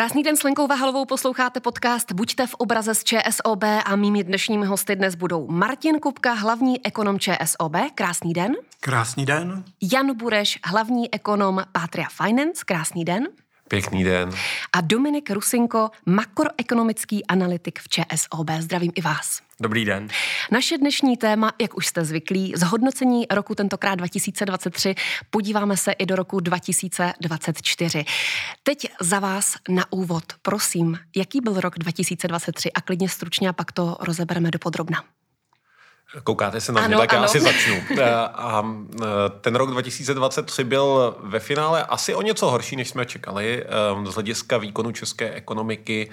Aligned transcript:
Krásný 0.00 0.22
den 0.22 0.36
s 0.36 0.42
Lenkou 0.42 0.66
Vahalovou 0.66 1.04
posloucháte 1.04 1.60
podcast 1.60 2.12
Buďte 2.12 2.46
v 2.46 2.54
obraze 2.54 2.94
z 2.94 3.04
ČSOB 3.04 3.64
a 3.84 3.96
mými 3.96 4.24
dnešními 4.24 4.66
hosty 4.66 4.96
dnes 4.96 5.14
budou 5.14 5.46
Martin 5.50 5.98
Kupka, 5.98 6.32
hlavní 6.32 6.86
ekonom 6.86 7.18
ČSOB. 7.18 7.76
Krásný 7.94 8.32
den. 8.32 8.56
Krásný 8.80 9.26
den. 9.26 9.64
Jan 9.92 10.16
Bureš, 10.16 10.58
hlavní 10.64 11.14
ekonom 11.14 11.64
Patria 11.72 12.08
Finance. 12.24 12.64
Krásný 12.66 13.04
den. 13.04 13.28
Pěkný 13.70 14.04
den. 14.04 14.30
A 14.72 14.80
Dominik 14.80 15.30
Rusinko, 15.30 15.90
makroekonomický 16.06 17.26
analytik 17.26 17.78
v 17.78 17.88
ČSOB. 17.88 18.50
Zdravím 18.58 18.92
i 18.94 19.00
vás. 19.00 19.40
Dobrý 19.60 19.84
den. 19.84 20.08
Naše 20.50 20.78
dnešní 20.78 21.16
téma, 21.16 21.52
jak 21.60 21.76
už 21.76 21.86
jste 21.86 22.04
zvyklí, 22.04 22.52
zhodnocení 22.56 23.26
roku 23.30 23.54
tentokrát 23.54 23.94
2023. 23.94 24.94
Podíváme 25.30 25.76
se 25.76 25.92
i 25.92 26.06
do 26.06 26.16
roku 26.16 26.40
2024. 26.40 28.04
Teď 28.62 28.88
za 29.00 29.18
vás 29.18 29.56
na 29.68 29.92
úvod, 29.92 30.24
prosím, 30.42 30.98
jaký 31.16 31.40
byl 31.40 31.60
rok 31.60 31.78
2023 31.78 32.72
a 32.72 32.80
klidně 32.80 33.08
stručně 33.08 33.48
a 33.48 33.52
pak 33.52 33.72
to 33.72 33.96
rozebereme 34.00 34.50
do 34.50 34.58
podrobna. 34.58 35.04
Koukáte 36.24 36.60
se 36.60 36.72
na 36.72 36.88
mě, 36.88 36.96
tak 36.96 37.12
ano. 37.12 37.22
já 37.22 37.24
asi 37.24 37.40
začnu. 37.50 37.74
Eh, 37.98 38.14
a 38.18 38.64
eh, 39.02 39.06
ten 39.40 39.56
rok 39.56 39.70
2023 39.70 40.64
byl 40.64 41.16
ve 41.22 41.40
finále 41.40 41.84
asi 41.84 42.14
o 42.14 42.22
něco 42.22 42.50
horší, 42.50 42.76
než 42.76 42.88
jsme 42.88 43.06
čekali. 43.06 43.64
Eh, 43.64 44.10
z 44.10 44.14
hlediska 44.14 44.58
výkonu 44.58 44.92
české 44.92 45.30
ekonomiky 45.32 46.10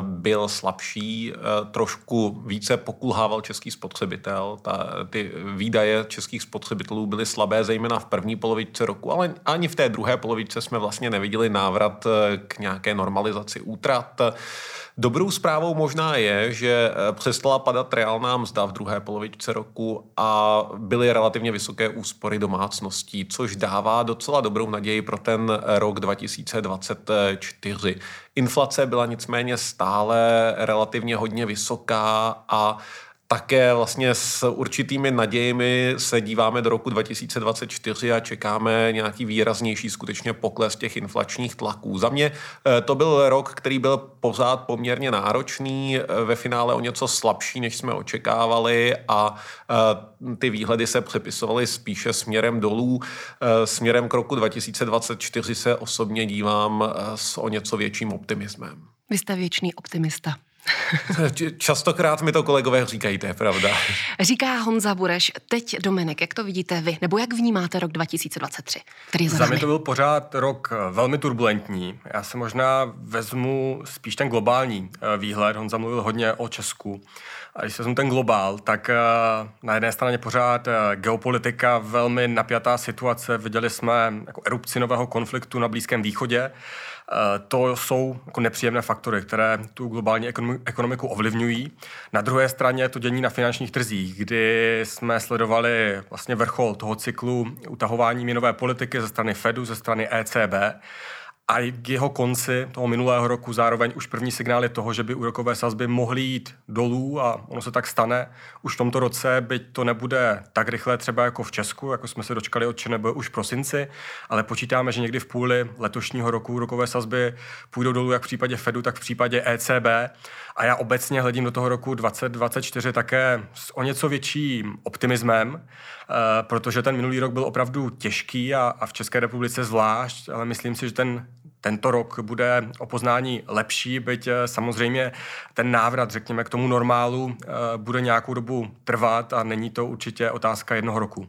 byl 0.00 0.48
slabší, 0.48 1.32
trošku 1.70 2.42
více 2.46 2.76
pokulhával 2.76 3.40
český 3.40 3.70
spotřebitel. 3.70 4.58
Ta, 4.62 4.88
ty 5.10 5.30
výdaje 5.54 6.04
českých 6.08 6.42
spotřebitelů 6.42 7.06
byly 7.06 7.26
slabé, 7.26 7.64
zejména 7.64 7.98
v 7.98 8.04
první 8.04 8.36
polovičce 8.36 8.86
roku, 8.86 9.12
ale 9.12 9.34
ani 9.46 9.68
v 9.68 9.74
té 9.74 9.88
druhé 9.88 10.16
polovičce 10.16 10.60
jsme 10.60 10.78
vlastně 10.78 11.10
neviděli 11.10 11.48
návrat 11.48 12.06
k 12.46 12.58
nějaké 12.58 12.94
normalizaci 12.94 13.60
útrat. 13.60 14.20
Dobrou 14.98 15.30
zprávou 15.30 15.74
možná 15.74 16.16
je, 16.16 16.52
že 16.52 16.90
eh, 16.90 17.12
přestala 17.12 17.58
padat 17.58 17.94
reálná 17.94 18.36
mzda 18.36 18.64
v 18.64 18.72
druhé 18.72 19.00
polovičce 19.00 19.52
roku 19.52 20.10
a 20.16 20.62
byly 20.76 21.12
relativně 21.12 21.52
vysoké 21.52 21.88
úspory 21.88 22.38
domácností, 22.38 23.26
což 23.30 23.56
dává 23.56 24.02
docela 24.02 24.40
dobrou 24.40 24.70
naději 24.70 25.02
pro 25.02 25.18
ten 25.18 25.58
rok 25.66 26.00
2024. 26.00 27.96
Inflace 28.36 28.86
byla 28.86 29.06
nicméně 29.06 29.56
stále 29.56 30.54
relativně 30.58 31.16
hodně 31.16 31.46
vysoká 31.46 32.44
a 32.48 32.78
také 33.32 33.74
vlastně 33.74 34.14
s 34.14 34.48
určitými 34.48 35.10
nadějemi 35.10 35.94
se 35.98 36.20
díváme 36.20 36.62
do 36.62 36.70
roku 36.70 36.90
2024 36.90 38.12
a 38.12 38.20
čekáme 38.20 38.92
nějaký 38.92 39.24
výraznější 39.24 39.90
skutečně 39.90 40.32
pokles 40.32 40.76
těch 40.76 40.96
inflačních 40.96 41.54
tlaků. 41.54 41.98
Za 41.98 42.08
mě 42.08 42.32
eh, 42.32 42.80
to 42.80 42.94
byl 42.94 43.28
rok, 43.28 43.54
který 43.54 43.78
byl 43.78 43.96
pořád 44.20 44.56
poměrně 44.56 45.10
náročný, 45.10 45.98
eh, 45.98 46.24
ve 46.24 46.36
finále 46.36 46.74
o 46.74 46.80
něco 46.80 47.08
slabší, 47.08 47.60
než 47.60 47.76
jsme 47.76 47.92
očekávali 47.92 48.96
a 49.08 49.34
eh, 49.70 50.36
ty 50.36 50.50
výhledy 50.50 50.86
se 50.86 51.00
přepisovaly 51.00 51.66
spíše 51.66 52.12
směrem 52.12 52.60
dolů. 52.60 53.00
Směrem 53.64 54.08
k 54.08 54.14
roku 54.14 54.34
2024 54.34 55.54
se 55.54 55.76
osobně 55.76 56.26
dívám 56.26 56.92
s 57.14 57.38
o 57.38 57.48
něco 57.48 57.76
větším 57.76 58.12
optimismem. 58.12 58.82
Vy 59.10 59.18
jste 59.18 59.36
věčný 59.36 59.74
optimista. 59.74 60.34
Častokrát 61.58 62.22
mi 62.22 62.32
to 62.32 62.42
kolegové 62.42 62.86
říkají, 62.86 63.18
to 63.18 63.26
je 63.26 63.34
pravda. 63.34 63.68
Říká 64.20 64.58
Honza 64.58 64.94
Bureš. 64.94 65.32
Teď 65.48 65.76
Dominik, 65.82 66.20
jak 66.20 66.34
to 66.34 66.44
vidíte 66.44 66.80
vy? 66.80 66.98
Nebo 67.00 67.18
jak 67.18 67.34
vnímáte 67.34 67.78
rok 67.78 67.92
2023, 67.92 68.80
který 69.08 69.24
je 69.24 69.30
za, 69.30 69.36
za 69.36 69.46
mě 69.46 69.58
to 69.58 69.66
byl 69.66 69.78
pořád 69.78 70.34
rok 70.34 70.68
eh, 70.72 70.92
velmi 70.92 71.18
turbulentní. 71.18 72.00
Já 72.14 72.22
se 72.22 72.36
možná 72.36 72.92
vezmu 72.96 73.82
spíš 73.84 74.16
ten 74.16 74.28
globální 74.28 74.90
eh, 74.94 75.18
výhled. 75.18 75.56
Honza 75.56 75.78
mluvil 75.78 76.02
hodně 76.02 76.32
o 76.32 76.48
Česku. 76.48 77.00
A 77.56 77.62
když 77.62 77.74
se 77.74 77.82
vezmu 77.82 77.94
ten 77.94 78.08
globál, 78.08 78.58
tak 78.58 78.90
eh, 78.90 78.94
na 79.62 79.74
jedné 79.74 79.92
straně 79.92 80.18
pořád 80.18 80.68
geopolitika, 80.94 81.78
velmi 81.78 82.28
napjatá 82.28 82.78
situace. 82.78 83.38
Viděli 83.38 83.70
jsme 83.70 83.92
jako 84.26 84.42
erupci 84.46 84.80
nového 84.80 85.06
konfliktu 85.06 85.58
na 85.58 85.68
Blízkém 85.68 86.02
východě. 86.02 86.50
Eh, 87.12 87.38
to 87.48 87.76
jsou 87.76 88.16
jako 88.26 88.40
nepříjemné 88.40 88.82
faktory, 88.82 89.22
které 89.22 89.58
tu 89.74 89.88
globální 89.88 90.28
ekonomiku 90.64 91.06
ovlivňují. 91.06 91.72
Na 92.12 92.20
druhé 92.20 92.48
straně 92.48 92.88
to 92.88 92.98
dění 92.98 93.20
na 93.20 93.30
finančních 93.30 93.70
trzích, 93.70 94.14
kdy 94.18 94.80
jsme 94.84 95.20
sledovali 95.20 96.02
vlastně 96.10 96.34
vrchol 96.34 96.74
toho 96.74 96.94
cyklu 96.94 97.46
utahování 97.68 98.24
měnové 98.24 98.52
politiky 98.52 99.00
ze 99.00 99.08
strany 99.08 99.34
Fedu, 99.34 99.64
ze 99.64 99.76
strany 99.76 100.08
ECB 100.10 100.54
a 101.50 101.72
k 101.82 101.88
jeho 101.88 102.08
konci 102.08 102.68
toho 102.72 102.88
minulého 102.88 103.28
roku 103.28 103.52
zároveň 103.52 103.92
už 103.94 104.06
první 104.06 104.30
signály 104.30 104.68
toho, 104.68 104.92
že 104.92 105.02
by 105.02 105.14
úrokové 105.14 105.54
sazby 105.54 105.86
mohly 105.86 106.20
jít 106.20 106.54
dolů 106.68 107.20
a 107.20 107.48
ono 107.48 107.62
se 107.62 107.70
tak 107.70 107.86
stane 107.86 108.30
už 108.62 108.74
v 108.74 108.78
tomto 108.78 109.00
roce, 109.00 109.40
byť 109.40 109.62
to 109.72 109.84
nebude 109.84 110.42
tak 110.52 110.68
rychle 110.68 110.98
třeba 110.98 111.24
jako 111.24 111.42
v 111.42 111.50
Česku, 111.50 111.92
jako 111.92 112.08
jsme 112.08 112.22
se 112.22 112.34
dočkali 112.34 112.66
od 112.66 112.76
ČNB 112.76 113.04
už 113.14 113.28
v 113.28 113.30
prosinci, 113.30 113.88
ale 114.28 114.42
počítáme, 114.42 114.92
že 114.92 115.00
někdy 115.00 115.20
v 115.20 115.26
půli 115.26 115.70
letošního 115.78 116.30
roku 116.30 116.52
úrokové 116.52 116.86
sazby 116.86 117.34
půjdou 117.70 117.92
dolů 117.92 118.10
jak 118.10 118.22
v 118.22 118.26
případě 118.26 118.56
Fedu, 118.56 118.82
tak 118.82 118.96
v 118.96 119.00
případě 119.00 119.42
ECB. 119.46 119.86
A 120.56 120.64
já 120.64 120.76
obecně 120.76 121.22
hledím 121.22 121.44
do 121.44 121.50
toho 121.50 121.68
roku 121.68 121.94
2024 121.94 122.92
také 122.92 123.42
s 123.54 123.76
o 123.76 123.82
něco 123.82 124.08
větším 124.08 124.76
optimismem, 124.82 125.62
eh, 125.62 126.14
protože 126.42 126.82
ten 126.82 126.96
minulý 126.96 127.20
rok 127.20 127.32
byl 127.32 127.44
opravdu 127.44 127.90
těžký 127.90 128.54
a, 128.54 128.74
a 128.80 128.86
v 128.86 128.92
České 128.92 129.20
republice 129.20 129.64
zvlášť, 129.64 130.28
ale 130.28 130.44
myslím 130.44 130.74
si, 130.74 130.88
že 130.88 130.94
ten 130.94 131.26
tento 131.60 131.90
rok 131.90 132.20
bude 132.20 132.68
o 132.78 132.86
poznání 132.86 133.42
lepší, 133.46 134.00
byť 134.00 134.26
eh, 134.26 134.48
samozřejmě 134.48 135.12
ten 135.54 135.70
návrat, 135.70 136.10
řekněme, 136.10 136.44
k 136.44 136.48
tomu 136.48 136.68
normálu 136.68 137.36
eh, 137.42 137.46
bude 137.76 138.00
nějakou 138.00 138.34
dobu 138.34 138.70
trvat 138.84 139.32
a 139.32 139.42
není 139.42 139.70
to 139.70 139.86
určitě 139.86 140.30
otázka 140.30 140.74
jednoho 140.74 140.98
roku. 140.98 141.28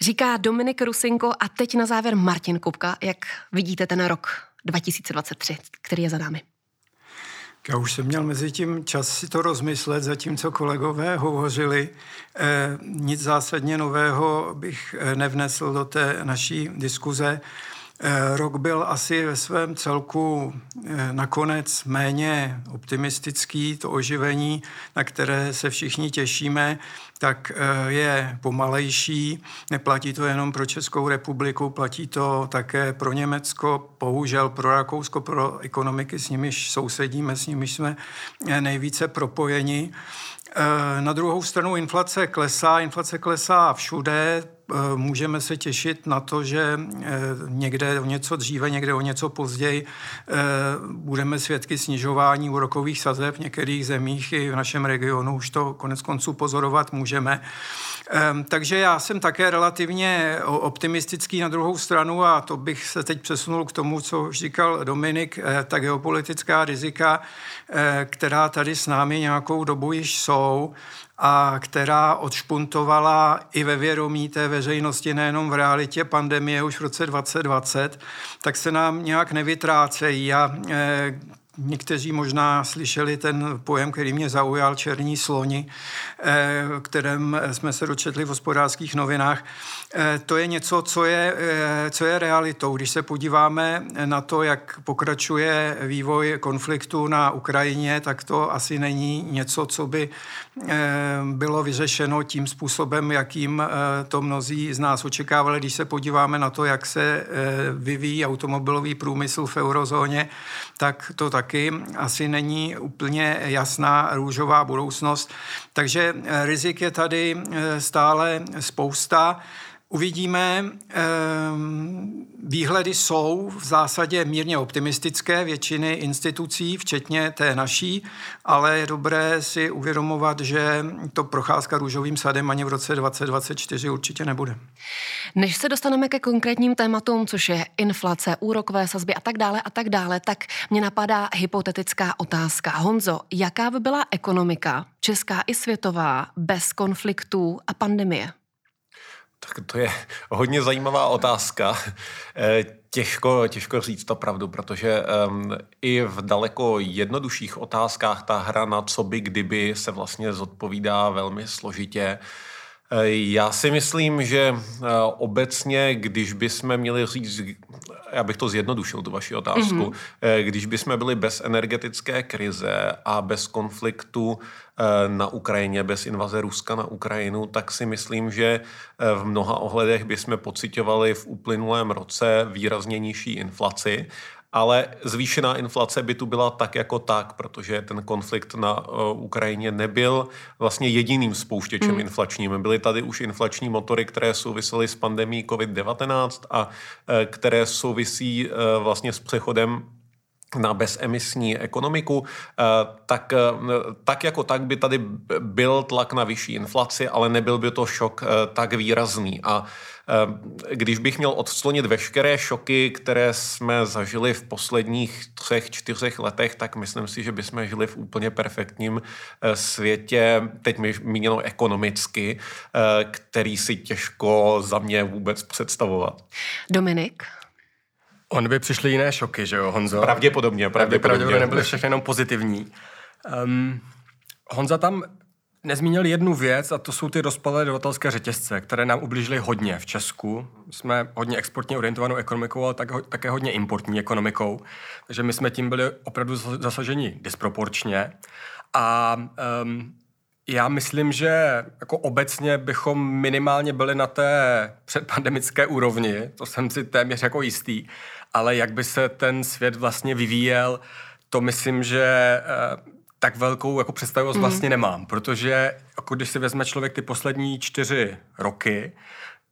Říká 0.00 0.36
Dominik 0.36 0.82
Rusinko 0.82 1.30
a 1.40 1.48
teď 1.48 1.74
na 1.74 1.86
závěr 1.86 2.16
Martin 2.16 2.58
Kupka. 2.58 2.96
Jak 3.02 3.16
vidíte 3.52 3.86
ten 3.86 4.04
rok 4.04 4.28
2023, 4.64 5.58
který 5.82 6.02
je 6.02 6.10
za 6.10 6.18
námi? 6.18 6.42
Já 7.68 7.76
už 7.76 7.92
jsem 7.92 8.06
měl 8.06 8.22
mezi 8.22 8.52
tím 8.52 8.84
čas 8.84 9.18
si 9.18 9.28
to 9.28 9.42
rozmyslet, 9.42 10.02
zatímco 10.02 10.50
kolegové 10.50 11.16
hovořili. 11.16 11.88
Eh, 12.36 12.78
nic 12.82 13.20
zásadně 13.20 13.78
nového 13.78 14.54
bych 14.58 14.94
eh, 14.98 15.14
nevnesl 15.14 15.72
do 15.72 15.84
té 15.84 16.20
naší 16.22 16.68
diskuze. 16.68 17.40
Eh, 17.42 17.79
rok 18.36 18.56
byl 18.56 18.84
asi 18.88 19.26
ve 19.26 19.36
svém 19.36 19.76
celku 19.76 20.54
eh, 20.86 21.12
nakonec 21.12 21.84
méně 21.84 22.60
optimistický. 22.74 23.76
To 23.76 23.90
oživení, 23.90 24.62
na 24.96 25.04
které 25.04 25.52
se 25.52 25.70
všichni 25.70 26.10
těšíme, 26.10 26.78
tak 27.18 27.52
eh, 27.54 27.92
je 27.92 28.38
pomalejší. 28.40 29.42
Neplatí 29.70 30.12
to 30.12 30.24
jenom 30.24 30.52
pro 30.52 30.66
Českou 30.66 31.08
republiku, 31.08 31.70
platí 31.70 32.06
to 32.06 32.48
také 32.52 32.92
pro 32.92 33.12
Německo, 33.12 33.90
bohužel 34.00 34.48
pro 34.48 34.70
Rakousko, 34.70 35.20
pro 35.20 35.58
ekonomiky, 35.58 36.18
s 36.18 36.30
nimiž 36.30 36.70
sousedíme, 36.70 37.36
s 37.36 37.46
nimiž 37.46 37.72
jsme 37.74 37.96
nejvíce 38.60 39.08
propojeni. 39.08 39.92
Na 41.00 41.12
druhou 41.12 41.42
stranu 41.42 41.76
inflace 41.76 42.26
klesá, 42.26 42.80
inflace 42.80 43.18
klesá 43.18 43.72
všude, 43.72 44.42
Eh, 44.42 44.59
můžeme 44.96 45.40
se 45.40 45.56
těšit 45.56 46.06
na 46.06 46.20
to, 46.20 46.44
že 46.44 46.80
eh, 47.02 47.10
někde 47.48 48.00
o 48.00 48.04
něco 48.04 48.36
dříve, 48.36 48.70
někde 48.70 48.94
o 48.94 49.00
něco 49.00 49.28
později 49.28 49.86
eh, 49.86 50.34
budeme 50.92 51.38
svědky 51.38 51.78
snižování 51.78 52.50
úrokových 52.50 53.00
sazeb 53.00 53.36
v 53.36 53.38
některých 53.38 53.86
zemích 53.86 54.32
i 54.32 54.50
v 54.50 54.56
našem 54.56 54.84
regionu 54.84 55.36
už 55.36 55.50
to 55.50 55.74
konec 55.74 56.02
konců 56.02 56.32
pozorovat 56.32 56.92
můžeme. 56.92 57.40
Takže 58.48 58.78
já 58.78 58.98
jsem 58.98 59.20
také 59.20 59.50
relativně 59.50 60.38
optimistický 60.44 61.40
na 61.40 61.48
druhou 61.48 61.78
stranu 61.78 62.24
a 62.24 62.40
to 62.40 62.56
bych 62.56 62.84
se 62.84 63.02
teď 63.02 63.22
přesunul 63.22 63.64
k 63.64 63.72
tomu, 63.72 64.00
co 64.00 64.22
už 64.22 64.38
říkal 64.38 64.84
Dominik, 64.84 65.38
ta 65.64 65.78
geopolitická 65.78 66.64
rizika, 66.64 67.20
která 68.04 68.48
tady 68.48 68.76
s 68.76 68.86
námi 68.86 69.20
nějakou 69.20 69.64
dobu 69.64 69.92
již 69.92 70.18
jsou, 70.18 70.72
a 71.20 71.54
která 71.58 72.14
odšpuntovala 72.14 73.40
i 73.52 73.64
ve 73.64 73.76
vědomí 73.76 74.28
té 74.28 74.48
veřejnosti, 74.48 75.14
nejenom 75.14 75.50
v 75.50 75.54
realitě 75.54 76.04
pandemie 76.04 76.62
už 76.62 76.76
v 76.76 76.80
roce 76.80 77.06
2020, 77.06 78.00
tak 78.42 78.56
se 78.56 78.72
nám 78.72 79.04
nějak 79.04 79.32
nevytrácejí. 79.32 80.34
A 80.34 80.56
Někteří 81.58 82.12
možná 82.12 82.64
slyšeli 82.64 83.16
ten 83.16 83.60
pojem, 83.64 83.92
který 83.92 84.12
mě 84.12 84.28
zaujal, 84.28 84.74
černí 84.74 85.16
sloni, 85.16 85.66
eh, 86.22 86.64
kterém 86.82 87.40
jsme 87.52 87.72
se 87.72 87.86
dočetli 87.86 88.24
v 88.24 88.28
hospodářských 88.28 88.94
novinách. 88.94 89.44
Eh, 89.94 90.20
to 90.26 90.36
je 90.36 90.46
něco, 90.46 90.82
co 90.82 91.04
je, 91.04 91.34
eh, 91.36 91.90
co 91.90 92.04
je 92.04 92.18
realitou. 92.18 92.76
Když 92.76 92.90
se 92.90 93.02
podíváme 93.02 93.86
na 94.04 94.20
to, 94.20 94.42
jak 94.42 94.80
pokračuje 94.84 95.76
vývoj 95.80 96.38
konfliktu 96.40 97.08
na 97.08 97.30
Ukrajině, 97.30 98.00
tak 98.00 98.24
to 98.24 98.52
asi 98.52 98.78
není 98.78 99.28
něco, 99.30 99.66
co 99.66 99.86
by 99.86 100.08
bylo 101.32 101.62
vyřešeno 101.62 102.22
tím 102.22 102.46
způsobem, 102.46 103.12
jakým 103.12 103.62
to 104.08 104.22
mnozí 104.22 104.74
z 104.74 104.78
nás 104.78 105.04
očekávali. 105.04 105.58
Když 105.58 105.74
se 105.74 105.84
podíváme 105.84 106.38
na 106.38 106.50
to, 106.50 106.64
jak 106.64 106.86
se 106.86 107.26
vyvíjí 107.78 108.26
automobilový 108.26 108.94
průmysl 108.94 109.46
v 109.46 109.56
eurozóně, 109.56 110.28
tak 110.78 111.12
to 111.16 111.30
taky 111.40 111.72
asi 111.96 112.28
není 112.28 112.76
úplně 112.76 113.36
jasná 113.42 114.10
růžová 114.12 114.64
budoucnost. 114.64 115.30
Takže 115.72 116.14
rizik 116.44 116.80
je 116.80 116.90
tady 116.90 117.36
eh, 117.36 117.80
stále 117.80 118.42
spousta. 118.60 119.40
Uvidíme, 119.92 120.64
ehm, 120.88 122.26
výhledy 122.44 122.94
jsou 122.94 123.52
v 123.58 123.64
zásadě 123.64 124.24
mírně 124.24 124.58
optimistické 124.58 125.44
většiny 125.44 125.92
institucí, 125.92 126.76
včetně 126.76 127.30
té 127.30 127.54
naší, 127.54 128.02
ale 128.44 128.78
je 128.78 128.86
dobré 128.86 129.42
si 129.42 129.70
uvědomovat, 129.70 130.40
že 130.40 130.84
to 131.12 131.24
procházka 131.24 131.78
růžovým 131.78 132.16
sadem 132.16 132.50
ani 132.50 132.64
v 132.64 132.68
roce 132.68 132.96
2024 132.96 133.90
určitě 133.90 134.24
nebude. 134.24 134.56
Než 135.34 135.56
se 135.56 135.68
dostaneme 135.68 136.08
ke 136.08 136.20
konkrétním 136.20 136.74
tématům, 136.74 137.26
což 137.26 137.48
je 137.48 137.66
inflace, 137.76 138.36
úrokové 138.40 138.88
sazby 138.88 139.14
a 139.14 139.20
tak 139.20 139.38
dále 139.38 139.62
a 139.62 139.70
tak 139.70 139.88
dále, 139.88 140.20
tak 140.20 140.44
mě 140.70 140.80
napadá 140.80 141.28
hypotetická 141.34 142.14
otázka. 142.18 142.70
Honzo, 142.70 143.20
jaká 143.32 143.70
by 143.70 143.80
byla 143.80 144.04
ekonomika, 144.10 144.86
česká 145.00 145.42
i 145.46 145.54
světová, 145.54 146.26
bez 146.36 146.72
konfliktů 146.72 147.58
a 147.66 147.74
pandemie? 147.74 148.39
Tak 149.40 149.66
to 149.66 149.78
je 149.78 149.90
hodně 150.30 150.62
zajímavá 150.62 151.06
otázka. 151.06 151.78
Eh, 152.36 152.64
těžko, 152.90 153.48
těžko 153.48 153.80
říct 153.80 154.04
to 154.04 154.14
pravdu, 154.14 154.48
protože 154.48 155.02
um, 155.28 155.52
i 155.82 156.02
v 156.02 156.22
daleko 156.22 156.78
jednodušších 156.78 157.58
otázkách 157.58 158.22
ta 158.22 158.38
hra 158.38 158.64
na 158.64 158.82
co 158.82 159.04
by 159.04 159.20
kdyby 159.20 159.74
se 159.76 159.90
vlastně 159.90 160.32
zodpovídá 160.32 161.08
velmi 161.08 161.48
složitě. 161.48 162.18
Eh, 162.20 162.49
já 163.10 163.52
si 163.52 163.70
myslím, 163.70 164.22
že 164.22 164.54
eh, 164.54 164.86
obecně, 165.18 165.94
když 165.94 166.32
bychom 166.32 166.76
měli 166.76 167.06
říct, 167.06 167.40
já 168.12 168.24
bych 168.24 168.36
to 168.36 168.48
zjednodušil, 168.48 169.02
tu 169.02 169.10
vaši 169.10 169.34
otázku, 169.34 169.74
mm-hmm. 169.74 170.42
když 170.42 170.66
bychom 170.66 170.98
byli 170.98 171.14
bez 171.14 171.42
energetické 171.44 172.22
krize 172.22 172.92
a 173.04 173.22
bez 173.22 173.46
konfliktu 173.46 174.38
na 175.08 175.26
Ukrajině, 175.26 175.82
bez 175.82 176.06
invaze 176.06 176.40
Ruska 176.40 176.74
na 176.74 176.84
Ukrajinu, 176.84 177.46
tak 177.46 177.70
si 177.70 177.86
myslím, 177.86 178.30
že 178.30 178.60
v 179.14 179.24
mnoha 179.24 179.56
ohledech 179.56 180.04
bychom 180.04 180.38
pocitovali 180.38 181.14
v 181.14 181.26
uplynulém 181.26 181.90
roce 181.90 182.46
výrazně 182.50 182.98
nižší 182.98 183.32
inflaci 183.32 184.06
ale 184.52 184.88
zvýšená 185.04 185.56
inflace 185.56 186.02
by 186.02 186.14
tu 186.14 186.26
byla 186.26 186.50
tak 186.50 186.74
jako 186.74 186.98
tak, 186.98 187.32
protože 187.32 187.82
ten 187.82 188.02
konflikt 188.02 188.54
na 188.54 188.88
uh, 188.88 189.22
Ukrajině 189.22 189.72
nebyl 189.72 190.28
vlastně 190.58 190.88
jediným 190.88 191.34
spouštěčem 191.34 191.94
mm. 191.94 192.00
inflačním. 192.00 192.62
Byly 192.62 192.78
tady 192.78 193.02
už 193.02 193.20
inflační 193.20 193.68
motory, 193.68 194.04
které 194.04 194.34
souvisely 194.34 194.88
s 194.88 194.94
pandemí 194.94 195.44
COVID-19 195.44 196.46
a 196.50 196.66
uh, 196.66 197.14
které 197.26 197.66
souvisí 197.66 198.48
uh, 198.48 198.82
vlastně 198.82 199.12
s 199.12 199.20
přechodem 199.20 199.82
na 200.56 200.74
bezemisní 200.74 201.58
ekonomiku, 201.58 202.24
tak, 203.06 203.32
tak 204.04 204.24
jako 204.24 204.42
tak 204.42 204.62
by 204.62 204.76
tady 204.76 205.00
byl 205.38 205.82
tlak 205.82 206.12
na 206.12 206.24
vyšší 206.24 206.52
inflaci, 206.52 207.08
ale 207.08 207.28
nebyl 207.28 207.58
by 207.58 207.70
to 207.70 207.86
šok 207.86 208.24
tak 208.54 208.72
výrazný. 208.72 209.40
A 209.42 209.64
když 210.70 210.98
bych 210.98 211.18
měl 211.18 211.30
odslonit 211.30 211.86
veškeré 211.86 212.38
šoky, 212.38 212.90
které 212.90 213.34
jsme 213.34 213.86
zažili 213.86 214.34
v 214.34 214.42
posledních 214.42 215.24
třech, 215.34 215.70
čtyřech 215.70 216.18
letech, 216.18 216.54
tak 216.54 216.76
myslím 216.76 217.08
si, 217.08 217.22
že 217.22 217.32
bychom 217.32 217.66
žili 217.66 217.86
v 217.86 217.96
úplně 217.96 218.30
perfektním 218.30 219.02
eh, 219.42 219.56
světě, 219.56 220.42
teď 220.62 220.78
míněno 221.02 221.40
ekonomicky, 221.40 222.38
eh, 222.38 223.04
který 223.04 223.56
si 223.56 223.76
těžko 223.76 224.62
za 224.64 224.78
mě 224.78 225.04
vůbec 225.04 225.42
představovat. 225.42 226.24
Dominik? 226.70 227.22
On 228.32 228.48
by 228.48 228.58
přišly 228.58 228.90
jiné 228.90 229.12
šoky, 229.12 229.46
že 229.46 229.56
jo, 229.56 229.72
Honzo? 229.72 230.00
Pravděpodobně, 230.00 230.70
pravděpodobně. 230.70 231.08
Pravděpodobně 231.08 231.40
nebyly 231.40 231.62
všechny 231.62 231.86
jenom 231.86 232.00
pozitivní. 232.00 232.72
Um, 233.44 233.80
Honza 234.50 234.78
tam 234.78 235.02
nezmínil 235.64 236.06
jednu 236.06 236.34
věc 236.34 236.72
a 236.72 236.78
to 236.78 236.92
jsou 236.92 237.08
ty 237.08 237.20
rozpadlé 237.20 237.64
dodavatelské 237.64 238.10
řetězce, 238.10 238.60
které 238.60 238.86
nám 238.86 239.02
ublížily 239.02 239.38
hodně 239.38 239.78
v 239.78 239.86
Česku. 239.86 240.48
Jsme 240.70 241.08
hodně 241.14 241.36
exportně 241.36 241.78
orientovanou 241.78 242.16
ekonomikou, 242.16 242.64
ale 242.64 242.74
tak, 242.74 243.06
také 243.08 243.30
hodně 243.30 243.52
importní 243.52 244.00
ekonomikou, 244.00 244.60
takže 245.06 245.22
my 245.22 245.32
jsme 245.32 245.50
tím 245.50 245.68
byli 245.68 245.90
opravdu 246.04 246.36
zasaženi 246.36 247.18
disproporčně. 247.20 248.12
A 248.74 249.16
um, 249.62 249.94
já 250.48 250.68
myslím, 250.68 251.12
že 251.12 251.64
jako 251.80 251.98
obecně 251.98 252.58
bychom 252.58 253.12
minimálně 253.12 253.72
byli 253.72 253.94
na 253.94 254.06
té 254.06 254.32
předpandemické 254.84 255.66
úrovni, 255.66 256.30
to 256.34 256.46
jsem 256.46 256.70
si 256.70 256.84
téměř 256.84 257.22
jako 257.22 257.42
jistý, 257.42 257.86
ale 258.34 258.56
jak 258.56 258.72
by 258.72 258.84
se 258.84 259.08
ten 259.08 259.44
svět 259.44 259.76
vlastně 259.76 260.14
vyvíjel, 260.14 260.80
to 261.30 261.40
myslím, 261.40 261.82
že 261.82 262.40
uh, 262.76 262.92
tak 263.18 263.36
velkou 263.36 263.78
jako 263.78 263.92
představivost 263.92 264.36
mm. 264.36 264.40
vlastně 264.40 264.70
nemám, 264.70 265.06
protože 265.06 265.76
jako 265.96 266.14
když 266.14 266.30
si 266.30 266.38
vezme 266.38 266.64
člověk 266.64 266.92
ty 266.92 267.02
poslední 267.02 267.58
čtyři 267.58 268.16
roky, 268.38 268.92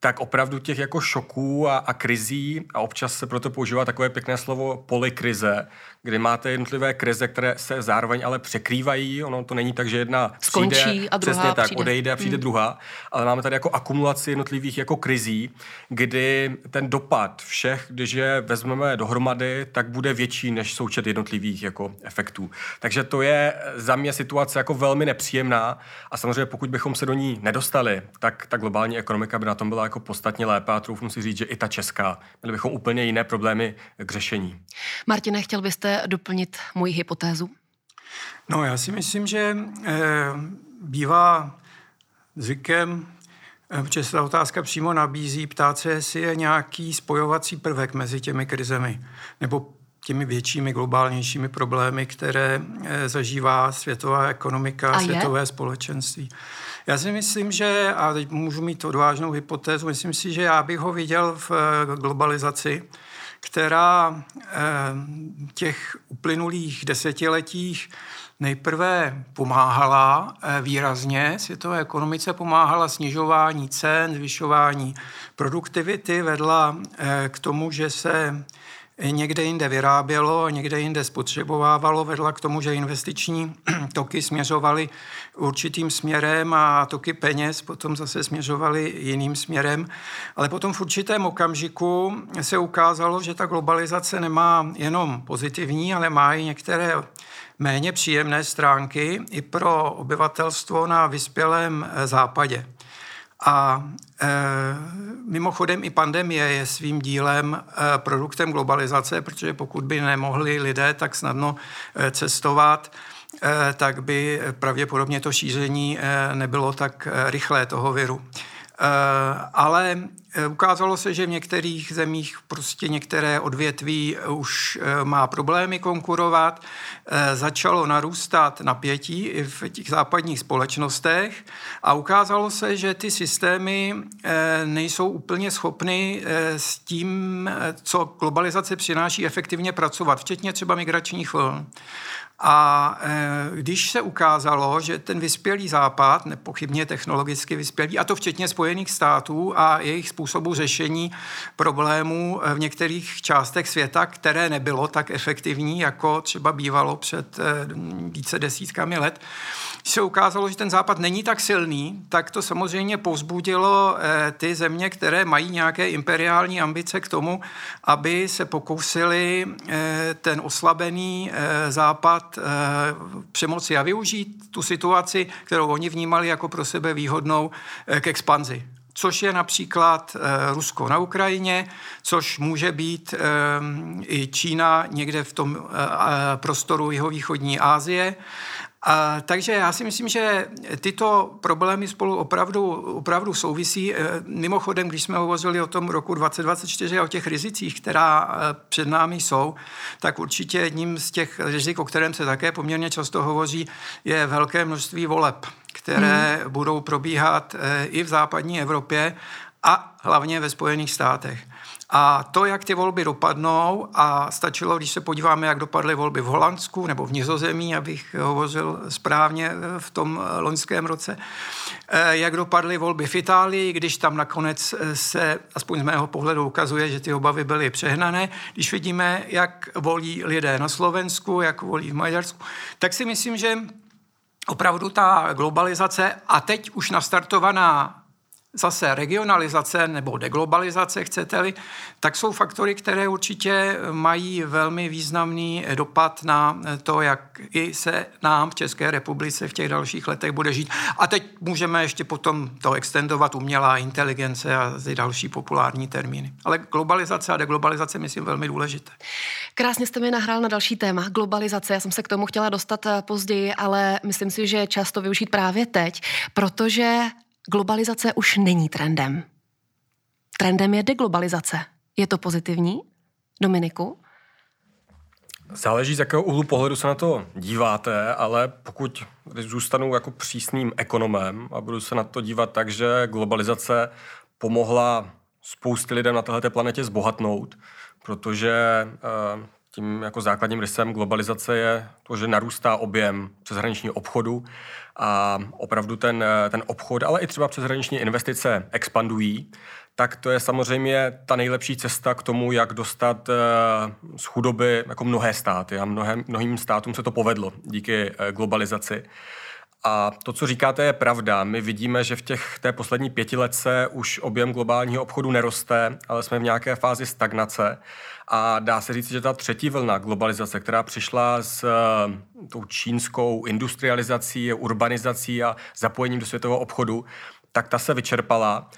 tak 0.01 0.21
opravdu 0.21 0.59
těch 0.59 0.79
jako 0.79 1.01
šoků 1.01 1.69
a, 1.69 1.77
a 1.77 1.93
krizí, 1.93 2.67
a 2.75 2.81
občas 2.81 3.15
se 3.15 3.27
proto 3.27 3.51
používá 3.51 3.85
takové 3.85 4.11
pěkné 4.11 4.37
slovo 4.37 4.85
polikrize, 4.89 5.67
kdy 6.09 6.19
máte 6.19 6.51
jednotlivé 6.51 6.95
krize, 6.95 7.29
které 7.29 7.55
se 7.57 7.83
zároveň 7.83 8.23
ale 8.25 8.39
překrývají. 8.39 9.25
Ono 9.25 9.45
to 9.45 9.55
není 9.55 9.73
tak, 9.73 9.89
že 9.89 9.99
jedna 9.99 10.33
Skončí 10.41 10.81
přijde, 10.81 11.09
a 11.09 11.17
druhá 11.17 11.33
přesně 11.33 11.55
tak, 11.55 11.65
přijde. 11.65 11.81
odejde 11.81 12.13
a 12.13 12.17
přijde 12.17 12.37
hmm. 12.37 12.41
druhá, 12.41 12.79
ale 13.13 13.25
máme 13.25 13.43
tady 13.43 13.55
jako 13.55 13.71
akumulaci 13.71 14.31
jednotlivých 14.31 14.79
jako 14.79 14.97
krizí, 14.97 15.51
kdy 15.89 16.57
ten 16.71 16.91
dopad 16.91 17.43
všech, 17.43 17.87
když 17.91 18.13
je 18.13 18.41
vezmeme 18.41 18.97
dohromady, 18.97 19.67
tak 19.73 19.89
bude 19.89 20.15
větší 20.15 20.51
než 20.51 20.75
součet 20.75 21.07
jednotlivých 21.07 21.63
jako 21.63 21.95
efektů. 22.03 22.51
Takže 22.81 23.05
to 23.05 23.23
je 23.23 23.55
za 23.75 23.97
mě 23.97 24.13
situace 24.13 24.59
jako 24.59 24.75
velmi 24.75 25.07
nepříjemná 25.07 25.79
a 26.11 26.17
samozřejmě 26.17 26.47
pokud 26.47 26.71
bychom 26.71 26.95
se 26.95 27.07
do 27.07 27.13
ní 27.13 27.39
nedostali, 27.43 28.03
tak 28.19 28.47
ta 28.47 28.57
globální 28.57 28.99
ekonomika 28.99 29.39
by 29.39 29.47
na 29.47 29.55
tom 29.55 29.69
byla 29.69 29.83
jako 29.83 30.01
podstatně 30.01 30.47
lépe 30.47 30.73
a 30.73 30.81
troufnu 30.81 31.11
si 31.11 31.23
říct, 31.23 31.37
že 31.37 31.45
i 31.45 31.57
ta 31.57 31.69
česká. 31.69 32.19
Měli 32.43 32.53
bychom 32.53 32.73
úplně 32.73 33.05
jiné 33.05 33.25
problémy 33.25 33.75
k 33.97 34.13
řešení. 34.13 34.61
Martine, 35.07 35.43
chtěl 35.43 35.63
byste 35.63 35.98
doplnit 36.07 36.57
moji 36.75 36.93
hypotézu? 36.93 37.51
No, 38.49 38.65
já 38.65 38.77
si 38.77 38.93
myslím, 38.93 39.27
že 39.27 39.57
e, 39.85 39.97
bývá 40.83 41.59
zvykem, 42.37 43.07
e, 43.71 43.83
protože 43.83 44.05
se 44.05 44.13
ta 44.13 44.23
otázka 44.23 44.63
přímo 44.63 44.93
nabízí, 44.93 45.47
ptát 45.47 45.79
se, 45.79 45.91
jestli 45.91 46.21
je 46.21 46.37
nějaký 46.37 46.93
spojovací 46.93 47.57
prvek 47.57 47.95
mezi 47.95 48.21
těmi 48.21 48.47
krizemi, 48.47 49.01
nebo 49.41 49.75
těmi 50.05 50.25
většími, 50.25 50.73
globálnějšími 50.73 51.49
problémy, 51.49 52.07
které 52.07 52.61
e, 52.85 53.09
zažívá 53.09 53.73
světová 53.73 54.29
ekonomika, 54.29 54.91
a 54.91 55.01
světové 55.01 55.41
je? 55.41 55.47
společenství. 55.47 56.29
Já 56.87 56.99
si 56.99 57.13
myslím, 57.13 57.53
že, 57.53 57.95
a 57.97 58.13
teď 58.13 58.31
můžu 58.31 58.63
mít 58.63 58.85
odvážnou 58.85 59.31
hypotézu, 59.31 59.87
myslím 59.87 60.15
si, 60.15 60.33
že 60.33 60.43
já 60.43 60.63
bych 60.63 60.79
ho 60.79 60.93
viděl 60.93 61.35
v 61.49 61.51
globalizaci, 61.97 62.83
která 63.41 64.23
eh, 64.39 64.57
těch 65.55 65.97
uplynulých 66.09 66.85
desetiletích 66.85 67.91
nejprve 68.41 69.25
pomáhala 69.33 70.37
eh, 70.43 70.63
výrazně 70.63 71.39
světové 71.39 71.81
ekonomice, 71.81 72.33
pomáhala 72.33 72.89
snižování 72.89 73.69
cen, 73.69 74.15
zvyšování 74.15 74.95
produktivity, 75.37 76.23
vedla 76.23 76.77
eh, 76.99 77.29
k 77.29 77.39
tomu, 77.39 77.71
že 77.71 77.91
se 77.91 78.45
někde 79.03 79.43
jinde 79.43 79.69
vyrábělo 79.69 80.45
a 80.45 80.51
někde 80.51 80.81
jinde 80.81 81.05
spotřebovávalo, 81.05 82.05
vedla 82.05 82.33
k 82.33 82.41
tomu, 82.41 82.61
že 82.61 82.75
investiční 82.75 83.55
toky 83.93 84.23
směřovaly 84.23 84.89
určitým 85.37 85.91
směrem 85.91 86.55
a 86.55 86.87
toky 86.87 87.13
peněz 87.13 87.63
potom 87.63 87.97
zase 87.97 88.25
směřovaly 88.25 88.95
jiným 88.99 89.37
směrem. 89.37 89.87
Ale 90.37 90.49
potom 90.49 90.73
v 90.73 90.81
určitém 90.81 91.27
okamžiku 91.27 92.23
se 92.41 92.59
ukázalo, 92.59 93.23
že 93.23 93.35
ta 93.35 93.47
globalizace 93.47 94.21
nemá 94.21 94.73
jenom 94.77 95.23
pozitivní, 95.23 95.95
ale 95.95 96.11
má 96.11 96.35
i 96.35 96.45
některé 96.45 96.95
méně 97.59 97.93
příjemné 97.93 98.45
stránky 98.45 99.21
i 99.31 99.43
pro 99.43 99.93
obyvatelstvo 99.93 100.87
na 100.87 101.07
vyspělém 101.07 101.91
západě. 102.05 102.67
A 103.47 103.89
e, 104.21 104.29
mimochodem 105.29 105.85
i 105.85 105.91
pandemie 105.91 106.45
je 106.45 106.67
svým 106.67 106.99
dílem 106.99 107.55
e, 107.55 107.99
produktem 107.99 108.53
globalizace, 108.53 109.21
protože 109.23 109.53
pokud 109.55 109.85
by 109.85 110.01
nemohli 110.01 110.59
lidé 110.59 110.95
tak 110.95 111.15
snadno 111.15 111.57
e, 111.95 112.11
cestovat, 112.11 112.93
e, 113.43 113.73
tak 113.73 114.03
by 114.03 114.41
pravděpodobně 114.59 115.21
to 115.21 115.33
šíření 115.33 115.99
e, 115.99 116.35
nebylo 116.35 116.73
tak 116.73 117.09
e, 117.11 117.31
rychlé 117.31 117.67
toho 117.67 117.93
viru. 117.93 118.23
Eh, 118.81 119.49
ale 119.55 119.99
eh, 120.35 120.47
ukázalo 120.47 120.97
se, 120.97 121.15
že 121.15 121.27
v 121.27 121.29
některých 121.29 121.93
zemích 121.95 122.39
prostě 122.49 122.89
některé 122.89 123.41
odvětví 123.41 124.17
už 124.29 124.79
eh, 124.81 125.05
má 125.05 125.27
problémy 125.27 125.79
konkurovat. 125.79 126.63
Začalo 127.35 127.87
narůstat 127.87 128.61
napětí 128.61 129.27
i 129.27 129.45
v 129.45 129.69
těch 129.69 129.89
západních 129.91 130.39
společnostech 130.39 131.45
a 131.83 131.95
ukázalo 131.95 132.51
se, 132.51 132.77
že 132.77 132.95
ty 132.95 133.11
systémy 133.11 133.95
nejsou 134.65 135.09
úplně 135.09 135.51
schopny 135.51 136.23
s 136.57 136.79
tím, 136.79 137.51
co 137.83 138.05
globalizace 138.19 138.77
přináší, 138.77 139.27
efektivně 139.27 139.73
pracovat, 139.73 140.21
včetně 140.21 140.53
třeba 140.53 140.75
migračních 140.75 141.33
vln. 141.33 141.67
A 142.41 142.99
e, 143.03 143.51
když 143.55 143.91
se 143.91 144.01
ukázalo, 144.01 144.81
že 144.81 144.99
ten 144.99 145.21
vyspělý 145.21 145.69
západ, 145.69 146.27
nepochybně 146.27 146.87
technologicky 146.87 147.57
vyspělý, 147.57 147.99
a 147.99 148.05
to 148.05 148.17
včetně 148.17 148.49
Spojených 148.49 148.91
států 148.91 149.59
a 149.59 149.81
jejich 149.81 150.09
způsobu 150.09 150.55
řešení 150.55 151.11
problémů 151.57 152.41
v 152.55 152.59
některých 152.59 153.23
částech 153.23 153.69
světa, 153.69 154.07
které 154.07 154.49
nebylo 154.49 154.89
tak 154.89 155.11
efektivní, 155.11 155.81
jako 155.81 156.21
třeba 156.21 156.53
bývalo 156.53 156.97
před 156.97 157.39
e, 157.39 157.43
více 158.09 158.39
desítkami 158.39 158.99
let, 158.99 159.21
se 159.85 160.01
ukázalo, 160.01 160.49
že 160.49 160.57
ten 160.57 160.71
západ 160.71 160.99
není 160.99 161.23
tak 161.23 161.41
silný, 161.41 162.05
tak 162.09 162.31
to 162.31 162.43
samozřejmě 162.43 162.97
povzbudilo 162.97 163.97
e, 163.99 164.33
ty 164.33 164.55
země, 164.55 164.91
které 164.91 165.25
mají 165.25 165.51
nějaké 165.51 165.91
imperiální 165.91 166.61
ambice 166.61 167.01
k 167.01 167.09
tomu, 167.09 167.41
aby 167.85 168.29
se 168.29 168.45
pokusili 168.45 169.47
ten 170.21 170.41
oslabený 170.45 171.31
západ 171.69 172.28
uh, 172.37 173.23
přemoci 173.33 173.77
a 173.77 173.83
využít 173.83 174.51
tu 174.51 174.63
situaci, 174.63 175.27
kterou 175.45 175.69
oni 175.69 175.89
vnímali 175.89 176.29
jako 176.29 176.49
pro 176.49 176.65
sebe 176.65 176.95
výhodnou 176.95 177.47
uh, 177.47 177.99
k 177.99 178.07
expanzi 178.07 178.67
což 178.95 179.23
je 179.23 179.33
například 179.33 180.17
uh, 180.17 180.55
Rusko 180.55 180.89
na 180.89 180.99
Ukrajině, 180.99 181.69
což 182.03 182.39
může 182.39 182.73
být 182.73 183.15
um, 183.15 184.03
i 184.07 184.27
Čína 184.27 184.87
někde 184.91 185.25
v 185.25 185.33
tom 185.33 185.69
prostoru 186.37 186.91
jihovýchodní 186.91 187.59
Asie. 187.61 188.15
A, 188.83 189.21
takže 189.21 189.53
já 189.53 189.73
si 189.73 189.85
myslím, 189.85 190.09
že 190.09 190.47
tyto 190.81 191.39
problémy 191.41 191.89
spolu 191.89 192.17
opravdu, 192.17 192.71
opravdu 192.71 193.35
souvisí. 193.35 193.95
E, 193.95 193.99
mimochodem, 194.27 194.89
když 194.89 195.03
jsme 195.03 195.19
hovořili 195.19 195.61
o 195.61 195.67
tom 195.67 195.89
roku 195.89 196.15
2024 196.15 196.99
a 196.99 197.03
o 197.03 197.07
těch 197.07 197.27
rizicích, 197.27 197.81
která 197.81 198.29
e, 198.31 198.57
před 198.69 198.89
námi 198.89 199.21
jsou, 199.21 199.55
tak 200.01 200.19
určitě 200.19 200.59
jedním 200.59 200.99
z 200.99 201.11
těch 201.11 201.41
rizik, 201.41 201.79
o 201.79 201.85
kterém 201.85 202.15
se 202.15 202.25
také 202.25 202.53
poměrně 202.53 202.91
často 202.91 203.23
hovoří, 203.23 203.69
je 204.05 204.27
velké 204.27 204.65
množství 204.65 205.07
voleb, 205.07 205.47
které 205.73 206.41
hmm. 206.43 206.53
budou 206.53 206.81
probíhat 206.81 207.55
e, 207.59 207.85
i 207.85 208.03
v 208.03 208.09
západní 208.09 208.61
Evropě 208.61 209.17
a 209.63 209.97
hlavně 210.03 210.41
ve 210.41 210.51
Spojených 210.51 210.91
státech. 210.91 211.39
A 211.91 212.23
to, 212.23 212.45
jak 212.45 212.65
ty 212.65 212.75
volby 212.75 213.05
dopadnou, 213.05 213.89
a 213.95 214.31
stačilo, 214.31 214.77
když 214.77 214.91
se 214.91 215.01
podíváme, 215.01 215.47
jak 215.47 215.59
dopadly 215.59 215.95
volby 215.95 216.21
v 216.21 216.25
Holandsku 216.25 216.87
nebo 216.87 217.07
v 217.07 217.13
Nizozemí, 217.13 217.77
abych 217.77 218.17
hovořil 218.21 218.81
správně 218.89 219.51
eh, 219.51 219.81
v 219.81 219.91
tom 219.91 220.21
eh, 220.23 220.41
loňském 220.41 220.87
roce, 220.87 221.19
eh, 221.89 222.17
jak 222.17 222.37
dopadly 222.37 222.79
volby 222.79 223.07
v 223.07 223.15
Itálii, 223.15 223.73
když 223.73 223.97
tam 223.97 224.17
nakonec 224.17 224.75
se, 224.95 225.39
aspoň 225.55 225.81
z 225.81 225.83
mého 225.83 226.07
pohledu, 226.07 226.47
ukazuje, 226.47 226.89
že 226.89 227.01
ty 227.01 227.15
obavy 227.15 227.45
byly 227.45 227.71
přehnané. 227.71 228.29
Když 228.55 228.73
vidíme, 228.73 229.23
jak 229.27 229.69
volí 229.75 230.25
lidé 230.25 230.59
na 230.59 230.69
Slovensku, 230.69 231.41
jak 231.41 231.63
volí 231.63 231.91
v 231.91 231.95
Maďarsku, 231.95 232.45
tak 232.79 232.93
si 232.93 233.05
myslím, 233.05 233.37
že 233.37 233.59
opravdu 234.47 234.89
ta 234.89 235.29
globalizace 235.33 236.15
a 236.29 236.41
teď 236.41 236.71
už 236.71 236.91
nastartovaná 236.91 238.03
zase 238.53 238.95
regionalizace 238.95 239.89
nebo 239.89 240.19
deglobalizace, 240.19 241.05
chcete-li, 241.05 241.55
tak 242.01 242.17
jsou 242.17 242.33
faktory, 242.33 242.75
které 242.75 243.09
určitě 243.09 243.77
mají 243.91 244.43
velmi 244.43 244.89
významný 244.89 245.67
dopad 245.75 246.23
na 246.25 246.61
to, 246.83 247.01
jak 247.01 247.41
i 247.51 247.75
se 247.75 248.07
nám 248.23 248.51
v 248.51 248.55
České 248.55 248.91
republice 248.91 249.49
v 249.49 249.53
těch 249.53 249.69
dalších 249.69 250.09
letech 250.09 250.33
bude 250.33 250.53
žít. 250.53 250.71
A 250.99 251.07
teď 251.07 251.23
můžeme 251.41 251.83
ještě 251.83 252.05
potom 252.05 252.51
to 252.63 252.73
extendovat 252.73 253.35
umělá 253.35 253.79
inteligence 253.79 254.57
a 254.57 254.75
ty 254.85 254.95
další 254.95 255.29
populární 255.29 255.89
termíny. 255.89 256.33
Ale 256.45 256.59
globalizace 256.59 257.33
a 257.33 257.37
deglobalizace 257.37 257.99
myslím 257.99 258.25
velmi 258.25 258.49
důležité. 258.49 258.93
Krásně 259.55 259.87
jste 259.87 260.01
mi 260.01 260.11
nahrál 260.11 260.41
na 260.41 260.49
další 260.49 260.77
téma, 260.77 261.09
globalizace. 261.09 261.75
Já 261.75 261.81
jsem 261.81 261.93
se 261.93 262.03
k 262.03 262.09
tomu 262.09 262.27
chtěla 262.27 262.49
dostat 262.49 262.87
eh, 262.87 263.03
později, 263.03 263.55
ale 263.55 264.01
myslím 264.07 264.31
si, 264.31 264.47
že 264.47 264.57
je 264.57 264.67
často 264.67 265.01
využít 265.01 265.31
právě 265.31 265.67
teď, 265.67 266.03
protože 266.35 267.01
globalizace 267.51 268.13
už 268.13 268.37
není 268.37 268.69
trendem. 268.69 269.25
Trendem 270.39 270.75
je 270.75 270.83
deglobalizace. 270.83 271.59
Je 271.97 272.07
to 272.07 272.19
pozitivní? 272.19 272.81
Dominiku? 273.43 274.01
Záleží, 275.53 275.95
z 275.95 275.99
jakého 275.99 276.23
úhlu 276.23 276.43
pohledu 276.43 276.77
se 276.77 276.87
na 276.87 276.95
to 276.95 277.27
díváte, 277.35 278.15
ale 278.15 278.49
pokud 278.49 279.05
zůstanu 279.35 279.95
jako 279.95 280.11
přísným 280.11 280.73
ekonomem 280.77 281.49
a 281.53 281.61
budu 281.61 281.81
se 281.81 281.95
na 281.95 282.05
to 282.05 282.21
dívat 282.21 282.53
tak, 282.53 282.69
že 282.69 283.07
globalizace 283.07 283.91
pomohla 284.39 285.11
spousty 285.43 285.95
lidem 285.95 286.15
na 286.15 286.23
této 286.23 286.51
planetě 286.51 286.85
zbohatnout, 286.85 287.59
protože 288.05 288.53
eh, 288.95 289.47
tím 289.75 290.03
jako 290.03 290.21
základním 290.21 290.61
rysem 290.61 290.93
globalizace 290.93 291.57
je 291.57 291.89
to, 292.03 292.17
že 292.17 292.29
narůstá 292.29 292.77
objem 292.77 293.31
přeshraničního 293.43 293.95
obchodu 293.95 294.45
a 294.99 295.39
opravdu 295.53 295.97
ten, 295.97 296.25
ten 296.51 296.63
obchod, 296.67 297.03
ale 297.03 297.21
i 297.21 297.27
třeba 297.27 297.49
přeshraniční 297.49 297.99
investice 297.99 298.69
expandují, 298.73 299.51
tak 299.99 300.17
to 300.17 300.31
je 300.31 300.41
samozřejmě 300.41 301.19
ta 301.27 301.37
nejlepší 301.37 301.77
cesta 301.77 302.15
k 302.15 302.23
tomu, 302.23 302.53
jak 302.53 302.73
dostat 302.73 303.29
eh, 303.29 303.35
z 304.17 304.25
chudoby 304.25 304.85
jako 304.89 305.05
mnohé 305.05 305.35
státy. 305.35 305.79
A 305.79 305.85
mnohé, 305.85 306.17
mnohým 306.27 306.59
státům 306.59 306.95
se 306.95 307.03
to 307.03 307.11
povedlo 307.11 307.53
díky 307.63 308.11
eh, 308.19 308.33
globalizaci. 308.33 309.03
A 309.85 310.11
to, 310.25 310.33
co 310.33 310.47
říkáte, 310.47 310.85
je 310.85 310.93
pravda. 310.93 311.45
My 311.45 311.61
vidíme, 311.61 312.05
že 312.05 312.17
v 312.17 312.23
těch 312.23 312.59
té 312.59 312.73
poslední 312.73 313.11
pětiletce 313.11 313.89
už 313.93 314.19
objem 314.19 314.53
globálního 314.53 315.03
obchodu 315.03 315.31
neroste, 315.31 315.99
ale 316.09 316.23
jsme 316.23 316.39
v 316.39 316.43
nějaké 316.43 316.77
fázi 316.77 317.07
stagnace. 317.07 317.79
A 318.29 318.59
dá 318.59 318.81
se 318.81 318.93
říct, 318.93 319.09
že 319.11 319.21
ta 319.21 319.33
třetí 319.33 319.71
vlna 319.71 319.99
globalizace, 319.99 320.61
která 320.61 320.83
přišla 320.83 321.43
s 321.43 321.65
uh, 321.65 322.49
tou 322.49 322.65
čínskou 322.65 323.45
industrializací, 323.47 324.53
urbanizací 324.53 325.43
a 325.43 325.57
zapojením 325.77 326.21
do 326.21 326.27
světového 326.27 326.61
obchodu, 326.61 327.05
tak 327.53 327.69
ta 327.69 327.79
se 327.79 327.95
vyčerpala. 327.95 328.71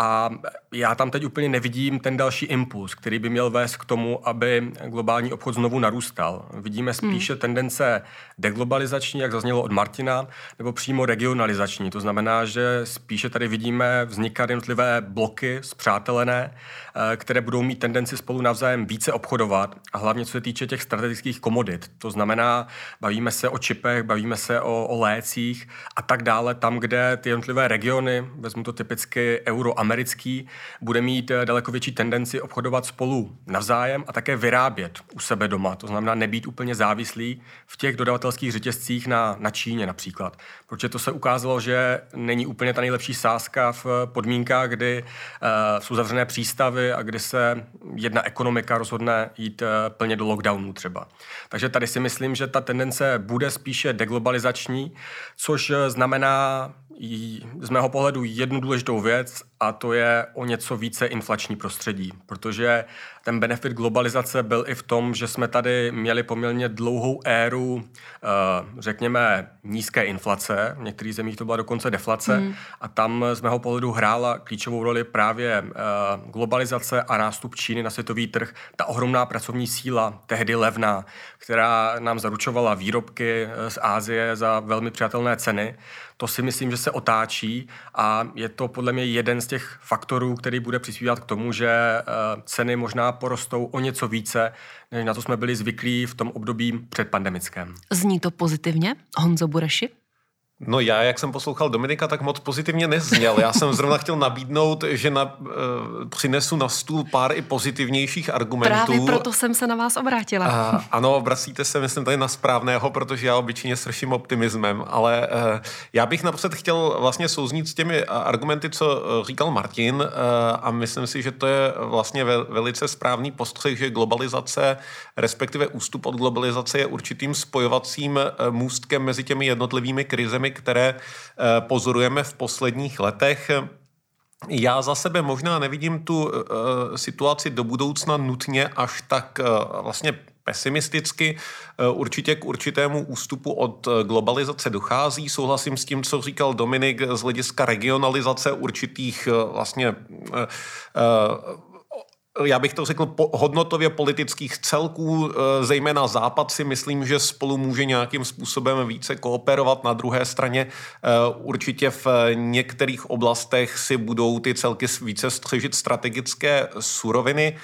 A 0.00 0.30
já 0.72 0.94
tam 0.94 1.10
teď 1.10 1.24
úplně 1.24 1.48
nevidím 1.48 2.00
ten 2.00 2.16
další 2.16 2.46
impuls, 2.46 2.94
který 2.94 3.18
by 3.18 3.28
měl 3.28 3.50
vést 3.50 3.76
k 3.76 3.84
tomu, 3.84 4.28
aby 4.28 4.72
globální 4.86 5.32
obchod 5.32 5.54
znovu 5.54 5.78
narůstal. 5.78 6.48
Vidíme 6.54 6.94
spíše 6.94 7.32
hmm. 7.32 7.40
tendence 7.40 8.02
deglobalizační, 8.38 9.20
jak 9.20 9.32
zaznělo 9.32 9.62
od 9.62 9.72
Martina, 9.72 10.26
nebo 10.58 10.72
přímo 10.72 11.06
regionalizační. 11.06 11.90
To 11.90 12.00
znamená, 12.00 12.44
že 12.44 12.80
spíše 12.84 13.30
tady 13.30 13.48
vidíme 13.48 14.04
vznikat 14.04 14.50
jednotlivé 14.50 15.00
bloky 15.00 15.58
zpřátelené, 15.62 16.54
eh, 16.54 17.16
které 17.16 17.40
budou 17.40 17.62
mít 17.62 17.78
tendenci 17.78 18.16
spolu 18.16 18.40
navzájem 18.40 18.86
více 18.86 19.12
obchodovat 19.12 19.76
a 19.92 19.98
hlavně 19.98 20.26
co 20.26 20.32
se 20.32 20.40
týče 20.40 20.66
těch 20.66 20.82
strategických 20.82 21.40
komodit. 21.40 21.90
To 21.98 22.10
znamená, 22.10 22.66
bavíme 23.00 23.30
se 23.30 23.48
o 23.48 23.58
čipech, 23.58 24.02
bavíme 24.02 24.36
se 24.36 24.60
o, 24.60 24.86
o 24.86 25.00
lécích 25.00 25.68
a 25.96 26.02
tak 26.02 26.22
dále, 26.22 26.54
tam, 26.54 26.78
kde 26.78 27.16
ty 27.16 27.28
jednotlivé 27.28 27.68
regiony, 27.68 28.24
vezmu 28.38 28.62
to 28.62 28.72
typicky 28.72 29.40
euro 29.46 29.78
americký 29.88 30.46
bude 30.80 31.00
mít 31.00 31.30
eh, 31.30 31.46
daleko 31.46 31.72
větší 31.72 31.92
tendenci 31.92 32.40
obchodovat 32.40 32.86
spolu 32.86 33.36
navzájem 33.46 34.04
a 34.06 34.12
také 34.12 34.36
vyrábět 34.36 34.98
u 35.14 35.20
sebe 35.20 35.48
doma. 35.48 35.76
To 35.76 35.86
znamená 35.86 36.14
nebýt 36.14 36.46
úplně 36.46 36.74
závislý 36.74 37.42
v 37.66 37.76
těch 37.76 37.96
dodavatelských 37.96 38.52
řetězcích 38.52 39.06
na, 39.06 39.36
na 39.38 39.50
Číně 39.50 39.86
například. 39.86 40.38
Protože 40.66 40.88
to 40.88 40.98
se 40.98 41.12
ukázalo, 41.12 41.60
že 41.60 42.00
není 42.14 42.46
úplně 42.46 42.74
ta 42.74 42.80
nejlepší 42.80 43.14
sázka 43.14 43.72
v 43.72 43.86
podmínkách, 44.04 44.70
kdy 44.70 45.02
uh, 45.02 45.08
jsou 45.80 45.94
zavřené 45.94 46.26
přístavy 46.26 46.92
a 46.92 47.02
kdy 47.02 47.18
se 47.18 47.66
jedna 47.94 48.26
ekonomika 48.26 48.78
rozhodne 48.78 49.30
jít 49.38 49.62
uh, 49.62 49.68
plně 49.88 50.16
do 50.16 50.24
lockdownu 50.24 50.72
třeba. 50.72 51.08
Takže 51.48 51.68
tady 51.68 51.86
si 51.86 52.00
myslím, 52.00 52.34
že 52.34 52.46
ta 52.46 52.60
tendence 52.60 53.18
bude 53.18 53.50
spíše 53.50 53.92
deglobalizační, 53.92 54.92
což 55.36 55.72
znamená 55.88 56.72
z 57.60 57.70
mého 57.70 57.88
pohledu 57.88 58.24
jednu 58.24 58.60
důležitou 58.60 59.00
věc 59.00 59.42
a 59.60 59.72
to 59.72 59.92
je 59.92 60.26
o 60.34 60.44
něco 60.44 60.76
více 60.76 61.06
inflační 61.06 61.56
prostředí, 61.56 62.12
protože 62.26 62.84
ten 63.28 63.40
benefit 63.40 63.72
globalizace 63.72 64.42
byl 64.42 64.64
i 64.66 64.74
v 64.74 64.82
tom, 64.82 65.14
že 65.14 65.28
jsme 65.28 65.48
tady 65.48 65.92
měli 65.92 66.22
poměrně 66.22 66.68
dlouhou 66.68 67.20
éru, 67.24 67.84
eh, 67.84 68.28
řekněme, 68.78 69.50
nízké 69.64 70.04
inflace, 70.04 70.76
v 70.78 70.82
některých 70.82 71.14
zemích 71.14 71.36
to 71.36 71.44
byla 71.44 71.56
dokonce 71.56 71.90
deflace. 71.90 72.36
Hmm. 72.36 72.54
a 72.80 72.88
tam 72.88 73.24
z 73.32 73.40
mého 73.40 73.58
pohledu 73.58 73.92
hrála 73.92 74.38
klíčovou 74.38 74.82
roli 74.82 75.04
právě 75.04 75.62
eh, 75.64 75.72
globalizace 76.30 77.02
a 77.02 77.16
nástup 77.16 77.54
Číny 77.54 77.82
na 77.82 77.90
světový 77.90 78.26
trh, 78.26 78.54
ta 78.76 78.84
ohromná 78.84 79.26
pracovní 79.26 79.66
síla, 79.66 80.22
tehdy 80.26 80.54
levná, 80.54 81.04
která 81.38 81.96
nám 81.98 82.18
zaručovala 82.18 82.74
výrobky 82.74 83.48
eh, 83.50 83.70
z 83.70 83.78
Ázie 83.82 84.36
za 84.36 84.60
velmi 84.60 84.90
přijatelné 84.90 85.36
ceny. 85.36 85.74
To 86.16 86.26
si 86.28 86.42
myslím, 86.42 86.70
že 86.70 86.76
se 86.76 86.90
otáčí 86.90 87.68
a 87.94 88.28
je 88.34 88.48
to 88.48 88.68
podle 88.68 88.92
mě 88.92 89.04
jeden 89.04 89.40
z 89.40 89.46
těch 89.46 89.78
faktorů, 89.80 90.34
který 90.34 90.60
bude 90.60 90.78
přispívat 90.78 91.20
k 91.20 91.24
tomu, 91.24 91.52
že 91.52 92.02
ceny 92.44 92.76
možná 92.76 93.12
porostou 93.18 93.64
o 93.64 93.80
něco 93.80 94.08
více, 94.08 94.52
než 94.92 95.04
na 95.04 95.14
to 95.14 95.22
jsme 95.22 95.36
byli 95.36 95.56
zvyklí 95.56 96.06
v 96.06 96.14
tom 96.14 96.28
období 96.28 96.78
předpandemickém. 96.88 97.74
Zní 97.92 98.20
to 98.20 98.30
pozitivně, 98.30 98.94
Honzo 99.16 99.48
Bureši? 99.48 99.88
No 100.60 100.80
já, 100.80 101.02
jak 101.02 101.18
jsem 101.18 101.32
poslouchal 101.32 101.70
Dominika, 101.70 102.08
tak 102.08 102.22
moc 102.22 102.40
pozitivně 102.40 102.88
nezněl. 102.88 103.36
Já 103.40 103.52
jsem 103.52 103.72
zrovna 103.72 103.98
chtěl 103.98 104.16
nabídnout, 104.16 104.84
že 104.88 105.10
na, 105.10 105.38
uh, 105.40 105.48
přinesu 106.08 106.56
na 106.56 106.68
stůl 106.68 107.04
pár 107.10 107.32
i 107.32 107.42
pozitivnějších 107.42 108.34
argumentů. 108.34 108.86
Právě 108.86 109.00
proto 109.06 109.32
jsem 109.32 109.54
se 109.54 109.66
na 109.66 109.74
vás 109.74 109.96
obrátila. 109.96 110.72
Uh, 110.72 110.80
ano, 110.90 111.14
obracíte 111.14 111.64
se, 111.64 111.80
myslím, 111.80 112.04
tady 112.04 112.16
na 112.16 112.28
správného, 112.28 112.90
protože 112.90 113.26
já 113.26 113.36
obyčejně 113.36 113.76
srším 113.76 114.12
optimismem, 114.12 114.84
ale 114.86 115.28
uh, 115.28 115.60
já 115.92 116.06
bych 116.06 116.22
napřed 116.22 116.54
chtěl 116.54 116.96
vlastně 117.00 117.28
souznít 117.28 117.68
s 117.68 117.74
těmi 117.74 118.04
argumenty, 118.04 118.70
co 118.70 119.02
říkal 119.26 119.50
Martin 119.50 119.94
uh, 119.94 120.02
a 120.62 120.70
myslím 120.70 121.06
si, 121.06 121.22
že 121.22 121.32
to 121.32 121.46
je 121.46 121.72
vlastně 121.78 122.24
ve, 122.24 122.44
velice 122.44 122.88
správný 122.88 123.30
postřeh, 123.30 123.78
že 123.78 123.90
globalizace, 123.90 124.76
respektive 125.16 125.66
ústup 125.66 126.06
od 126.06 126.14
globalizace 126.14 126.78
je 126.78 126.86
určitým 126.86 127.34
spojovacím 127.34 128.20
můstkem 128.50 129.02
mezi 129.02 129.24
těmi 129.24 129.46
jednotlivými 129.46 130.04
krizemi, 130.04 130.47
problémy, 130.48 130.50
které 130.50 130.94
eh, 130.94 131.60
pozorujeme 131.60 132.22
v 132.22 132.34
posledních 132.34 133.00
letech. 133.00 133.50
Já 134.48 134.82
za 134.82 134.94
sebe 134.94 135.22
možná 135.22 135.58
nevidím 135.58 135.98
tu 136.04 136.24
uh, 136.24 136.30
situaci 136.94 137.50
do 137.50 137.64
budoucna 137.64 138.16
nutně 138.16 138.68
až 138.68 139.02
tak 139.08 139.40
vlastně 139.82 140.14
pesimisticky. 140.44 141.36
Určitě 141.92 142.34
k 142.34 142.44
určitému 142.44 143.06
ústupu 143.06 143.52
od 143.52 143.88
globalizace 144.06 144.70
dochází. 144.70 145.28
Souhlasím 145.28 145.76
s 145.76 145.84
tím, 145.84 146.02
co 146.02 146.22
říkal 146.22 146.54
Dominik 146.54 147.02
z 147.02 147.22
hlediska 147.22 147.64
regionalizace 147.66 148.52
určitých 148.52 149.28
vlastně 149.52 149.94
já 152.44 152.58
bych 152.58 152.74
to 152.74 152.84
řekl, 152.84 153.06
po, 153.06 153.30
hodnotově 153.34 153.90
politických 153.90 154.58
celků, 154.58 155.30
e, 155.30 155.64
zejména 155.64 156.06
Západ 156.06 156.50
si 156.50 156.64
myslím, 156.64 157.06
že 157.06 157.18
spolu 157.18 157.58
může 157.58 157.84
nějakým 157.84 158.24
způsobem 158.24 158.88
více 158.88 159.16
kooperovat. 159.16 159.84
Na 159.84 159.92
druhé 159.92 160.24
straně 160.24 160.60
e, 160.60 160.68
určitě 161.36 161.90
v 161.90 162.06
některých 162.34 163.10
oblastech 163.10 163.78
si 163.78 163.96
budou 163.96 164.38
ty 164.38 164.54
celky 164.54 164.86
více 165.02 165.30
střežit 165.30 165.74
strategické 165.74 166.68
suroviny. 166.80 167.56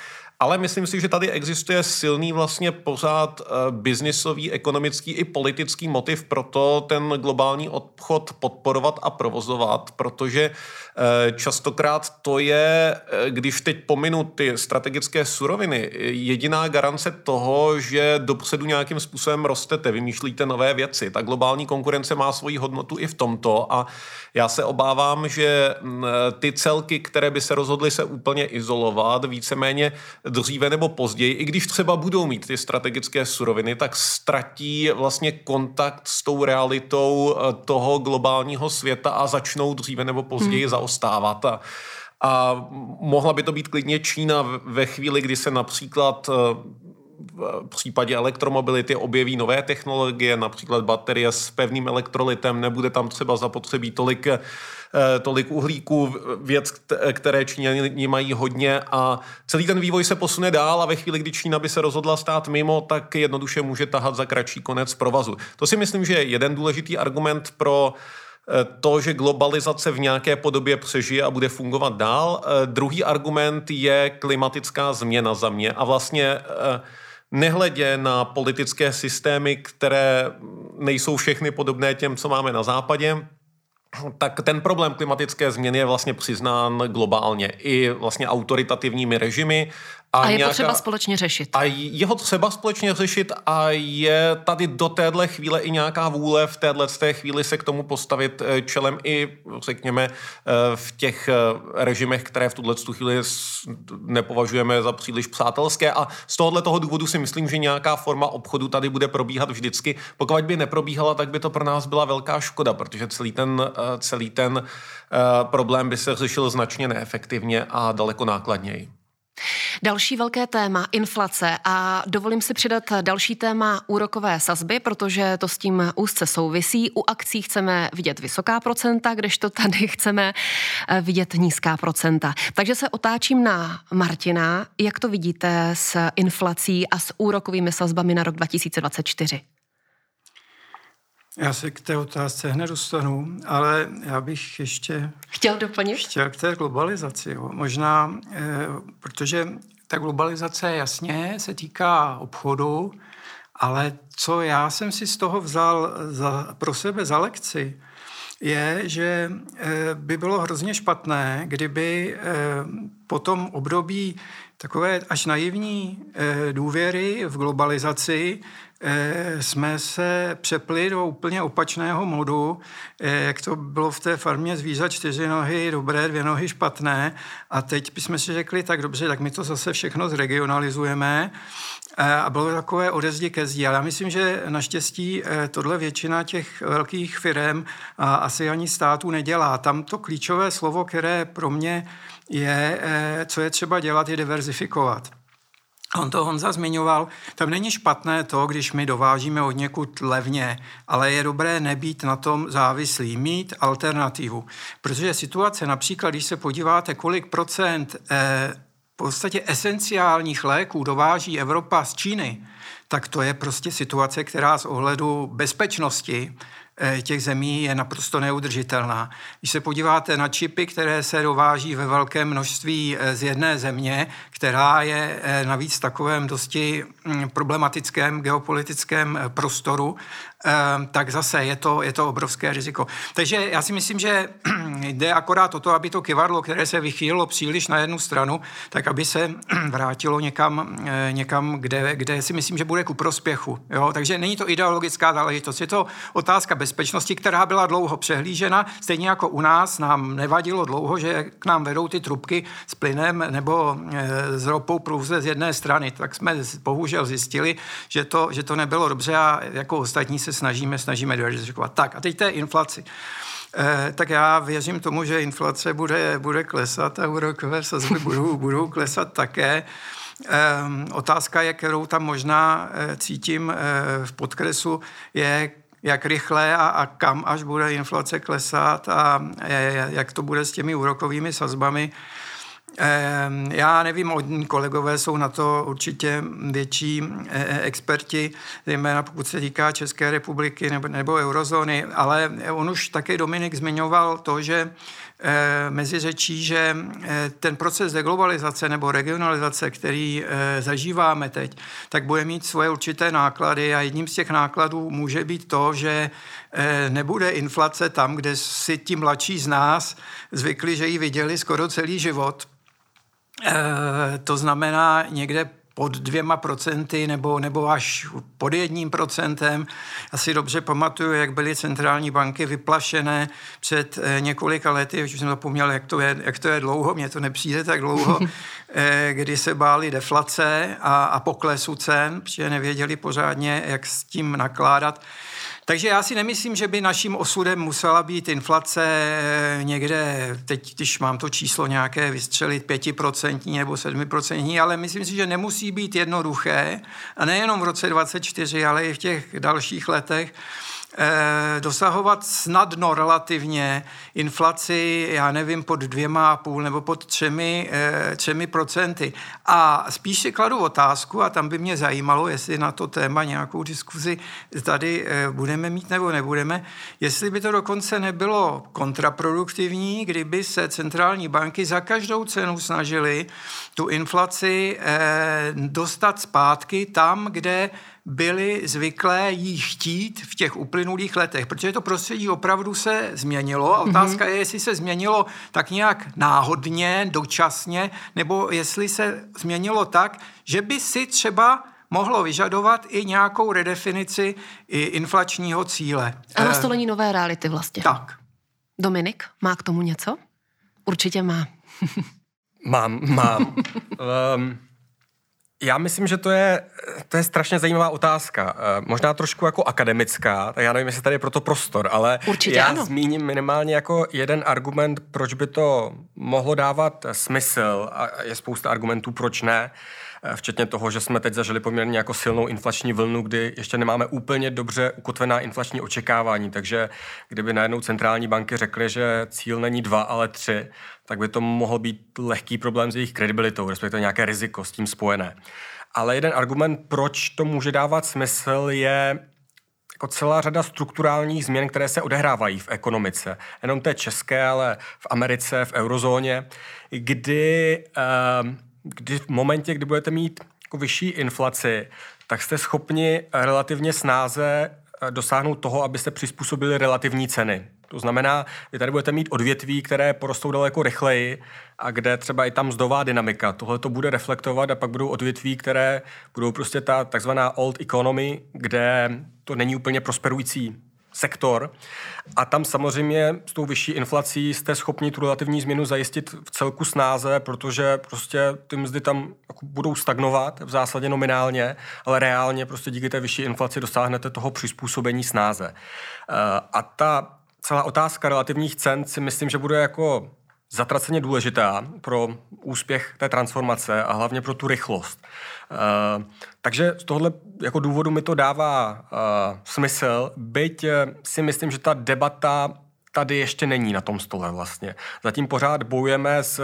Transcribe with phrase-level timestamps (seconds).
[0.45, 6.25] Ale myslím si, že tady existuje silný vlastně pořád uh, biznisový, ekonomický i politický motiv
[6.25, 13.61] pro to ten globální obchod podporovat a provozovat, protože uh, častokrát to je, uh, když
[13.61, 20.75] teď pominu ty strategické suroviny, jediná garance toho, že dopředu nějakým způsobem rostete, vymýšlíte nové
[20.75, 21.11] věci.
[21.11, 23.87] Ta globální konkurence má svoji hodnotu i v tomto a
[24.35, 26.07] já se obávám, že mm,
[26.39, 29.93] ty celky, které by se rozhodly se úplně izolovat, víceméně
[30.35, 36.09] dříve nebo později, i když třeba budou mít ty strategické suroviny, tak ztratí vlastně kontakt
[36.09, 40.71] s tou realitou eh, toho globálního světa a začnou dříve nebo později hmm.
[40.71, 41.45] zaostávat.
[41.45, 41.61] A,
[42.21, 42.67] a
[43.01, 46.57] mohla by to být klidně Čína ve chvíli, kdy se například eh,
[47.37, 53.91] v případě elektromobility objeví nové technologie, například baterie s pevným elektrolitem, nebude tam třeba zapotřebí
[53.91, 54.39] tolik Eh,
[55.23, 56.75] tolik uhlíků, věc,
[57.13, 61.33] které Číňani mají hodně a celý ten vývoj se posune dál a ve chvíli, kdy
[61.33, 65.37] Čína by se rozhodla stát mimo, tak jednoduše může tahat za kratší konec provazu.
[65.57, 70.37] To si myslím, že je jeden důležitý argument pro eh, to, že globalizace v nějaké
[70.37, 72.41] podobě přežije a bude fungovat dál.
[72.45, 76.39] Eh, druhý argument je klimatická změna za mě a vlastně
[77.31, 80.31] nehledě na politické systémy, které
[80.79, 83.27] nejsou všechny podobné těm, co máme na západě,
[84.19, 89.71] tak ten problém klimatické změny je vlastně přiznán globálně i vlastně autoritativními režimy
[90.15, 91.49] a, a je nějaká, potřeba společně řešit.
[91.53, 96.47] A je ho třeba společně řešit a je tady do téhle chvíle i nějaká vůle
[96.47, 101.29] v téhle té chvíli se k tomu postavit eh, čelem i, řekněme, eh, v těch
[101.29, 101.35] eh,
[101.75, 103.23] režimech, které v tuhle chvíli
[104.01, 105.93] nepovažujeme za příliš přátelské.
[105.93, 109.95] A z tohohle toho důvodu si myslím, že nějaká forma obchodu tady bude probíhat vždycky.
[110.17, 114.31] Pokud by neprobíhala, tak by to pro nás byla velká škoda, protože celý ten, celý
[114.31, 114.67] ten
[115.43, 118.89] problém by se řešil značně neefektivně a daleko nákladněji.
[119.83, 125.59] Další velké téma inflace a dovolím si přidat další téma úrokové sazby, protože to s
[125.59, 126.91] tím úzce souvisí.
[126.91, 130.33] U akcí chceme vidět vysoká procenta, kdežto tady chceme
[130.89, 132.35] eh, vidět nízká procenta.
[132.55, 134.67] Takže se otáčím na Martina.
[134.81, 139.41] Jak to vidíte s inflací a s úrokovými sazbami na rok 2024?
[141.39, 145.11] Já se k té otázce hned dostanu, ale já bych ještě...
[145.29, 145.95] Chtěl doplnit?
[145.95, 147.31] Chtěl k té globalizaci.
[147.31, 147.51] Jo.
[147.53, 148.41] Možná, eh,
[149.01, 149.49] protože
[149.89, 152.93] ta globalizace jasně se týká obchodu,
[153.57, 157.81] ale co já jsem si z toho vzal za, pro sebe za lekci,
[158.41, 162.23] je, že eh, by bylo hrozně špatné, kdyby eh,
[163.07, 164.17] po tom období
[164.57, 168.41] takové až naivní eh, důvěry v globalizaci
[168.81, 172.61] eh, jsme se přepli do úplně opačného modu,
[173.01, 177.15] eh, jak to bylo v té farmě zvířat čtyři nohy dobré, dvě nohy špatné
[177.51, 181.31] a teď bychom si řekli, tak dobře, tak my to zase všechno zregionalizujeme
[182.25, 183.67] a bylo takové odezdi ke zdi.
[183.67, 187.65] Ale já myslím, že naštěstí tohle většina těch velkých firm
[187.99, 189.59] a asi ani států nedělá.
[189.59, 191.87] Tam to klíčové slovo, které pro mě
[192.31, 192.81] je,
[193.27, 195.11] co je třeba dělat, je diverzifikovat.
[195.97, 200.59] On to Honza zmiňoval, tam není špatné to, když my dovážíme od někud levně,
[200.89, 204.45] ale je dobré nebýt na tom závislý, mít alternativu.
[204.81, 208.55] Protože situace, například když se podíváte, kolik procent eh,
[208.93, 212.47] v podstatě esenciálních léků dováží Evropa z Číny,
[212.89, 216.35] tak to je prostě situace, která z ohledu bezpečnosti
[216.81, 219.11] Eh, těch zemí je naprosto neudržitelná.
[219.41, 224.07] Když se podíváte na čipy, které se dováží ve velkém množství eh, z jedné země,
[224.31, 229.97] která je eh, navíc v takovém dosti mm, problematickém geopolitickém prostoru,
[230.91, 232.87] tak zase je to, je to obrovské riziko.
[233.15, 234.29] Takže já si myslím, že
[234.81, 238.87] jde akorát o to, aby to kivadlo, které se vychýlilo příliš na jednu stranu, tak
[238.87, 239.31] aby se
[239.69, 243.59] vrátilo někam, někam kde, kde si myslím, že bude ku prospěchu.
[243.71, 243.91] Jo?
[243.93, 248.67] Takže není to ideologická záležitost, je to otázka bezpečnosti, která byla dlouho přehlížena.
[248.81, 253.25] Stejně jako u nás nám nevadilo dlouho, že k nám vedou ty trubky s plynem
[253.31, 255.91] nebo e, s ropou pouze z jedné strany.
[255.91, 257.57] Tak jsme bohužel zjistili,
[257.89, 261.73] že to, že to nebylo dobře a jako ostatní se snažíme, snažíme diverzifikovat.
[261.73, 262.85] Tak a teď té inflaci.
[263.57, 268.69] Eh, tak já věřím tomu, že inflace bude, bude klesat a úrokové sazby budou, budou
[268.69, 269.63] klesat také.
[269.63, 270.04] Eh,
[270.93, 274.81] otázka je, kterou tam možná eh, cítím eh, v podkresu,
[275.15, 275.51] je,
[275.83, 279.29] jak rychle a, a kam až bude inflace klesat a
[279.89, 281.93] jak to bude s těmi úrokovými sazbami.
[283.51, 284.13] Já nevím,
[284.47, 288.31] kolegové jsou na to určitě větší e, e, experti,
[288.67, 294.19] zejména pokud se týká České republiky nebo, nebo eurozóny, ale on už také Dominik zmiňoval
[294.19, 294.71] to, že
[295.21, 296.77] e, mezi řečí, že
[297.41, 300.25] ten proces deglobalizace nebo regionalizace, který
[300.61, 301.59] zažíváme teď,
[301.89, 306.11] tak bude mít svoje určité náklady a jedním z těch nákladů může být to, že
[306.89, 309.97] nebude inflace tam, kde si ti mladší z nás
[310.33, 312.47] zvykli, že ji viděli skoro celý život,
[314.25, 318.07] to znamená někde pod dvěma procenty nebo, nebo až
[318.39, 319.67] pod jedním procentem.
[320.13, 323.29] Já si dobře pamatuju, jak byly centrální banky vyplašené
[323.61, 327.09] před eh, několika lety, už jsem zapomněl, jak to, je, jak to je dlouho, mně
[327.09, 328.19] to nepřijde tak dlouho,
[328.75, 334.37] eh, kdy se báli deflace a, a poklesu cen, protože nevěděli pořádně, jak s tím
[334.37, 335.01] nakládat.
[335.67, 340.99] Takže já si nemyslím, že by naším osudem musela být inflace eh, někde, teď když
[340.99, 346.81] mám to číslo nějaké vystřelit, 5% nebo 7%, ale myslím si, že nemusí být jednoduché,
[347.17, 350.35] a nejenom v roce 2024, ale i v těch dalších letech,
[351.61, 358.47] dosahovat snadno relativně inflaci, já nevím, pod dvěma a půl nebo pod třemi, eh, třemi
[358.47, 359.13] procenty.
[359.47, 363.63] A spíš si kladu otázku, a tam by mě zajímalo, jestli na to téma nějakou
[363.63, 364.19] diskuzi
[364.63, 366.65] tady eh, budeme mít nebo nebudeme,
[367.01, 373.27] jestli by to dokonce nebylo kontraproduktivní, kdyby se centrální banky za každou cenu snažily
[373.75, 374.79] tu inflaci
[375.53, 377.71] dostat zpátky tam, kde
[378.07, 383.81] byli zvyklé jí chtít v těch uplynulých letech, protože to prostředí opravdu se změnilo a
[383.81, 384.29] otázka mm-hmm.
[384.29, 390.81] je, jestli se změnilo tak nějak náhodně, dočasně, nebo jestli se změnilo tak, že by
[390.81, 394.35] si třeba mohlo vyžadovat i nějakou redefinici
[394.69, 396.15] i inflačního cíle.
[396.37, 397.83] A nastolení nové reality vlastně.
[397.83, 398.19] Tak.
[398.79, 400.17] Dominik, má k tomu něco?
[400.85, 401.47] Určitě má.
[402.67, 403.55] mám, mám.
[404.37, 404.59] um,
[405.63, 406.63] Já myslím, že to je,
[407.09, 408.57] to je strašně zajímavá otázka.
[408.57, 412.57] Eh, možná trošku jako akademická, tak já nevím, jestli tady je proto prostor, ale Určitě
[412.57, 412.85] já ano.
[412.85, 419.13] zmíním minimálně jako jeden argument, proč by to mohlo dávat smysl a je spousta argumentů,
[419.13, 423.55] proč ne eh, včetně toho, že jsme teď zažili poměrně jako silnou inflační vlnu, kdy
[423.57, 426.89] ještě nemáme úplně dobře ukotvená inflační očekávání, takže
[427.29, 430.69] kdyby najednou centrální banky řekly, že cíl není dva, ale tři,
[431.07, 434.87] tak by to mohl být lehký problém s jejich kredibilitou, respektive nějaké riziko s tím
[434.87, 435.37] spojené.
[435.95, 439.19] Ale jeden argument, proč to může dávat smysl, je
[439.95, 443.37] jako celá řada strukturálních změn, které se odehrávají v ekonomice.
[443.63, 446.49] Jenom té české, ale v Americe, v eurozóně,
[446.91, 451.89] kdy, ehm, kdy v momentě, kdy budete mít jako vyšší inflaci,
[452.27, 454.71] tak jste schopni relativně snáze
[455.03, 460.13] eh, dosáhnout toho, abyste přizpůsobili relativní ceny To znamená, vy tady budete mít odvětví, které
[460.13, 461.43] porostou daleko rychleji
[461.79, 463.53] a kde třeba i tam mzdová dynamika.
[463.53, 466.03] Tohle to bude reflektovat a pak budou odvětví, které
[466.35, 469.11] budou prostě ta takzvaná old economy, kde
[469.45, 470.77] to není úplně prosperující
[471.15, 471.73] sektor.
[472.37, 476.85] A tam samozřejmě s tou vyšší inflací jste schopni tu relativní změnu zajistit v celku
[476.85, 482.91] snáze, protože prostě ty mzdy tam jako budou stagnovat v zásadě nominálně, ale reálně prostě
[482.91, 485.75] díky té vyšší inflaci dosáhnete toho přizpůsobení snáze.
[485.75, 486.35] Eh,
[486.73, 490.31] a ta celá otázka relativních cen si myslím, že bude jako
[490.75, 492.29] zatraceně důležitá pro
[492.63, 495.19] úspěch té transformace a hlavně pro tu rychlost.
[495.71, 496.25] Uh,
[496.63, 497.33] takže z tohohle
[497.63, 500.91] jako důvodu mi to dává uh, smysl, byť uh,
[501.23, 502.75] si myslím, že ta debata
[503.13, 504.95] tady ještě není na tom stole vlastně.
[505.23, 506.61] Zatím pořád bojujeme s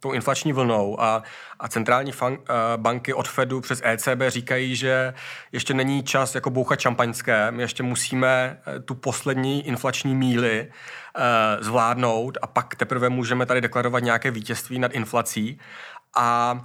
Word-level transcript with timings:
tou 0.00 0.12
inflační 0.12 0.52
vlnou 0.52 1.00
a, 1.00 1.22
a 1.60 1.68
centrální 1.68 2.12
fan, 2.12 2.32
uh, 2.32 2.38
banky 2.76 3.14
od 3.14 3.28
Fedu 3.28 3.60
přes 3.60 3.82
ECB 3.84 4.22
říkají, 4.28 4.76
že 4.76 5.14
ještě 5.52 5.74
není 5.74 6.02
čas 6.02 6.34
jako 6.34 6.50
bouchat 6.50 6.80
šampaňské, 6.80 7.50
my 7.50 7.62
ještě 7.62 7.82
musíme 7.82 8.60
uh, 8.66 8.82
tu 8.82 8.94
poslední 8.94 9.66
inflační 9.66 10.14
míly 10.14 10.66
uh, 10.66 11.64
zvládnout 11.64 12.38
a 12.42 12.46
pak 12.46 12.74
teprve 12.74 13.08
můžeme 13.08 13.46
tady 13.46 13.60
deklarovat 13.60 14.02
nějaké 14.02 14.30
vítězství 14.30 14.78
nad 14.78 14.92
inflací. 14.92 15.58
A 16.16 16.60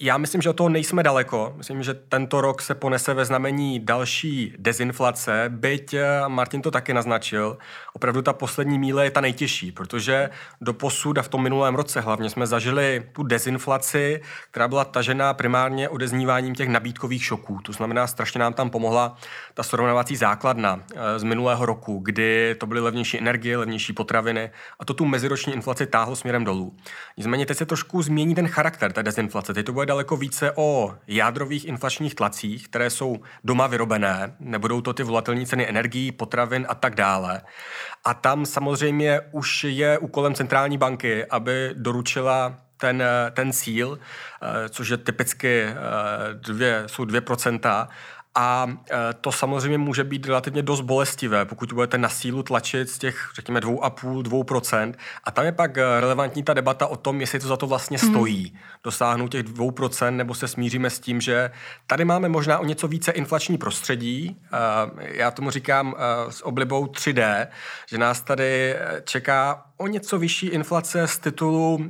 já 0.00 0.18
myslím, 0.18 0.42
že 0.42 0.50
od 0.50 0.56
toho 0.56 0.68
nejsme 0.68 1.02
daleko. 1.02 1.52
Myslím, 1.56 1.82
že 1.82 1.94
tento 1.94 2.40
rok 2.40 2.62
se 2.62 2.74
ponese 2.74 3.14
ve 3.14 3.24
znamení 3.24 3.80
další 3.80 4.54
dezinflace, 4.58 5.44
byť 5.48 5.94
eh, 5.94 6.06
Martin 6.28 6.62
to 6.62 6.70
taky 6.70 6.94
naznačil. 6.94 7.58
Opravdu 7.92 8.22
ta 8.22 8.32
poslední 8.32 8.78
míle 8.78 9.04
je 9.04 9.10
ta 9.10 9.20
nejtěžší, 9.20 9.72
protože 9.72 10.30
do 10.60 10.72
posud 10.72 11.18
a 11.18 11.22
v 11.22 11.28
tom 11.28 11.42
minulém 11.42 11.74
roce 11.74 12.00
hlavně 12.00 12.30
jsme 12.30 12.46
zažili 12.46 13.06
tu 13.12 13.22
dezinflaci, 13.22 14.20
která 14.50 14.68
byla 14.68 14.84
tažená 14.84 15.34
primárně 15.34 15.88
odezníváním 15.88 16.54
těch 16.54 16.68
nabídkových 16.68 17.24
šoků. 17.24 17.58
To 17.62 17.72
znamená, 17.72 18.06
strašně 18.06 18.40
nám 18.40 18.52
tam 18.52 18.70
pomohla 18.70 19.16
ta 19.54 19.62
srovnávací 19.62 20.16
základna 20.16 20.80
eh, 20.94 21.18
z 21.18 21.22
minulého 21.22 21.66
roku, 21.66 21.98
kdy 21.98 22.56
to 22.58 22.66
byly 22.66 22.80
levnější 22.80 23.18
energie, 23.18 23.56
levnější 23.56 23.92
potraviny 23.92 24.50
a 24.78 24.84
to 24.84 24.94
tu 24.94 25.04
meziroční 25.04 25.52
inflaci 25.52 25.86
táhlo 25.86 26.16
směrem 26.16 26.44
dolů. 26.44 26.76
Nicméně 27.16 27.46
teď 27.46 27.56
se 27.56 27.66
trošku 27.66 28.02
změní 28.02 28.34
ten 28.34 28.48
charakter 28.48 28.92
té 28.92 29.02
dezinflace. 29.10 29.54
Teď 29.54 29.66
to 29.66 29.72
bude 29.72 29.86
daleko 29.86 30.16
více 30.16 30.52
o 30.56 30.94
jádrových 31.06 31.64
inflačních 31.64 32.14
tlacích, 32.14 32.68
které 32.68 32.90
jsou 32.90 33.16
doma 33.44 33.66
vyrobené, 33.66 34.34
nebudou 34.40 34.80
to 34.80 34.92
ty 34.92 35.02
volatilní 35.02 35.46
ceny 35.46 35.68
energií, 35.68 36.12
potravin 36.12 36.66
a 36.68 36.74
tak 36.74 36.94
dále. 36.94 37.42
A 38.04 38.14
tam 38.14 38.46
samozřejmě 38.46 39.20
už 39.32 39.64
je 39.64 39.98
úkolem 39.98 40.34
centrální 40.34 40.78
banky, 40.78 41.26
aby 41.26 41.70
doručila 41.74 42.56
ten, 42.76 43.02
ten 43.32 43.52
cíl, 43.52 43.98
eh, 43.98 44.68
což 44.68 44.88
je 44.88 44.96
typicky 44.96 45.62
eh, 45.62 45.74
dvě, 46.32 46.82
jsou 46.86 47.04
2%, 47.04 47.88
a 48.40 48.66
e, 48.90 49.14
to 49.20 49.32
samozřejmě 49.32 49.78
může 49.78 50.04
být 50.04 50.26
relativně 50.26 50.62
dost 50.62 50.80
bolestivé, 50.80 51.44
pokud 51.44 51.72
budete 51.72 51.98
na 51.98 52.08
sílu 52.08 52.42
tlačit 52.42 52.90
z 52.90 52.98
těch, 52.98 53.30
řekněme, 53.34 53.60
2,5-2%. 53.60 54.94
A 55.24 55.30
tam 55.30 55.44
je 55.44 55.52
pak 55.52 55.78
e, 55.78 56.00
relevantní 56.00 56.42
ta 56.42 56.54
debata 56.54 56.86
o 56.86 56.96
tom, 56.96 57.20
jestli 57.20 57.40
to 57.40 57.48
za 57.48 57.56
to 57.56 57.66
vlastně 57.66 57.98
mhm. 58.02 58.10
stojí. 58.10 58.52
Mm. 58.54 58.58
Dosáhnout 58.84 59.28
těch 59.28 59.44
2%, 59.44 60.16
nebo 60.16 60.34
se 60.34 60.48
smíříme 60.48 60.90
s 60.90 61.00
tím, 61.00 61.20
že 61.20 61.50
tady 61.86 62.04
máme 62.04 62.28
možná 62.28 62.58
o 62.58 62.64
něco 62.64 62.88
více 62.88 63.12
inflační 63.12 63.58
prostředí. 63.58 64.36
E, 64.52 65.16
já 65.18 65.30
tomu 65.30 65.50
říkám 65.50 65.94
s 66.28 66.46
oblibou 66.46 66.86
3D, 66.86 67.46
že 67.86 67.98
nás 67.98 68.20
tady 68.20 68.76
čeká 69.04 69.69
o 69.80 69.86
něco 69.86 70.18
vyšší 70.18 70.46
inflace 70.46 71.06
z 71.06 71.18
titulu 71.18 71.74
uh, 71.74 71.84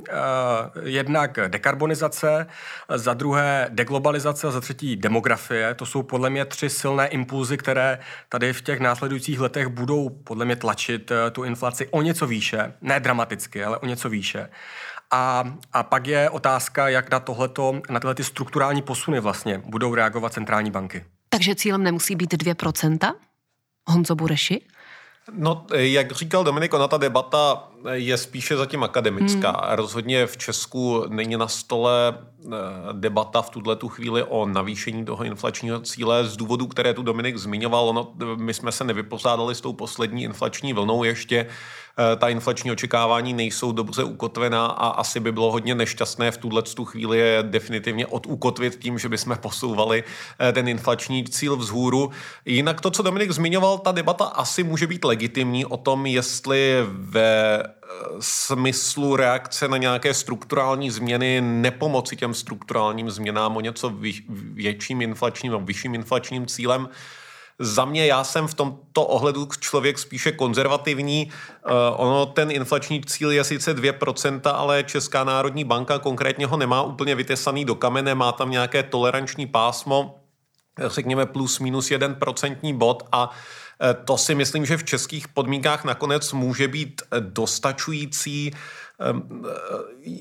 jednak 0.83 1.39
dekarbonizace, 1.47 2.47
za 2.95 3.13
druhé 3.13 3.67
deglobalizace 3.69 4.47
a 4.47 4.51
za 4.51 4.61
třetí 4.61 4.95
demografie. 4.95 5.73
To 5.75 5.85
jsou 5.85 6.03
podle 6.03 6.29
mě 6.29 6.45
tři 6.45 6.69
silné 6.69 7.07
impulzy, 7.07 7.57
které 7.57 7.99
tady 8.29 8.53
v 8.53 8.61
těch 8.61 8.79
následujících 8.79 9.39
letech 9.39 9.67
budou 9.67 10.09
podle 10.09 10.45
mě 10.45 10.55
tlačit 10.55 11.11
uh, 11.11 11.17
tu 11.31 11.43
inflaci 11.43 11.87
o 11.87 12.01
něco 12.01 12.27
výše. 12.27 12.73
Ne 12.81 12.99
dramaticky, 12.99 13.63
ale 13.63 13.77
o 13.77 13.85
něco 13.85 14.09
výše. 14.09 14.49
A, 15.11 15.53
a 15.73 15.83
pak 15.83 16.07
je 16.07 16.29
otázka, 16.29 16.89
jak 16.89 17.11
na 17.11 17.19
tohleto, 17.19 17.81
na 17.89 17.99
tyhle 17.99 18.15
ty 18.15 18.23
strukturální 18.23 18.81
posuny 18.81 19.19
vlastně 19.19 19.61
budou 19.65 19.95
reagovat 19.95 20.33
centrální 20.33 20.71
banky. 20.71 21.05
Takže 21.29 21.55
cílem 21.55 21.83
nemusí 21.83 22.15
být 22.15 22.33
2%? 22.33 23.13
Honzo 23.87 24.15
Bureši? 24.15 24.61
No, 25.31 25.65
jak 25.71 26.11
říkal 26.11 26.43
Dominik, 26.43 26.73
ona 26.73 26.87
ta 26.87 26.97
debata 26.97 27.70
je 27.91 28.17
spíše 28.17 28.57
zatím 28.57 28.83
akademická. 28.83 29.51
Hmm. 29.51 29.75
Rozhodně 29.75 30.27
v 30.27 30.37
Česku 30.37 31.05
není 31.07 31.37
na 31.37 31.47
stole 31.47 32.15
eh, 32.17 32.49
debata 32.91 33.41
v 33.41 33.49
tuhle 33.49 33.75
tu 33.75 33.89
chvíli 33.89 34.23
o 34.23 34.45
navýšení 34.45 35.05
toho 35.05 35.23
inflačního 35.23 35.79
cíle 35.79 36.25
z 36.25 36.37
důvodu, 36.37 36.67
které 36.67 36.93
tu 36.93 37.03
Dominik 37.03 37.37
zmiňoval. 37.37 37.89
Ono, 37.89 38.13
my 38.35 38.53
jsme 38.53 38.71
se 38.71 38.83
nevypořádali 38.83 39.55
s 39.55 39.61
tou 39.61 39.73
poslední 39.73 40.23
inflační 40.23 40.73
vlnou 40.73 41.03
ještě. 41.03 41.47
Eh, 41.99 42.15
ta 42.15 42.29
inflační 42.29 42.71
očekávání 42.71 43.33
nejsou 43.33 43.71
dobře 43.71 44.03
ukotvená 44.03 44.65
a 44.65 44.87
asi 44.87 45.19
by 45.19 45.31
bylo 45.31 45.51
hodně 45.51 45.75
nešťastné 45.75 46.31
v 46.31 46.37
tuhle 46.37 46.61
tu 46.61 46.85
chvíli 46.85 47.17
je 47.17 47.43
definitivně 47.43 48.07
odukotvit 48.07 48.75
tím, 48.75 48.99
že 48.99 49.09
bychom 49.09 49.37
posouvali 49.37 50.03
eh, 50.39 50.51
ten 50.51 50.67
inflační 50.67 51.23
cíl 51.23 51.55
vzhůru. 51.55 52.11
Jinak 52.45 52.81
to, 52.81 52.91
co 52.91 53.03
Dominik 53.03 53.31
zmiňoval, 53.31 53.77
ta 53.77 53.91
debata 53.91 54.25
asi 54.25 54.63
může 54.63 54.87
být 54.87 55.03
legitimní 55.03 55.65
o 55.65 55.77
tom, 55.77 56.05
jestli 56.05 56.85
ve 56.89 57.63
smyslu 58.19 59.15
reakce 59.15 59.67
na 59.67 59.77
nějaké 59.77 60.13
strukturální 60.13 60.91
změny 60.91 61.41
nepomoci 61.41 62.15
těm 62.15 62.33
strukturálním 62.33 63.11
změnám 63.11 63.57
o 63.57 63.61
něco 63.61 63.93
větším 64.29 65.01
inflačním 65.01 65.51
nebo 65.51 65.65
vyšším 65.65 65.95
inflačním 65.95 66.45
cílem. 66.45 66.89
Za 67.59 67.85
mě 67.85 68.05
já 68.05 68.23
jsem 68.23 68.47
v 68.47 68.53
tomto 68.53 69.05
ohledu 69.05 69.47
člověk 69.59 69.99
spíše 69.99 70.31
konzervativní. 70.31 71.31
Uh, 71.65 71.71
ono, 71.95 72.25
ten 72.25 72.51
inflační 72.51 73.01
cíl 73.01 73.31
je 73.31 73.43
sice 73.43 73.75
2%, 73.75 74.41
ale 74.45 74.83
Česká 74.83 75.23
národní 75.23 75.63
banka 75.63 75.99
konkrétně 75.99 76.45
ho 76.45 76.57
nemá 76.57 76.81
úplně 76.81 77.15
vytesaný 77.15 77.65
do 77.65 77.75
kamene, 77.75 78.15
má 78.15 78.31
tam 78.31 78.51
nějaké 78.51 78.83
toleranční 78.83 79.47
pásmo, 79.47 80.20
řekněme 80.79 81.25
plus 81.25 81.59
minus 81.59 81.91
jeden 81.91 82.15
procentní 82.15 82.77
bod 82.77 83.03
a 83.11 83.31
Eh, 83.81 83.93
to 83.93 84.17
si 84.17 84.35
myslím, 84.35 84.65
že 84.65 84.77
v 84.77 84.83
českých 84.83 85.27
podmínkách 85.27 85.83
nakonec 85.83 86.33
může 86.33 86.67
být 86.67 87.01
eh, 87.01 87.19
dostačující 87.19 88.51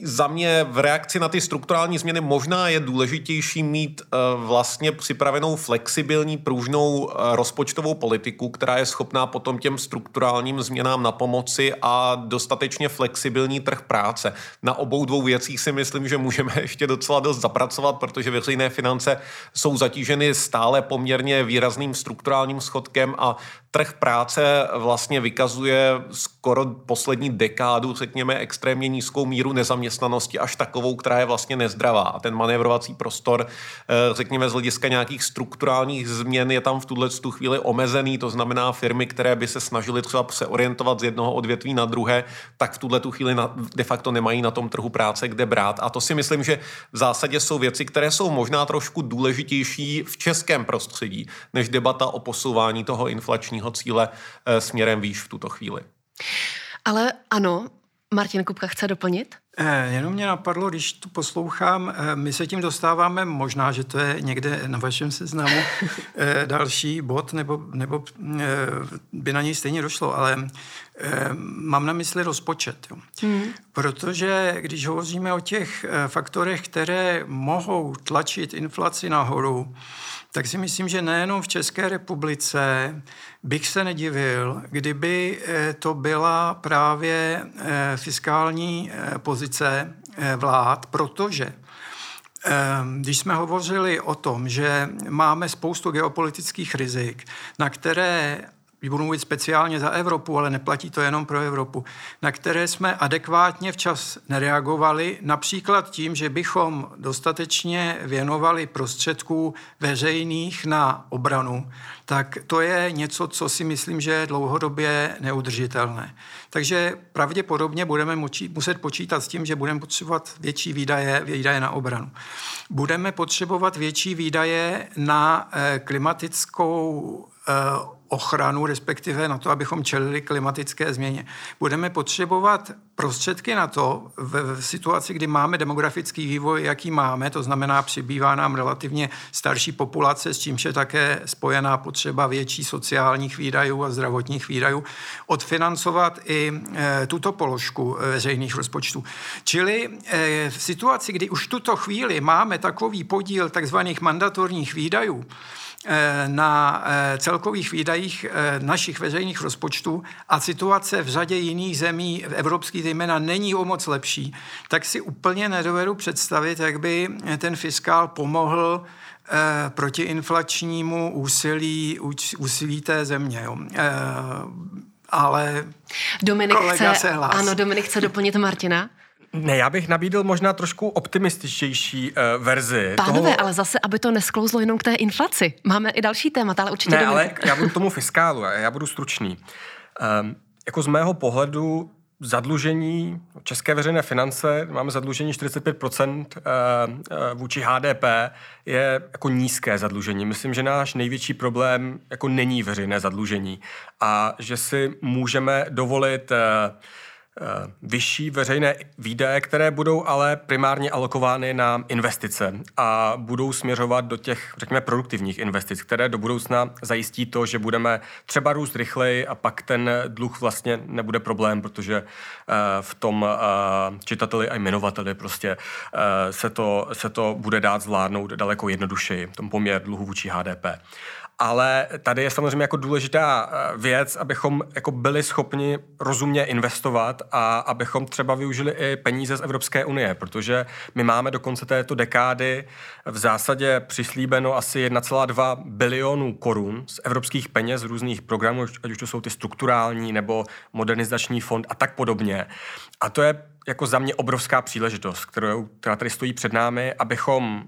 za 0.03 0.27
mě 0.27 0.66
v 0.71 0.79
reakci 0.79 1.21
na 1.21 1.29
ty 1.29 1.40
strukturální 1.40 1.99
změny 1.99 2.21
možná 2.21 2.69
je 2.69 2.81
důležitější 2.81 3.62
mít 3.62 4.03
eh, 4.05 4.16
vlastně 4.37 4.93
připravenou 4.93 5.57
flexibilní, 5.57 6.38
pružnou 6.38 7.11
eh, 7.11 7.37
rozpočtovou 7.37 7.95
politiku, 7.95 8.49
která 8.49 8.79
je 8.79 8.87
schopná 8.87 9.27
potom 9.27 9.59
těm 9.59 9.79
strukturálním 9.79 10.62
změnám 10.62 11.03
na 11.03 11.12
pomoci 11.12 11.73
a 11.83 12.14
dostatečně 12.14 12.88
flexibilní 12.88 13.61
trh 13.61 13.83
práce. 13.83 14.33
Na 14.62 14.79
obou 14.79 15.05
dvou 15.05 15.23
věcích 15.23 15.61
si 15.61 15.73
myslím, 15.73 16.09
že 16.09 16.19
můžeme 16.19 16.53
ještě 16.61 16.87
docela 16.87 17.21
dost 17.21 17.40
zapracovat, 17.40 17.93
protože 17.93 18.31
veřejné 18.31 18.69
finance 18.69 19.21
jsou 19.55 19.77
zatíženy 19.77 20.35
stále 20.35 20.83
poměrně 20.83 21.45
výrazným 21.45 21.95
strukturálním 21.95 22.61
schodkem 22.61 23.14
a 23.19 23.37
trh 23.70 23.92
práce 23.92 24.68
vlastně 24.74 25.20
vykazuje 25.20 26.02
skoro 26.11 26.66
poslední 26.66 27.30
dekádu, 27.30 27.94
řekněme, 27.94 28.38
extrémně 28.38 28.88
nízkou 28.88 29.26
míru 29.26 29.52
nezaměstnanosti, 29.52 30.38
až 30.38 30.56
takovou, 30.56 30.96
která 30.96 31.18
je 31.18 31.24
vlastně 31.24 31.56
nezdravá. 31.56 32.02
A 32.02 32.20
ten 32.20 32.35
manévrovací 32.35 32.94
prostor, 32.94 33.46
eh, 33.46 34.14
řekněme, 34.14 34.48
z 34.48 34.52
hlediska 34.52 34.88
nějakých 34.88 35.22
strukturálních 35.22 36.09
změn 36.09 36.50
je 36.50 36.61
tam 36.61 36.80
v 36.80 36.87
tuhle 36.87 37.09
tu 37.09 37.30
chvíli 37.30 37.59
omezený. 37.59 38.18
To 38.18 38.30
znamená, 38.30 38.72
firmy, 38.72 39.06
které 39.06 39.37
by 39.37 39.46
se 39.46 39.61
snažily 39.61 40.02
třeba 40.02 40.26
se 40.30 40.46
orientovat 40.46 41.00
z 41.00 41.04
jednoho 41.04 41.33
odvětví 41.33 41.74
na 41.74 41.85
druhé, 41.85 42.24
tak 42.56 42.72
v 42.72 42.78
tuhle 42.78 43.00
tu 43.00 43.11
chvíli 43.11 43.37
de 43.76 43.85
facto 43.85 44.12
nemají 44.12 44.42
na 44.42 44.50
tom 44.50 44.68
trhu 44.68 44.88
práce 44.88 45.28
kde 45.28 45.46
brát. 45.46 45.80
A 45.83 45.90
to 45.90 46.00
si 46.00 46.14
myslím, 46.14 46.42
že 46.42 46.59
v 46.92 46.96
zásadě 46.96 47.40
jsou 47.40 47.59
věci, 47.59 47.85
které 47.85 48.11
jsou 48.11 48.30
možná 48.30 48.66
trošku 48.66 49.02
důležitější 49.02 50.02
v 50.02 50.16
českém 50.16 50.64
prostředí, 50.64 51.26
než 51.52 51.68
debata 51.68 52.06
o 52.06 52.18
posouvání 52.18 52.85
toho 52.85 53.09
inflačního 53.09 53.60
cíle 53.70 54.09
eh, 54.46 54.61
směrem 54.61 55.01
výš 55.01 55.20
v 55.20 55.29
tuto 55.29 55.49
chvíli. 55.49 55.83
Ale 56.85 57.12
ano, 57.31 57.66
Martin 58.14 58.44
Kupka 58.44 58.66
chce 58.66 58.88
doplnit? 58.88 59.35
Eh, 59.59 59.88
jenom 59.92 60.12
mě 60.12 60.27
napadlo, 60.27 60.70
když 60.70 60.92
tu 60.92 61.09
poslouchám, 61.09 61.94
eh, 61.96 62.16
my 62.16 62.33
se 62.33 62.46
tím 62.46 62.61
dostáváme, 62.61 63.25
možná, 63.25 63.73
že 63.73 63.85
to 63.85 63.99
je 63.99 64.16
někde 64.20 64.62
na 64.66 64.79
vašem 64.79 65.11
seznamu 65.11 65.57
další 66.46 67.01
bod, 67.03 67.33
nebo, 67.33 67.62
nebo 67.73 68.05
by 69.12 69.33
na 69.33 69.42
něj 69.42 69.55
stejně 69.55 69.83
došlo, 69.83 70.16
ale 70.16 70.49
mám 71.42 71.87
na 71.87 71.92
mysli 71.92 72.23
rozpočet. 72.23 72.87
Jo. 72.90 72.96
Hmm. 73.23 73.42
Protože 73.73 74.57
když 74.61 74.87
hovoříme 74.87 75.33
o 75.33 75.40
těch 75.40 75.87
faktorech, 76.07 76.62
které 76.62 77.25
mohou 77.27 77.94
tlačit 77.94 78.55
inflaci 78.55 79.11
nahoru, 79.11 79.75
tak 80.33 80.47
si 80.47 80.59
myslím, 80.59 80.88
že 80.88 81.03
nejenom 81.03 81.43
v 81.43 81.49
České 81.49 81.88
republice 81.88 82.95
bych 83.43 83.69
se 83.69 83.85
nedivil, 83.85 84.62
kdyby 84.71 85.38
eh, 85.45 85.73
to 85.73 85.95
byla 85.95 86.55
právě 86.55 87.43
eh, 87.57 87.97
fiskální 87.97 88.90
eh, 88.93 89.19
pozice 89.19 89.97
vlád, 90.37 90.87
protože 90.87 91.53
když 93.01 93.19
jsme 93.19 93.35
hovořili 93.35 94.01
o 94.01 94.14
tom, 94.14 94.49
že 94.49 94.88
máme 95.09 95.49
spoustu 95.49 95.90
geopolitických 95.90 96.75
rizik, 96.75 97.25
na 97.59 97.71
které 97.71 98.40
budu 98.88 99.05
mluvit 99.05 99.19
speciálně 99.19 99.81
za 99.81 99.90
Evropu, 99.90 100.38
ale 100.38 100.51
neplatí 100.51 100.90
to 100.90 101.01
jenom 101.01 101.27
pro 101.27 101.40
Evropu, 101.40 101.85
na 102.23 102.33
které 102.33 102.69
jsme 102.69 102.95
adekvátně 102.95 103.73
včas 103.73 104.19
nereagovali, 104.29 105.19
například 105.23 105.90
tím, 105.90 106.14
že 106.14 106.29
bychom 106.29 106.90
dostatečně 106.97 107.99
věnovali 108.03 108.66
prostředků 108.66 109.55
veřejných 109.81 110.66
na 110.66 111.07
obranu, 111.09 111.71
tak 112.05 112.38
to 112.47 112.61
je 112.61 112.93
něco, 112.93 113.29
co 113.29 113.49
si 113.49 113.64
myslím, 113.64 114.01
že 114.01 114.11
je 114.12 114.27
dlouhodobě 114.27 115.16
neudržitelné. 115.21 116.14
Takže 116.51 116.95
pravděpodobně 117.12 117.85
budeme 117.85 118.16
muset 118.49 118.81
počítat 118.81 119.21
s 119.21 119.29
tím, 119.29 119.47
že 119.47 119.57
budeme 119.57 119.81
potřebovat 119.81 120.35
větší 120.40 120.73
výdaje, 120.73 121.23
výdaje 121.25 121.61
na 121.61 121.71
obranu. 121.71 122.11
Budeme 122.71 123.12
potřebovat 123.12 123.77
větší 123.77 124.14
výdaje 124.14 124.88
na 124.97 125.49
eh, 125.53 125.79
klimatickou 125.85 127.29
eh, 127.49 128.00
ochranu, 128.11 128.66
respektive 128.66 129.29
na 129.29 129.38
to, 129.38 129.51
abychom 129.51 129.85
čelili 129.85 130.20
klimatické 130.20 130.94
změně. 130.94 131.27
Budeme 131.61 131.90
potřebovat 131.90 132.70
prostředky 132.94 133.55
na 133.55 133.66
to 133.66 134.12
v, 134.16 134.57
v 134.57 134.66
situaci, 134.66 135.14
kdy 135.14 135.27
máme 135.27 135.59
demografický 135.59 136.27
vývoj, 136.27 136.62
jaký 136.64 136.90
máme, 136.90 137.31
to 137.31 137.42
znamená, 137.42 137.83
přibývá 137.83 138.35
nám 138.35 138.55
relativně 138.55 139.11
starší 139.33 139.73
populace, 139.73 140.35
s 140.35 140.38
čímž 140.38 140.64
je 140.64 140.73
také 140.73 141.23
spojená 141.25 141.77
potřeba 141.77 142.27
větší 142.27 142.64
sociálních 142.64 143.38
výdajů 143.38 143.85
a 143.85 143.90
zdravotních 143.90 144.49
výdajů, 144.49 144.85
odfinancovat 145.27 146.18
i 146.25 146.53
e, 146.75 147.07
tuto 147.07 147.33
položku 147.33 147.96
e, 147.99 148.11
veřejných 148.11 148.55
rozpočtů. 148.55 149.05
Čili 149.44 149.88
e, 150.07 150.51
v 150.51 150.62
situaci, 150.62 151.12
kdy 151.12 151.31
už 151.31 151.46
tuto 151.46 151.77
chvíli 151.77 152.20
máme 152.20 152.59
takový 152.59 153.05
podíl 153.05 153.51
takzvaných 153.51 154.01
mandatorních 154.01 154.75
výdajů, 154.75 155.25
na 156.27 156.83
eh, 156.87 157.19
celkových 157.19 157.73
výdajích 157.73 158.27
eh, 158.31 158.61
našich 158.61 159.01
veřejných 159.01 159.40
rozpočtů 159.40 160.03
a 160.29 160.40
situace 160.40 161.03
v 161.03 161.09
řadě 161.09 161.37
jiných 161.37 161.79
zemí, 161.79 162.25
v 162.29 162.33
evropských 162.33 162.83
zejména, 162.83 163.19
není 163.19 163.55
o 163.55 163.64
moc 163.64 163.87
lepší, 163.87 164.35
tak 164.69 164.85
si 164.85 165.01
úplně 165.01 165.49
nedovedu 165.49 165.95
představit, 165.95 166.59
jak 166.61 166.81
by 166.81 167.09
ten 167.38 167.57
fiskál 167.57 168.09
pomohl 168.09 168.85
protiinflačnímu 169.69 171.14
úsilí, 171.14 171.99
úsilí 172.38 172.81
té 172.81 173.05
země. 173.05 173.43
Jo. 173.45 173.57
Ale 175.09 175.64
Dominik 176.23 176.57
chce, 176.75 176.93
se 176.95 177.11
hlásí. 177.11 177.38
Ano, 177.38 177.55
Dominik 177.55 177.85
chce 177.85 178.01
doplnit 178.01 178.37
Martina. 178.37 178.90
Ne, 179.33 179.57
já 179.57 179.71
bych 179.71 179.88
nabídl 179.88 180.25
možná 180.25 180.53
trošku 180.53 180.88
optimističtější 180.88 182.12
uh, 182.12 182.45
verzi. 182.45 182.95
Pánové, 182.97 183.21
toho... 183.21 183.40
ale 183.40 183.53
zase, 183.53 183.79
aby 183.83 183.99
to 183.99 184.11
nesklouzlo 184.11 184.61
jenom 184.61 184.79
k 184.79 184.83
té 184.83 184.95
inflaci. 184.95 185.55
Máme 185.64 185.90
i 185.90 186.01
další 186.01 186.31
témata, 186.31 186.62
ale 186.62 186.71
určitě... 186.71 186.97
Ne, 186.97 187.07
ale 187.07 187.31
já 187.45 187.57
budu 187.57 187.69
tomu 187.69 187.90
fiskálu, 187.90 188.43
já 188.43 188.71
budu 188.71 188.87
stručný. 188.87 189.38
Um, 190.23 190.37
jako 190.66 190.83
z 190.83 190.87
mého 190.87 191.14
pohledu 191.14 191.90
zadlužení, 192.21 193.21
české 193.43 193.75
veřejné 193.75 194.03
finance, 194.03 194.69
máme 194.71 194.90
zadlužení 194.90 195.33
45% 195.33 196.27
eh, 196.37 196.40
eh, 197.11 197.35
vůči 197.35 197.61
HDP, 197.61 198.05
je 198.66 199.03
jako 199.12 199.29
nízké 199.29 199.79
zadlužení. 199.79 200.27
Myslím, 200.27 200.55
že 200.55 200.62
náš 200.62 200.95
největší 200.95 201.35
problém 201.35 202.01
jako 202.11 202.29
není 202.29 202.62
veřejné 202.62 203.01
zadlužení 203.01 203.61
a 204.01 204.35
že 204.38 204.57
si 204.57 204.95
můžeme 205.03 205.66
dovolit 205.69 206.33
vyšší 207.83 208.31
veřejné 208.31 208.75
výdaje, 208.99 209.40
které 209.40 209.71
budou 209.71 210.07
ale 210.07 210.37
primárně 210.37 210.90
alokovány 210.90 211.55
na 211.55 211.85
investice 211.88 212.55
a 212.77 213.12
budou 213.16 213.53
směřovat 213.53 214.05
do 214.05 214.16
těch, 214.16 214.55
řekněme, 214.59 214.81
produktivních 214.81 215.38
investic, 215.38 215.83
které 215.83 216.09
do 216.09 216.19
budoucna 216.19 216.71
zajistí 216.83 217.27
to, 217.27 217.47
že 217.47 217.59
budeme 217.59 218.01
třeba 218.27 218.53
růst 218.53 218.77
rychleji 218.77 219.27
a 219.27 219.35
pak 219.35 219.62
ten 219.62 219.90
dluh 220.09 220.40
vlastně 220.40 220.81
nebude 220.87 221.19
problém, 221.21 221.62
protože 221.62 221.97
eh, 221.97 222.55
v 222.81 222.95
tom 222.95 223.27
eh, 223.29 223.99
čitateli 224.05 224.49
a 224.49 224.55
jmenovateli 224.55 225.14
prostě 225.14 225.57
se 226.31 226.51
to, 226.51 226.88
se 226.93 227.09
to 227.09 227.37
bude 227.38 227.61
dát 227.61 227.83
zvládnout 227.83 228.31
daleko 228.31 228.69
jednodušeji, 228.69 229.27
tom 229.27 229.51
poměr 229.51 229.83
dluhu 229.83 230.07
vůči 230.07 230.29
HDP 230.29 230.66
ale 231.40 231.87
tady 232.03 232.22
je 232.22 232.31
samozřejmě 232.31 232.62
jako 232.62 232.76
důležitá 232.76 233.50
eh, 233.53 233.76
věc, 233.76 234.16
abychom 234.16 234.62
jako 234.74 234.90
byli 234.90 235.22
schopni 235.22 235.79
rozumně 236.00 236.44
investovat 236.44 237.22
a 237.33 237.59
abychom 237.59 238.07
třeba 238.07 238.35
využili 238.35 238.72
i 238.72 238.96
peníze 238.96 239.37
z 239.37 239.40
Evropské 239.40 239.85
unie, 239.85 240.14
protože 240.14 240.66
my 240.94 241.05
máme 241.05 241.31
do 241.31 241.40
konce 241.40 241.66
této 241.66 241.94
dekády 241.94 242.64
v 243.05 243.18
zásadě 243.18 243.81
přislíbeno 243.81 244.57
asi 244.57 244.88
1,2 244.88 245.62
bilionů 245.64 246.35
korun 246.35 246.85
z 246.87 247.00
evropských 247.05 247.48
peněz 247.48 247.81
z 247.81 247.85
různých 247.85 248.22
programů, 248.22 248.66
ať 248.83 248.90
už 248.90 248.98
to 248.98 249.07
jsou 249.07 249.20
ty 249.20 249.31
strukturální 249.31 250.12
nebo 250.12 250.44
modernizační 250.72 251.40
fond 251.40 251.66
a 251.68 251.74
tak 251.74 251.94
podobně. 251.94 252.46
A 253.00 253.11
to 253.11 253.22
je 253.22 253.42
jako 253.68 253.87
za 253.87 253.98
mě 253.98 254.14
obrovská 254.14 254.62
příležitost, 254.62 255.24
kterou, 255.24 255.68
která 255.81 255.96
tady 255.96 256.11
stojí 256.11 256.33
před 256.33 256.53
námi, 256.53 256.94
abychom 256.94 257.64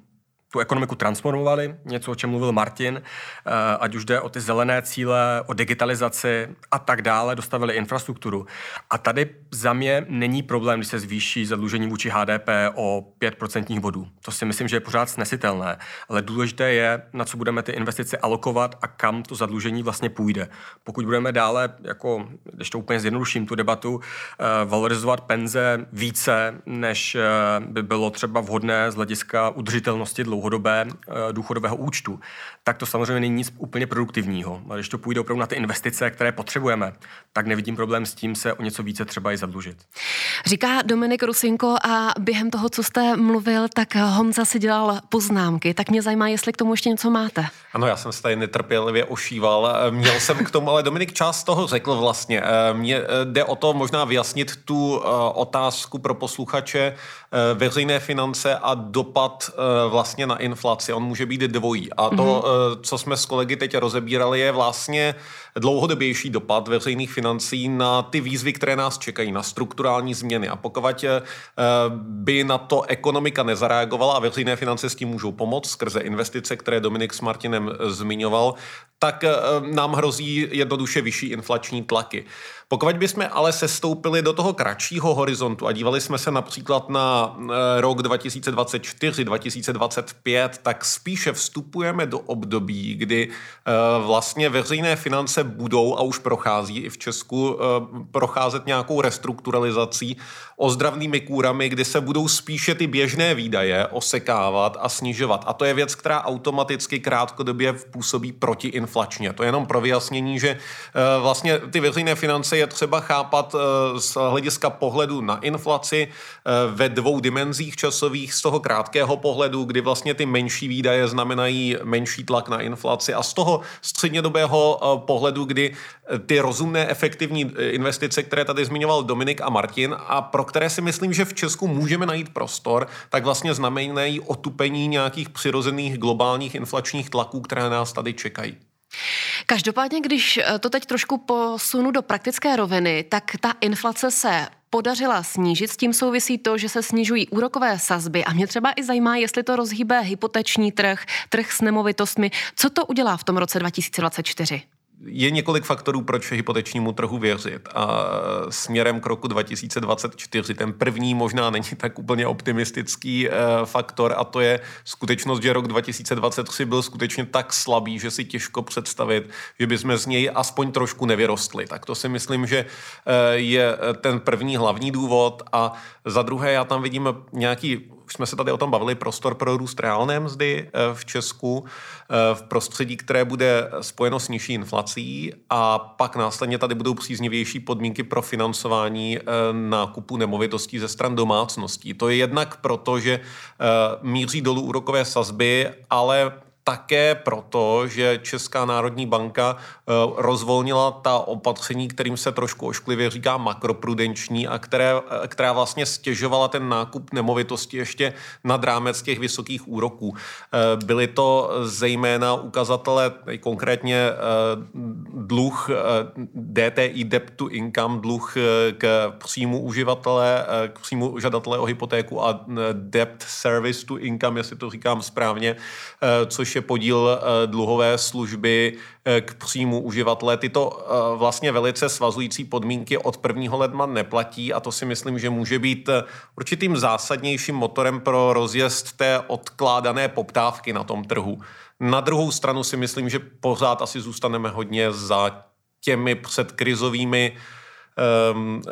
tu 0.52 0.60
ekonomiku 0.60 0.94
transformovali, 0.94 1.74
něco, 1.84 2.12
o 2.12 2.14
čem 2.14 2.30
mluvil 2.30 2.52
Martin, 2.52 3.02
eh, 3.02 3.50
ať 3.80 3.94
už 3.94 4.04
jde 4.04 4.20
o 4.20 4.28
ty 4.28 4.40
zelené 4.40 4.82
cíle, 4.82 5.42
o 5.46 5.54
digitalizaci 5.54 6.48
a 6.70 6.78
tak 6.78 7.02
dále, 7.02 7.36
dostavili 7.36 7.74
infrastrukturu. 7.74 8.46
A 8.90 8.98
tady 8.98 9.30
za 9.50 9.72
mě 9.72 10.06
není 10.08 10.42
problém, 10.42 10.78
když 10.78 10.88
se 10.88 10.98
zvýší 10.98 11.46
zadlužení 11.46 11.86
vůči 11.88 12.10
HDP 12.10 12.48
o 12.74 13.04
5% 13.18 13.80
bodů. 13.80 14.08
To 14.24 14.30
si 14.30 14.44
myslím, 14.44 14.68
že 14.68 14.76
je 14.76 14.80
pořád 14.80 15.10
snesitelné, 15.10 15.78
ale 16.08 16.22
důležité 16.22 16.72
je, 16.72 17.02
na 17.12 17.24
co 17.24 17.36
budeme 17.36 17.62
ty 17.62 17.72
investice 17.72 18.16
alokovat 18.16 18.78
a 18.82 18.86
kam 18.86 19.22
to 19.22 19.34
zadlužení 19.34 19.82
vlastně 19.82 20.10
půjde. 20.10 20.48
Pokud 20.84 21.04
budeme 21.04 21.32
dále, 21.32 21.74
jako, 21.82 22.28
když 22.52 22.70
to 22.70 22.78
úplně 22.78 23.00
zjednoduším 23.00 23.46
tu 23.46 23.54
debatu, 23.54 24.00
eh, 24.00 24.44
valorizovat 24.64 25.20
penze 25.20 25.86
více, 25.92 26.54
než 26.66 27.14
eh, 27.14 27.20
by 27.60 27.82
bylo 27.82 28.10
třeba 28.10 28.40
vhodné 28.40 28.90
z 28.90 28.94
hlediska 28.94 29.48
udržitelnosti 29.50 30.24
dlouho 30.24 30.41
dlouhodobé 30.42 30.86
eh, 30.88 31.32
důchodového 31.32 31.76
účtu, 31.76 32.20
tak 32.64 32.76
to 32.76 32.86
samozřejmě 32.86 33.20
není 33.20 33.36
nic 33.36 33.52
úplně 33.58 33.86
produktivního. 33.86 34.62
A 34.70 34.74
když 34.74 34.88
to 34.88 34.98
půjde 34.98 35.20
opravdu 35.20 35.40
na 35.40 35.46
ty 35.46 35.54
investice, 35.54 36.10
které 36.10 36.32
potřebujeme, 36.32 36.92
tak 37.32 37.46
nevidím 37.46 37.76
problém 37.76 38.06
s 38.06 38.14
tím 38.14 38.34
se 38.34 38.52
o 38.52 38.62
něco 38.62 38.82
více 38.82 39.04
třeba 39.04 39.32
i 39.32 39.36
zadlužit. 39.36 39.76
Říká 40.46 40.82
Dominik 40.82 41.22
Rusinko 41.22 41.76
a 41.84 42.12
během 42.18 42.50
toho, 42.50 42.68
co 42.68 42.82
jste 42.82 43.16
mluvil, 43.16 43.68
tak 43.74 43.94
Honza 43.94 44.44
si 44.44 44.58
dělal 44.58 44.98
poznámky. 45.08 45.74
Tak 45.74 45.90
mě 45.90 46.02
zajímá, 46.02 46.28
jestli 46.28 46.52
k 46.52 46.56
tomu 46.56 46.72
ještě 46.72 46.88
něco 46.88 47.10
máte. 47.10 47.46
Ano, 47.72 47.86
já 47.86 47.96
jsem 47.96 48.12
se 48.12 48.22
tady 48.22 48.36
netrpělivě 48.36 49.04
ošíval. 49.04 49.76
Měl 49.90 50.20
jsem 50.20 50.44
k 50.44 50.50
tomu, 50.50 50.70
ale 50.70 50.82
Dominik 50.82 51.12
část 51.12 51.44
toho 51.44 51.66
řekl 51.66 51.94
vlastně. 51.94 52.40
Eh, 52.40 52.74
mně 52.74 52.96
eh, 52.96 53.24
jde 53.24 53.44
o 53.44 53.56
to 53.56 53.74
možná 53.74 54.04
vyjasnit 54.04 54.56
tu 54.64 54.96
otázku 55.34 55.98
pro 55.98 56.14
posluchače 56.14 56.94
veřejné 57.54 58.00
finance 58.00 58.56
a 58.56 58.74
dopad 58.74 59.50
vlastně 59.88 60.26
na 60.26 60.31
inflaci. 60.36 60.92
On 60.92 61.02
může 61.02 61.26
být 61.26 61.40
dvojí. 61.40 61.92
A 61.92 62.10
to, 62.10 62.16
mm-hmm. 62.16 62.80
co 62.82 62.98
jsme 62.98 63.16
s 63.16 63.26
kolegy 63.26 63.56
teď 63.56 63.76
rozebírali, 63.76 64.40
je 64.40 64.52
vlastně 64.52 65.14
dlouhodobější 65.58 66.30
dopad 66.30 66.68
veřejných 66.68 67.12
financí 67.12 67.68
na 67.68 68.02
ty 68.02 68.20
výzvy, 68.20 68.52
které 68.52 68.76
nás 68.76 68.98
čekají, 68.98 69.32
na 69.32 69.42
strukturální 69.42 70.14
změny. 70.14 70.48
A 70.48 70.56
pokud 70.56 71.04
eh, 71.04 71.22
by 71.98 72.44
na 72.44 72.58
to 72.58 72.82
ekonomika 72.82 73.42
nezareagovala 73.42 74.14
a 74.14 74.18
veřejné 74.18 74.56
finance 74.56 74.90
s 74.90 74.94
tím 74.94 75.08
můžou 75.08 75.32
pomoct 75.32 75.70
skrze 75.70 76.00
investice, 76.00 76.56
které 76.56 76.80
Dominik 76.80 77.14
s 77.14 77.20
Martinem 77.20 77.70
zmiňoval, 77.86 78.54
tak 78.98 79.24
nám 79.72 79.92
hrozí 79.92 80.48
jednoduše 80.50 81.00
vyšší 81.00 81.26
inflační 81.26 81.82
tlaky. 81.82 82.24
Pokud 82.72 82.96
bychom 82.96 83.28
ale 83.30 83.52
sestoupili 83.52 84.22
do 84.22 84.32
toho 84.32 84.52
kratšího 84.52 85.14
horizontu 85.14 85.66
a 85.66 85.72
dívali 85.72 86.00
jsme 86.00 86.18
se 86.18 86.30
například 86.30 86.88
na 86.88 87.36
eh, 87.40 87.80
rok 87.80 88.02
2024, 88.02 89.24
2025, 89.24 90.60
tak 90.62 90.84
spíše 90.84 91.32
vstupujeme 91.32 92.06
do 92.06 92.18
období, 92.18 92.94
kdy 92.94 93.28
eh, 93.28 93.72
vlastně 94.06 94.48
veřejné 94.48 94.96
finance 94.96 95.41
budou 95.44 95.98
a 95.98 96.02
už 96.02 96.18
prochází 96.18 96.78
i 96.78 96.90
v 96.90 96.98
Česku 96.98 97.56
eh, 97.56 97.64
procházet 98.10 98.66
nějakou 98.66 99.00
restrukturalizací 99.00 100.16
ozdravnými 100.56 101.20
kůrami, 101.20 101.68
kdy 101.68 101.84
se 101.84 102.00
budou 102.00 102.28
spíše 102.28 102.74
ty 102.74 102.86
běžné 102.86 103.34
výdaje 103.34 103.86
osekávat 103.86 104.76
a 104.80 104.88
snižovat. 104.88 105.44
A 105.46 105.52
to 105.52 105.64
je 105.64 105.74
věc, 105.74 105.94
která 105.94 106.24
automaticky 106.24 107.00
krátkodobě 107.00 107.72
působí 107.72 108.32
protiinflačně. 108.32 109.32
To 109.32 109.42
je 109.42 109.48
jenom 109.48 109.66
pro 109.66 109.80
vyjasnění, 109.80 110.38
že 110.38 110.58
vlastně 111.20 111.58
ty 111.58 111.80
veřejné 111.80 112.14
finance 112.14 112.56
je 112.56 112.66
třeba 112.66 113.00
chápat 113.00 113.54
eh, 113.54 114.00
z 114.00 114.14
hlediska 114.14 114.70
pohledu 114.70 115.20
na 115.20 115.36
inflaci 115.36 116.08
eh, 116.08 116.50
ve 116.70 116.88
dvou 116.88 117.20
dimenzích 117.20 117.76
časových, 117.76 118.34
z 118.34 118.42
toho 118.42 118.60
krátkého 118.60 119.16
pohledu, 119.16 119.64
kdy 119.64 119.80
vlastně 119.80 120.14
ty 120.14 120.26
menší 120.26 120.68
výdaje 120.68 121.08
znamenají 121.08 121.76
menší 121.82 122.24
tlak 122.24 122.48
na 122.48 122.60
inflaci 122.60 123.14
a 123.14 123.22
z 123.22 123.34
toho 123.34 123.60
střednědobého 123.82 124.80
eh, 124.82 125.06
pohledu, 125.32 125.44
kdy 125.44 125.74
ty 126.26 126.40
rozumné, 126.40 126.90
efektivní 126.90 127.52
investice, 127.70 128.22
které 128.22 128.44
tady 128.44 128.64
zmiňoval 128.64 129.04
Dominik 129.04 129.40
a 129.40 129.50
Martin 129.50 129.96
a 129.98 130.22
pro 130.22 130.44
které 130.44 130.70
si 130.70 130.80
myslím, 130.80 131.12
že 131.12 131.24
v 131.24 131.34
Česku 131.34 131.68
můžeme 131.68 132.06
najít 132.06 132.28
prostor, 132.28 132.88
tak 133.10 133.24
vlastně 133.24 133.54
znamenají 133.54 134.20
otupení 134.20 134.88
nějakých 134.88 135.30
přirozených 135.30 135.98
globálních 135.98 136.54
inflačních 136.54 137.10
tlaků, 137.10 137.40
které 137.40 137.70
nás 137.70 137.92
tady 137.92 138.12
čekají. 138.12 138.56
Každopádně, 139.46 140.00
když 140.00 140.38
eh, 140.38 140.58
to 140.58 140.70
teď 140.70 140.86
trošku 140.86 141.18
posunu 141.18 141.90
do 141.90 142.02
praktické 142.02 142.56
roviny, 142.56 143.04
tak 143.08 143.24
ta 143.40 143.54
inflace 143.60 144.10
se 144.10 144.48
podařila 144.70 145.22
snížit. 145.22 145.70
S 145.70 145.76
tím 145.76 145.92
souvisí 145.92 146.38
to, 146.38 146.58
že 146.58 146.68
se 146.68 146.82
snižují 146.82 147.28
úrokové 147.28 147.78
sazby 147.78 148.24
a 148.24 148.32
mě 148.32 148.46
třeba 148.46 148.72
i 148.76 148.84
zajímá, 148.84 149.16
jestli 149.16 149.42
to 149.42 149.56
rozhýbe 149.56 150.00
hypoteční 150.00 150.72
trh, 150.72 151.04
trh 151.28 151.52
s 151.52 151.60
nemovitostmi. 151.60 152.30
Co 152.56 152.70
to 152.70 152.86
udělá 152.86 153.16
v 153.16 153.24
tom 153.24 153.36
roce 153.36 153.58
2024? 153.58 154.62
Je 155.04 155.30
několik 155.30 155.64
faktorů, 155.64 156.02
proč 156.02 156.32
hypotečnímu 156.32 156.92
trhu 156.92 157.18
věřit. 157.18 157.68
A 157.74 158.04
směrem 158.48 159.00
k 159.00 159.06
roku 159.06 159.28
2024 159.28 160.54
ten 160.54 160.72
první 160.72 161.14
možná 161.14 161.50
není 161.50 161.64
tak 161.76 161.98
úplně 161.98 162.26
optimistický 162.26 163.28
eh, 163.28 163.32
faktor 163.64 164.14
a 164.16 164.24
to 164.24 164.40
je 164.40 164.60
skutečnost, 164.84 165.42
že 165.42 165.52
rok 165.52 165.68
2023 165.68 166.64
byl 166.64 166.82
skutečně 166.82 167.26
tak 167.26 167.52
slabý, 167.52 167.98
že 167.98 168.10
si 168.10 168.24
těžko 168.24 168.62
představit, 168.62 169.30
že 169.60 169.66
bychom 169.66 169.96
z 169.96 170.06
něj 170.06 170.30
aspoň 170.34 170.72
trošku 170.72 171.06
nevyrostli. 171.06 171.66
Tak 171.66 171.86
to 171.86 171.94
si 171.94 172.08
myslím, 172.08 172.46
že 172.46 172.58
eh, 172.58 173.34
je 173.34 173.76
ten 174.00 174.20
první 174.20 174.56
hlavní 174.56 174.90
důvod 174.90 175.42
a 175.52 175.72
za 176.04 176.22
druhé 176.22 176.52
já 176.52 176.64
tam 176.64 176.82
vidím 176.82 177.08
nějaký 177.32 177.92
už 178.12 178.16
jsme 178.16 178.26
se 178.26 178.36
tady 178.36 178.52
o 178.52 178.56
tom 178.56 178.70
bavili, 178.70 178.94
prostor 178.94 179.34
pro 179.34 179.56
růst 179.56 179.80
reálné 179.80 180.20
mzdy 180.20 180.68
eh, 180.68 180.94
v 180.94 181.04
Česku 181.04 181.64
eh, 181.64 182.34
v 182.34 182.42
prostředí, 182.42 182.96
které 182.96 183.24
bude 183.24 183.70
spojeno 183.80 184.20
s 184.20 184.28
nižší 184.28 184.52
inflací 184.52 185.32
a 185.50 185.78
pak 185.78 186.16
následně 186.16 186.58
tady 186.58 186.74
budou 186.74 186.94
příznivější 186.94 187.60
podmínky 187.60 188.02
pro 188.02 188.22
financování 188.22 189.18
eh, 189.18 189.22
nákupu 189.52 190.16
nemovitostí 190.16 190.78
ze 190.78 190.88
stran 190.88 191.16
domácností. 191.16 191.94
To 191.94 192.08
je 192.08 192.16
jednak 192.16 192.56
proto, 192.56 193.00
že 193.00 193.20
míří 194.02 194.40
dolů 194.40 194.62
úrokové 194.62 195.04
sazby, 195.04 195.70
ale 195.90 196.32
také 196.64 197.14
proto, 197.14 197.86
že 197.86 198.20
Česká 198.22 198.64
národní 198.64 199.06
banka 199.06 199.56
eh, 199.56 199.92
rozvolnila 200.16 200.90
ta 200.90 201.18
opatření, 201.18 201.88
kterým 201.88 202.16
se 202.16 202.32
trošku 202.32 202.66
ošklivě 202.66 203.10
říká 203.10 203.36
makroprudenční 203.36 204.48
a 204.48 204.58
které, 204.58 204.92
eh, 204.94 205.28
která 205.28 205.52
vlastně 205.52 205.86
stěžovala 205.86 206.48
ten 206.48 206.68
nákup 206.68 207.12
nemovitosti 207.12 207.76
ještě 207.76 208.12
nad 208.44 208.64
rámec 208.64 209.02
těch 209.02 209.18
vysokých 209.18 209.68
úroků. 209.68 210.14
Eh, 210.16 210.58
byly 210.84 211.06
to 211.06 211.50
zejména 211.62 212.34
ukazatele, 212.34 213.12
konkrétně 213.40 214.10
dluh 215.14 215.70
DTI, 216.34 217.04
debt 217.04 217.32
to 217.36 217.48
income, 217.48 218.00
dluh 218.00 218.34
k 218.78 219.12
příjmu 219.18 219.60
uživatele, 219.60 220.46
k 220.72 220.78
příjmu 220.78 221.18
žadatele 221.18 221.58
o 221.58 221.64
hypotéku 221.64 222.24
a 222.24 222.44
debt 222.72 223.24
service 223.28 223.86
to 223.86 223.98
income, 223.98 224.36
jestli 224.36 224.56
to 224.56 224.70
říkám 224.70 225.02
správně, 225.02 225.56
což 226.26 226.51
je 226.54 226.62
podíl 226.62 227.18
eh, 227.20 227.46
dluhové 227.46 227.98
služby 227.98 228.76
eh, 229.04 229.20
k 229.20 229.34
příjmu 229.34 229.80
uživatele. 229.80 230.36
Tyto 230.36 230.80
eh, 230.80 231.16
vlastně 231.16 231.52
velice 231.52 231.88
svazující 231.88 232.44
podmínky 232.44 232.98
od 232.98 233.26
1. 233.26 233.56
ledna 233.56 233.86
neplatí 233.86 234.52
a 234.52 234.60
to 234.60 234.72
si 234.72 234.84
myslím, 234.84 235.18
že 235.18 235.30
může 235.30 235.58
být 235.58 235.88
určitým 236.36 236.76
zásadnějším 236.76 237.54
motorem 237.54 238.00
pro 238.00 238.32
rozjezd 238.32 238.96
té 238.96 239.20
odkládané 239.26 240.08
poptávky 240.08 240.72
na 240.72 240.84
tom 240.84 241.04
trhu. 241.04 241.38
Na 241.80 242.00
druhou 242.00 242.30
stranu 242.30 242.64
si 242.64 242.76
myslím, 242.76 243.08
že 243.08 243.18
pořád 243.18 243.82
asi 243.82 244.00
zůstaneme 244.00 244.48
hodně 244.48 244.92
za 244.92 245.44
těmi 245.80 246.14
předkrizovými 246.14 247.36
um, 248.34 248.62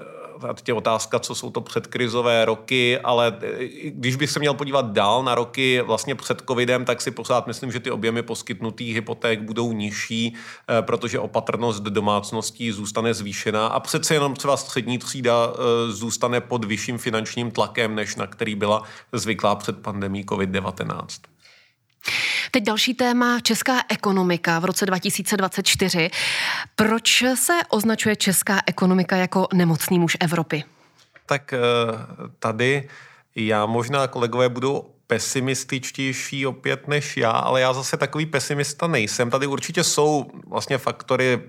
a 0.45 0.75
otázka, 0.75 1.19
co 1.19 1.35
jsou 1.35 1.51
to 1.51 1.61
předkrizové 1.61 2.45
roky, 2.45 2.99
ale 2.99 3.39
e, 3.43 3.91
když 3.91 4.17
bych 4.17 4.31
se 4.31 4.39
měl 4.39 4.55
podívat 4.55 4.93
dál 4.93 5.25
na 5.25 5.35
roky 5.35 5.81
vlastně 5.81 6.15
před 6.15 6.43
covidem, 6.49 6.85
tak 6.85 7.01
si 7.01 7.11
pořád 7.11 7.47
myslím, 7.47 7.73
že 7.73 7.81
ty 7.81 7.91
objemy 7.91 8.23
poskytnutých 8.23 8.95
hypoték 8.95 9.41
budou 9.41 9.73
nižší, 9.73 10.35
e, 10.79 10.83
protože 10.83 11.19
opatrnost 11.19 11.83
domácností 11.83 12.73
zůstane 12.73 13.15
zvýšená 13.15 13.67
a 13.67 13.81
přece 13.81 14.15
jenom 14.15 14.35
třeba 14.35 14.57
střední 14.57 14.99
třída 14.99 15.53
e, 15.53 15.93
zůstane 15.93 16.41
pod 16.41 16.65
vyšším 16.65 16.99
finančním 16.99 17.51
tlakem, 17.51 17.95
než 17.95 18.17
na 18.17 18.27
který 18.27 18.55
byla 18.55 18.83
zvyklá 19.13 19.55
před 19.55 19.79
pandemí 19.79 20.25
COVID-19. 20.25 21.07
Teď 22.51 22.65
další 22.65 22.95
téma, 22.95 23.41
česká 23.41 23.81
ekonomika 23.89 24.59
v 24.59 24.65
roce 24.65 24.87
2024. 24.87 26.11
Proč 26.75 27.25
se 27.35 27.53
označuje 27.69 28.17
česká 28.17 28.61
ekonomika 28.67 29.17
jako 29.17 29.49
nemocný 29.55 29.99
muž 29.99 30.17
Evropy? 30.21 30.65
Tak 31.27 31.53
eh, 31.53 31.59
tady 32.39 32.89
já 33.37 33.67
možná 33.67 34.07
kolegové 34.07 34.49
budou 34.49 34.95
pesimističtější 35.07 36.47
opět 36.47 36.89
než 36.89 37.17
já, 37.17 37.31
ale 37.31 37.61
já 37.61 37.73
zase 37.73 37.97
takový 37.97 38.27
pesimista 38.27 38.87
nejsem. 38.87 39.31
Tady 39.31 39.47
určitě 39.47 39.85
jsou 39.85 40.31
vlastně 40.47 40.79
faktory 40.79 41.41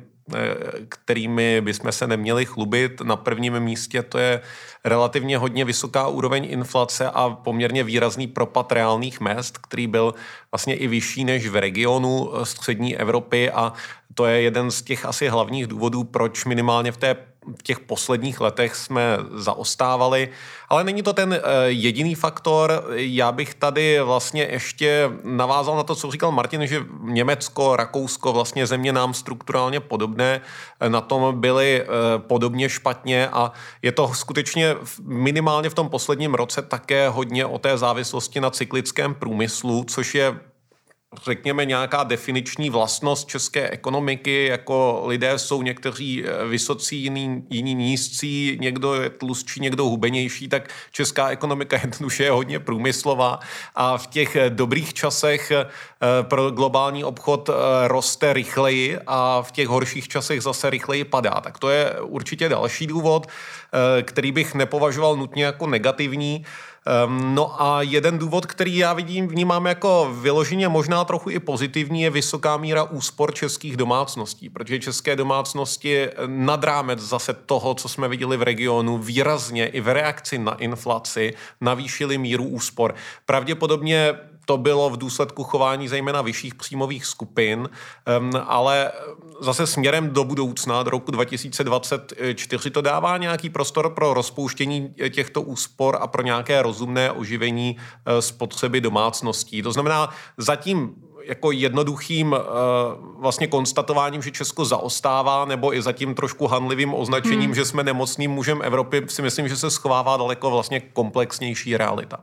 kterými 0.89 1.61
bychom 1.61 1.91
se 1.91 2.07
neměli 2.07 2.45
chlubit. 2.45 3.01
Na 3.01 3.15
prvním 3.15 3.59
místě 3.59 4.03
to 4.03 4.17
je 4.17 4.41
relativně 4.85 5.37
hodně 5.37 5.65
vysoká 5.65 6.07
úroveň 6.07 6.47
inflace 6.49 7.09
a 7.09 7.29
poměrně 7.29 7.83
výrazný 7.83 8.27
propad 8.27 8.71
reálných 8.71 9.19
mest, 9.19 9.57
který 9.57 9.87
byl 9.87 10.13
vlastně 10.51 10.75
i 10.75 10.87
vyšší 10.87 11.23
než 11.25 11.47
v 11.47 11.55
regionu 11.55 12.31
eh, 12.33 12.45
střední 12.45 12.97
Evropy 12.97 13.51
a 13.51 13.73
to 14.13 14.25
je 14.25 14.41
jeden 14.41 14.71
z 14.71 14.81
těch 14.81 15.05
asi 15.05 15.27
hlavních 15.27 15.67
důvodů, 15.67 16.03
proč 16.03 16.45
minimálně 16.45 16.91
v 16.91 16.97
té 16.97 17.15
těch 17.63 17.79
posledních 17.79 18.41
letech 18.41 18.75
jsme 18.75 19.17
zaostávali, 19.33 20.29
ale 20.69 20.83
není 20.83 21.03
to 21.03 21.13
ten 21.13 21.33
eh, 21.33 21.41
jediný 21.67 22.15
faktor. 22.15 22.83
Já 22.95 23.31
bych 23.31 23.53
tady 23.53 23.99
vlastně 24.01 24.47
ještě 24.51 25.09
navázal 25.23 25.75
na 25.75 25.83
to, 25.83 25.95
co 25.95 26.11
říkal 26.11 26.31
Martin, 26.31 26.67
že 26.67 26.85
Německo, 27.01 27.75
Rakousko, 27.75 28.33
vlastně 28.33 28.67
země 28.67 28.93
nám 28.93 29.13
strukturálně 29.13 29.79
podobné, 29.79 30.41
eh, 30.79 30.89
na 30.89 31.01
tom 31.01 31.41
byly 31.41 31.81
eh, 31.81 31.87
podobně 32.17 32.69
špatně 32.69 33.29
a 33.29 33.51
je 33.81 33.91
to 33.91 34.13
skutečně 34.13 34.75
minimálně 35.03 35.69
v 35.69 35.73
tom 35.73 35.89
posledním 35.89 36.33
roce 36.33 36.61
také 36.61 37.09
hodně 37.09 37.45
o 37.45 37.57
té 37.57 37.77
závislosti 37.77 38.41
na 38.41 38.49
cyklickém 38.49 39.13
průmyslu, 39.13 39.83
což 39.87 40.15
je 40.15 40.50
řekněme, 41.23 41.65
nějaká 41.65 42.03
definiční 42.03 42.69
vlastnost 42.69 43.27
české 43.27 43.69
ekonomiky, 43.69 44.45
jako 44.45 45.03
lidé 45.05 45.39
jsou 45.39 45.61
někteří 45.61 46.23
eh, 46.25 46.47
vysocí, 46.47 47.03
jiní, 47.03 47.43
jiní 47.49 47.73
nízcí, 47.73 48.57
někdo 48.61 48.95
je 48.95 49.09
tlustší, 49.09 49.59
někdo 49.59 49.85
hubenější, 49.85 50.47
tak 50.47 50.69
česká 50.91 51.29
ekonomika 51.29 51.77
jednoduše 51.81 52.23
je 52.23 52.31
hodně 52.31 52.59
průmyslová 52.59 53.39
a 53.75 53.97
v 53.97 54.07
těch 54.07 54.35
eh, 54.35 54.49
dobrých 54.49 54.93
časech 54.93 55.51
eh, 55.51 55.65
pro 56.21 56.51
globální 56.51 57.03
obchod 57.03 57.49
roste 57.87 58.33
rychleji 58.33 58.97
a 59.07 59.41
v 59.41 59.51
těch 59.51 59.67
horších 59.67 60.07
časech 60.07 60.41
zase 60.41 60.69
rychleji 60.69 61.03
padá. 61.03 61.41
Tak 61.41 61.59
to 61.59 61.69
je 61.69 62.01
určitě 62.01 62.49
další 62.49 62.87
důvod, 62.87 63.27
který 64.01 64.31
bych 64.31 64.55
nepovažoval 64.55 65.15
nutně 65.15 65.45
jako 65.45 65.67
negativní. 65.67 66.45
Um, 67.05 67.35
no 67.35 67.61
a 67.61 67.81
jeden 67.81 68.17
důvod, 68.17 68.45
který 68.45 68.77
já 68.77 68.93
vidím, 68.93 69.27
vnímám 69.27 69.65
jako 69.65 70.15
vyloženě 70.21 70.69
možná 70.69 71.05
trochu 71.05 71.29
i 71.29 71.39
pozitivní, 71.39 72.01
je 72.01 72.09
vysoká 72.09 72.57
míra 72.57 72.83
úspor 72.83 73.33
českých 73.33 73.77
domácností, 73.77 74.49
protože 74.49 74.79
české 74.79 75.15
domácnosti 75.15 76.07
nad 76.25 76.63
rámec 76.63 76.99
zase 76.99 77.33
toho, 77.33 77.73
co 77.73 77.89
jsme 77.89 78.07
viděli 78.07 78.37
v 78.37 78.41
regionu, 78.41 78.97
výrazně 78.97 79.67
i 79.67 79.81
v 79.81 79.93
reakci 79.93 80.37
na 80.37 80.53
inflaci 80.53 81.33
navýšily 81.61 82.17
míru 82.17 82.43
úspor. 82.43 82.95
Pravděpodobně 83.25 84.15
to 84.51 84.57
bylo 84.57 84.89
v 84.89 84.97
důsledku 84.97 85.43
chování 85.43 85.87
zejména 85.87 86.21
vyšších 86.21 86.55
příjmových 86.55 87.05
skupin, 87.05 87.69
ale 88.45 88.91
zase 89.41 89.67
směrem 89.67 90.09
do 90.09 90.23
budoucna, 90.23 90.83
do 90.83 90.89
roku 90.89 91.11
2024, 91.11 92.69
to 92.69 92.81
dává 92.81 93.17
nějaký 93.17 93.49
prostor 93.49 93.89
pro 93.89 94.13
rozpouštění 94.13 94.93
těchto 95.09 95.41
úspor 95.41 95.97
a 96.01 96.07
pro 96.07 96.21
nějaké 96.21 96.61
rozumné 96.61 97.11
oživení 97.11 97.77
eh, 97.77 98.21
spotřeby 98.21 98.81
domácností. 98.81 99.61
To 99.61 99.71
znamená, 99.71 100.09
zatím 100.37 100.95
jako 101.23 101.51
jednoduchým 101.51 102.31
uh, 102.31 102.37
vlastně 103.21 103.47
konstatováním, 103.47 104.21
že 104.21 104.31
Česko 104.31 104.65
zaostává, 104.65 105.45
nebo 105.45 105.75
i 105.75 105.81
zatím 105.81 106.15
trošku 106.15 106.47
hanlivým 106.47 106.93
označením, 106.93 107.45
hmm. 107.45 107.55
že 107.55 107.65
jsme 107.65 107.83
nemocným 107.83 108.31
mužem 108.31 108.61
Evropy, 108.63 109.03
si 109.07 109.21
myslím, 109.21 109.47
že 109.47 109.57
se 109.57 109.71
schovává 109.71 110.17
daleko 110.17 110.51
vlastně 110.51 110.79
komplexnější 110.79 111.77
realita. 111.77 112.19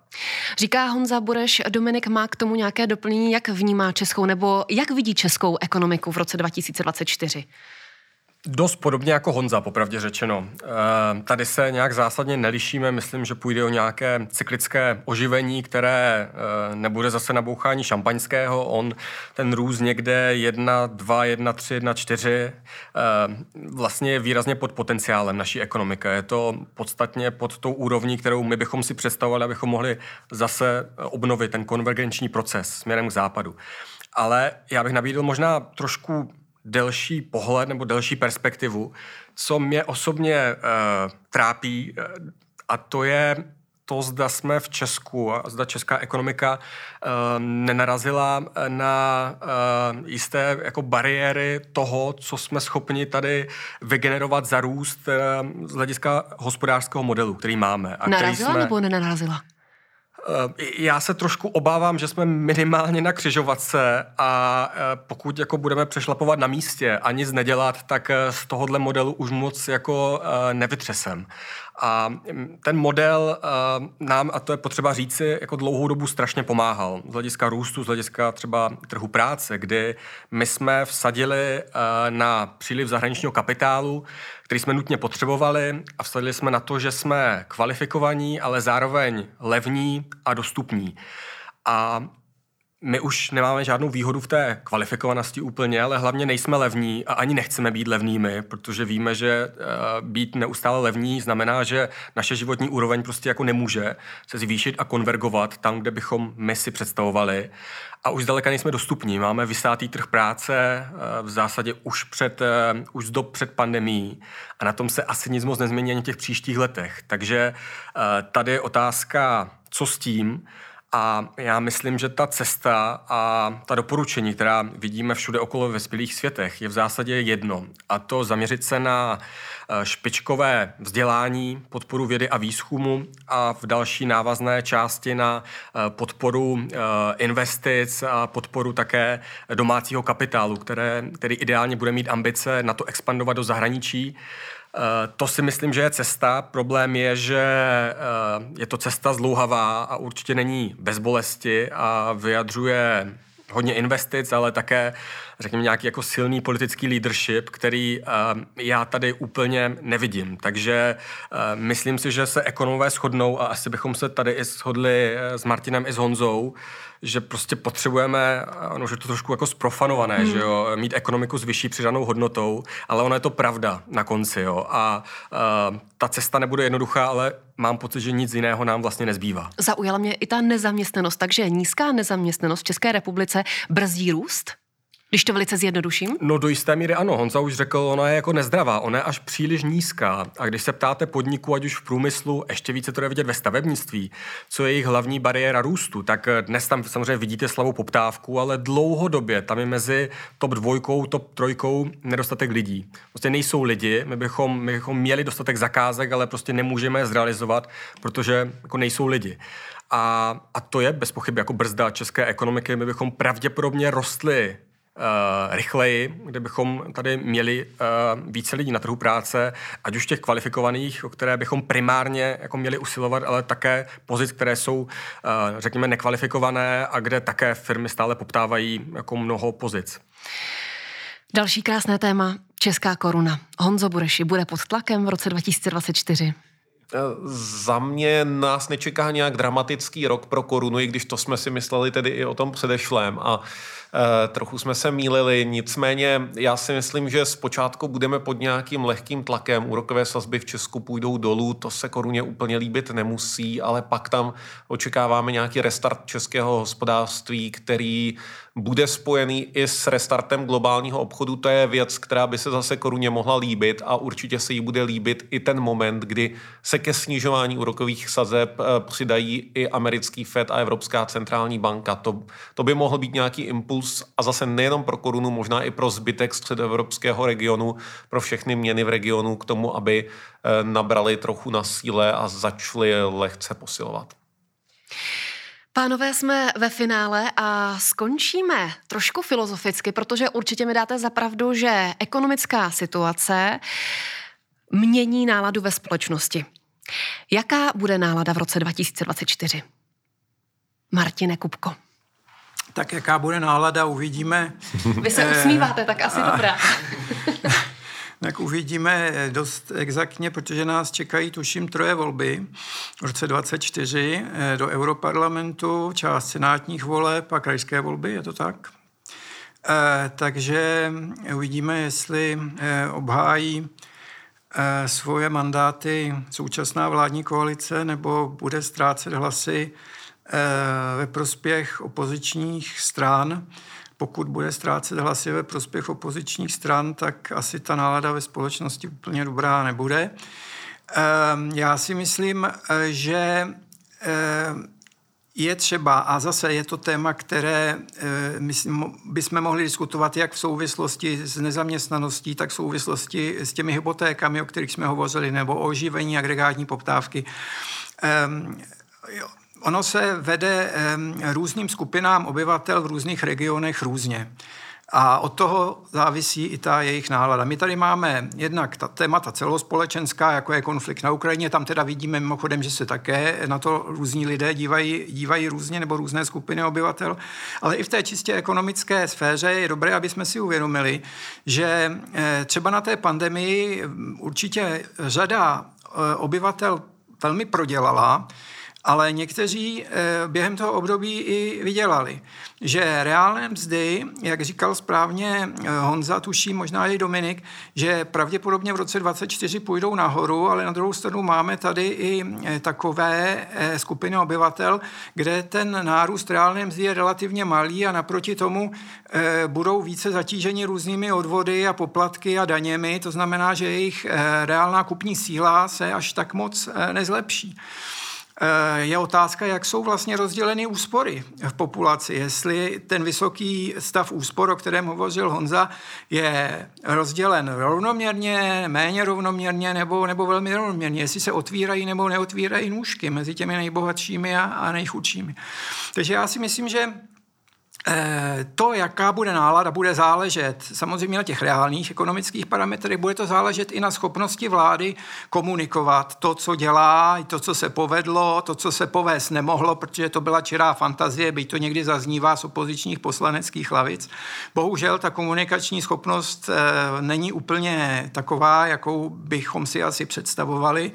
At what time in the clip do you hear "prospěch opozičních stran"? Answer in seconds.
331.07-333.47, 335.43-336.95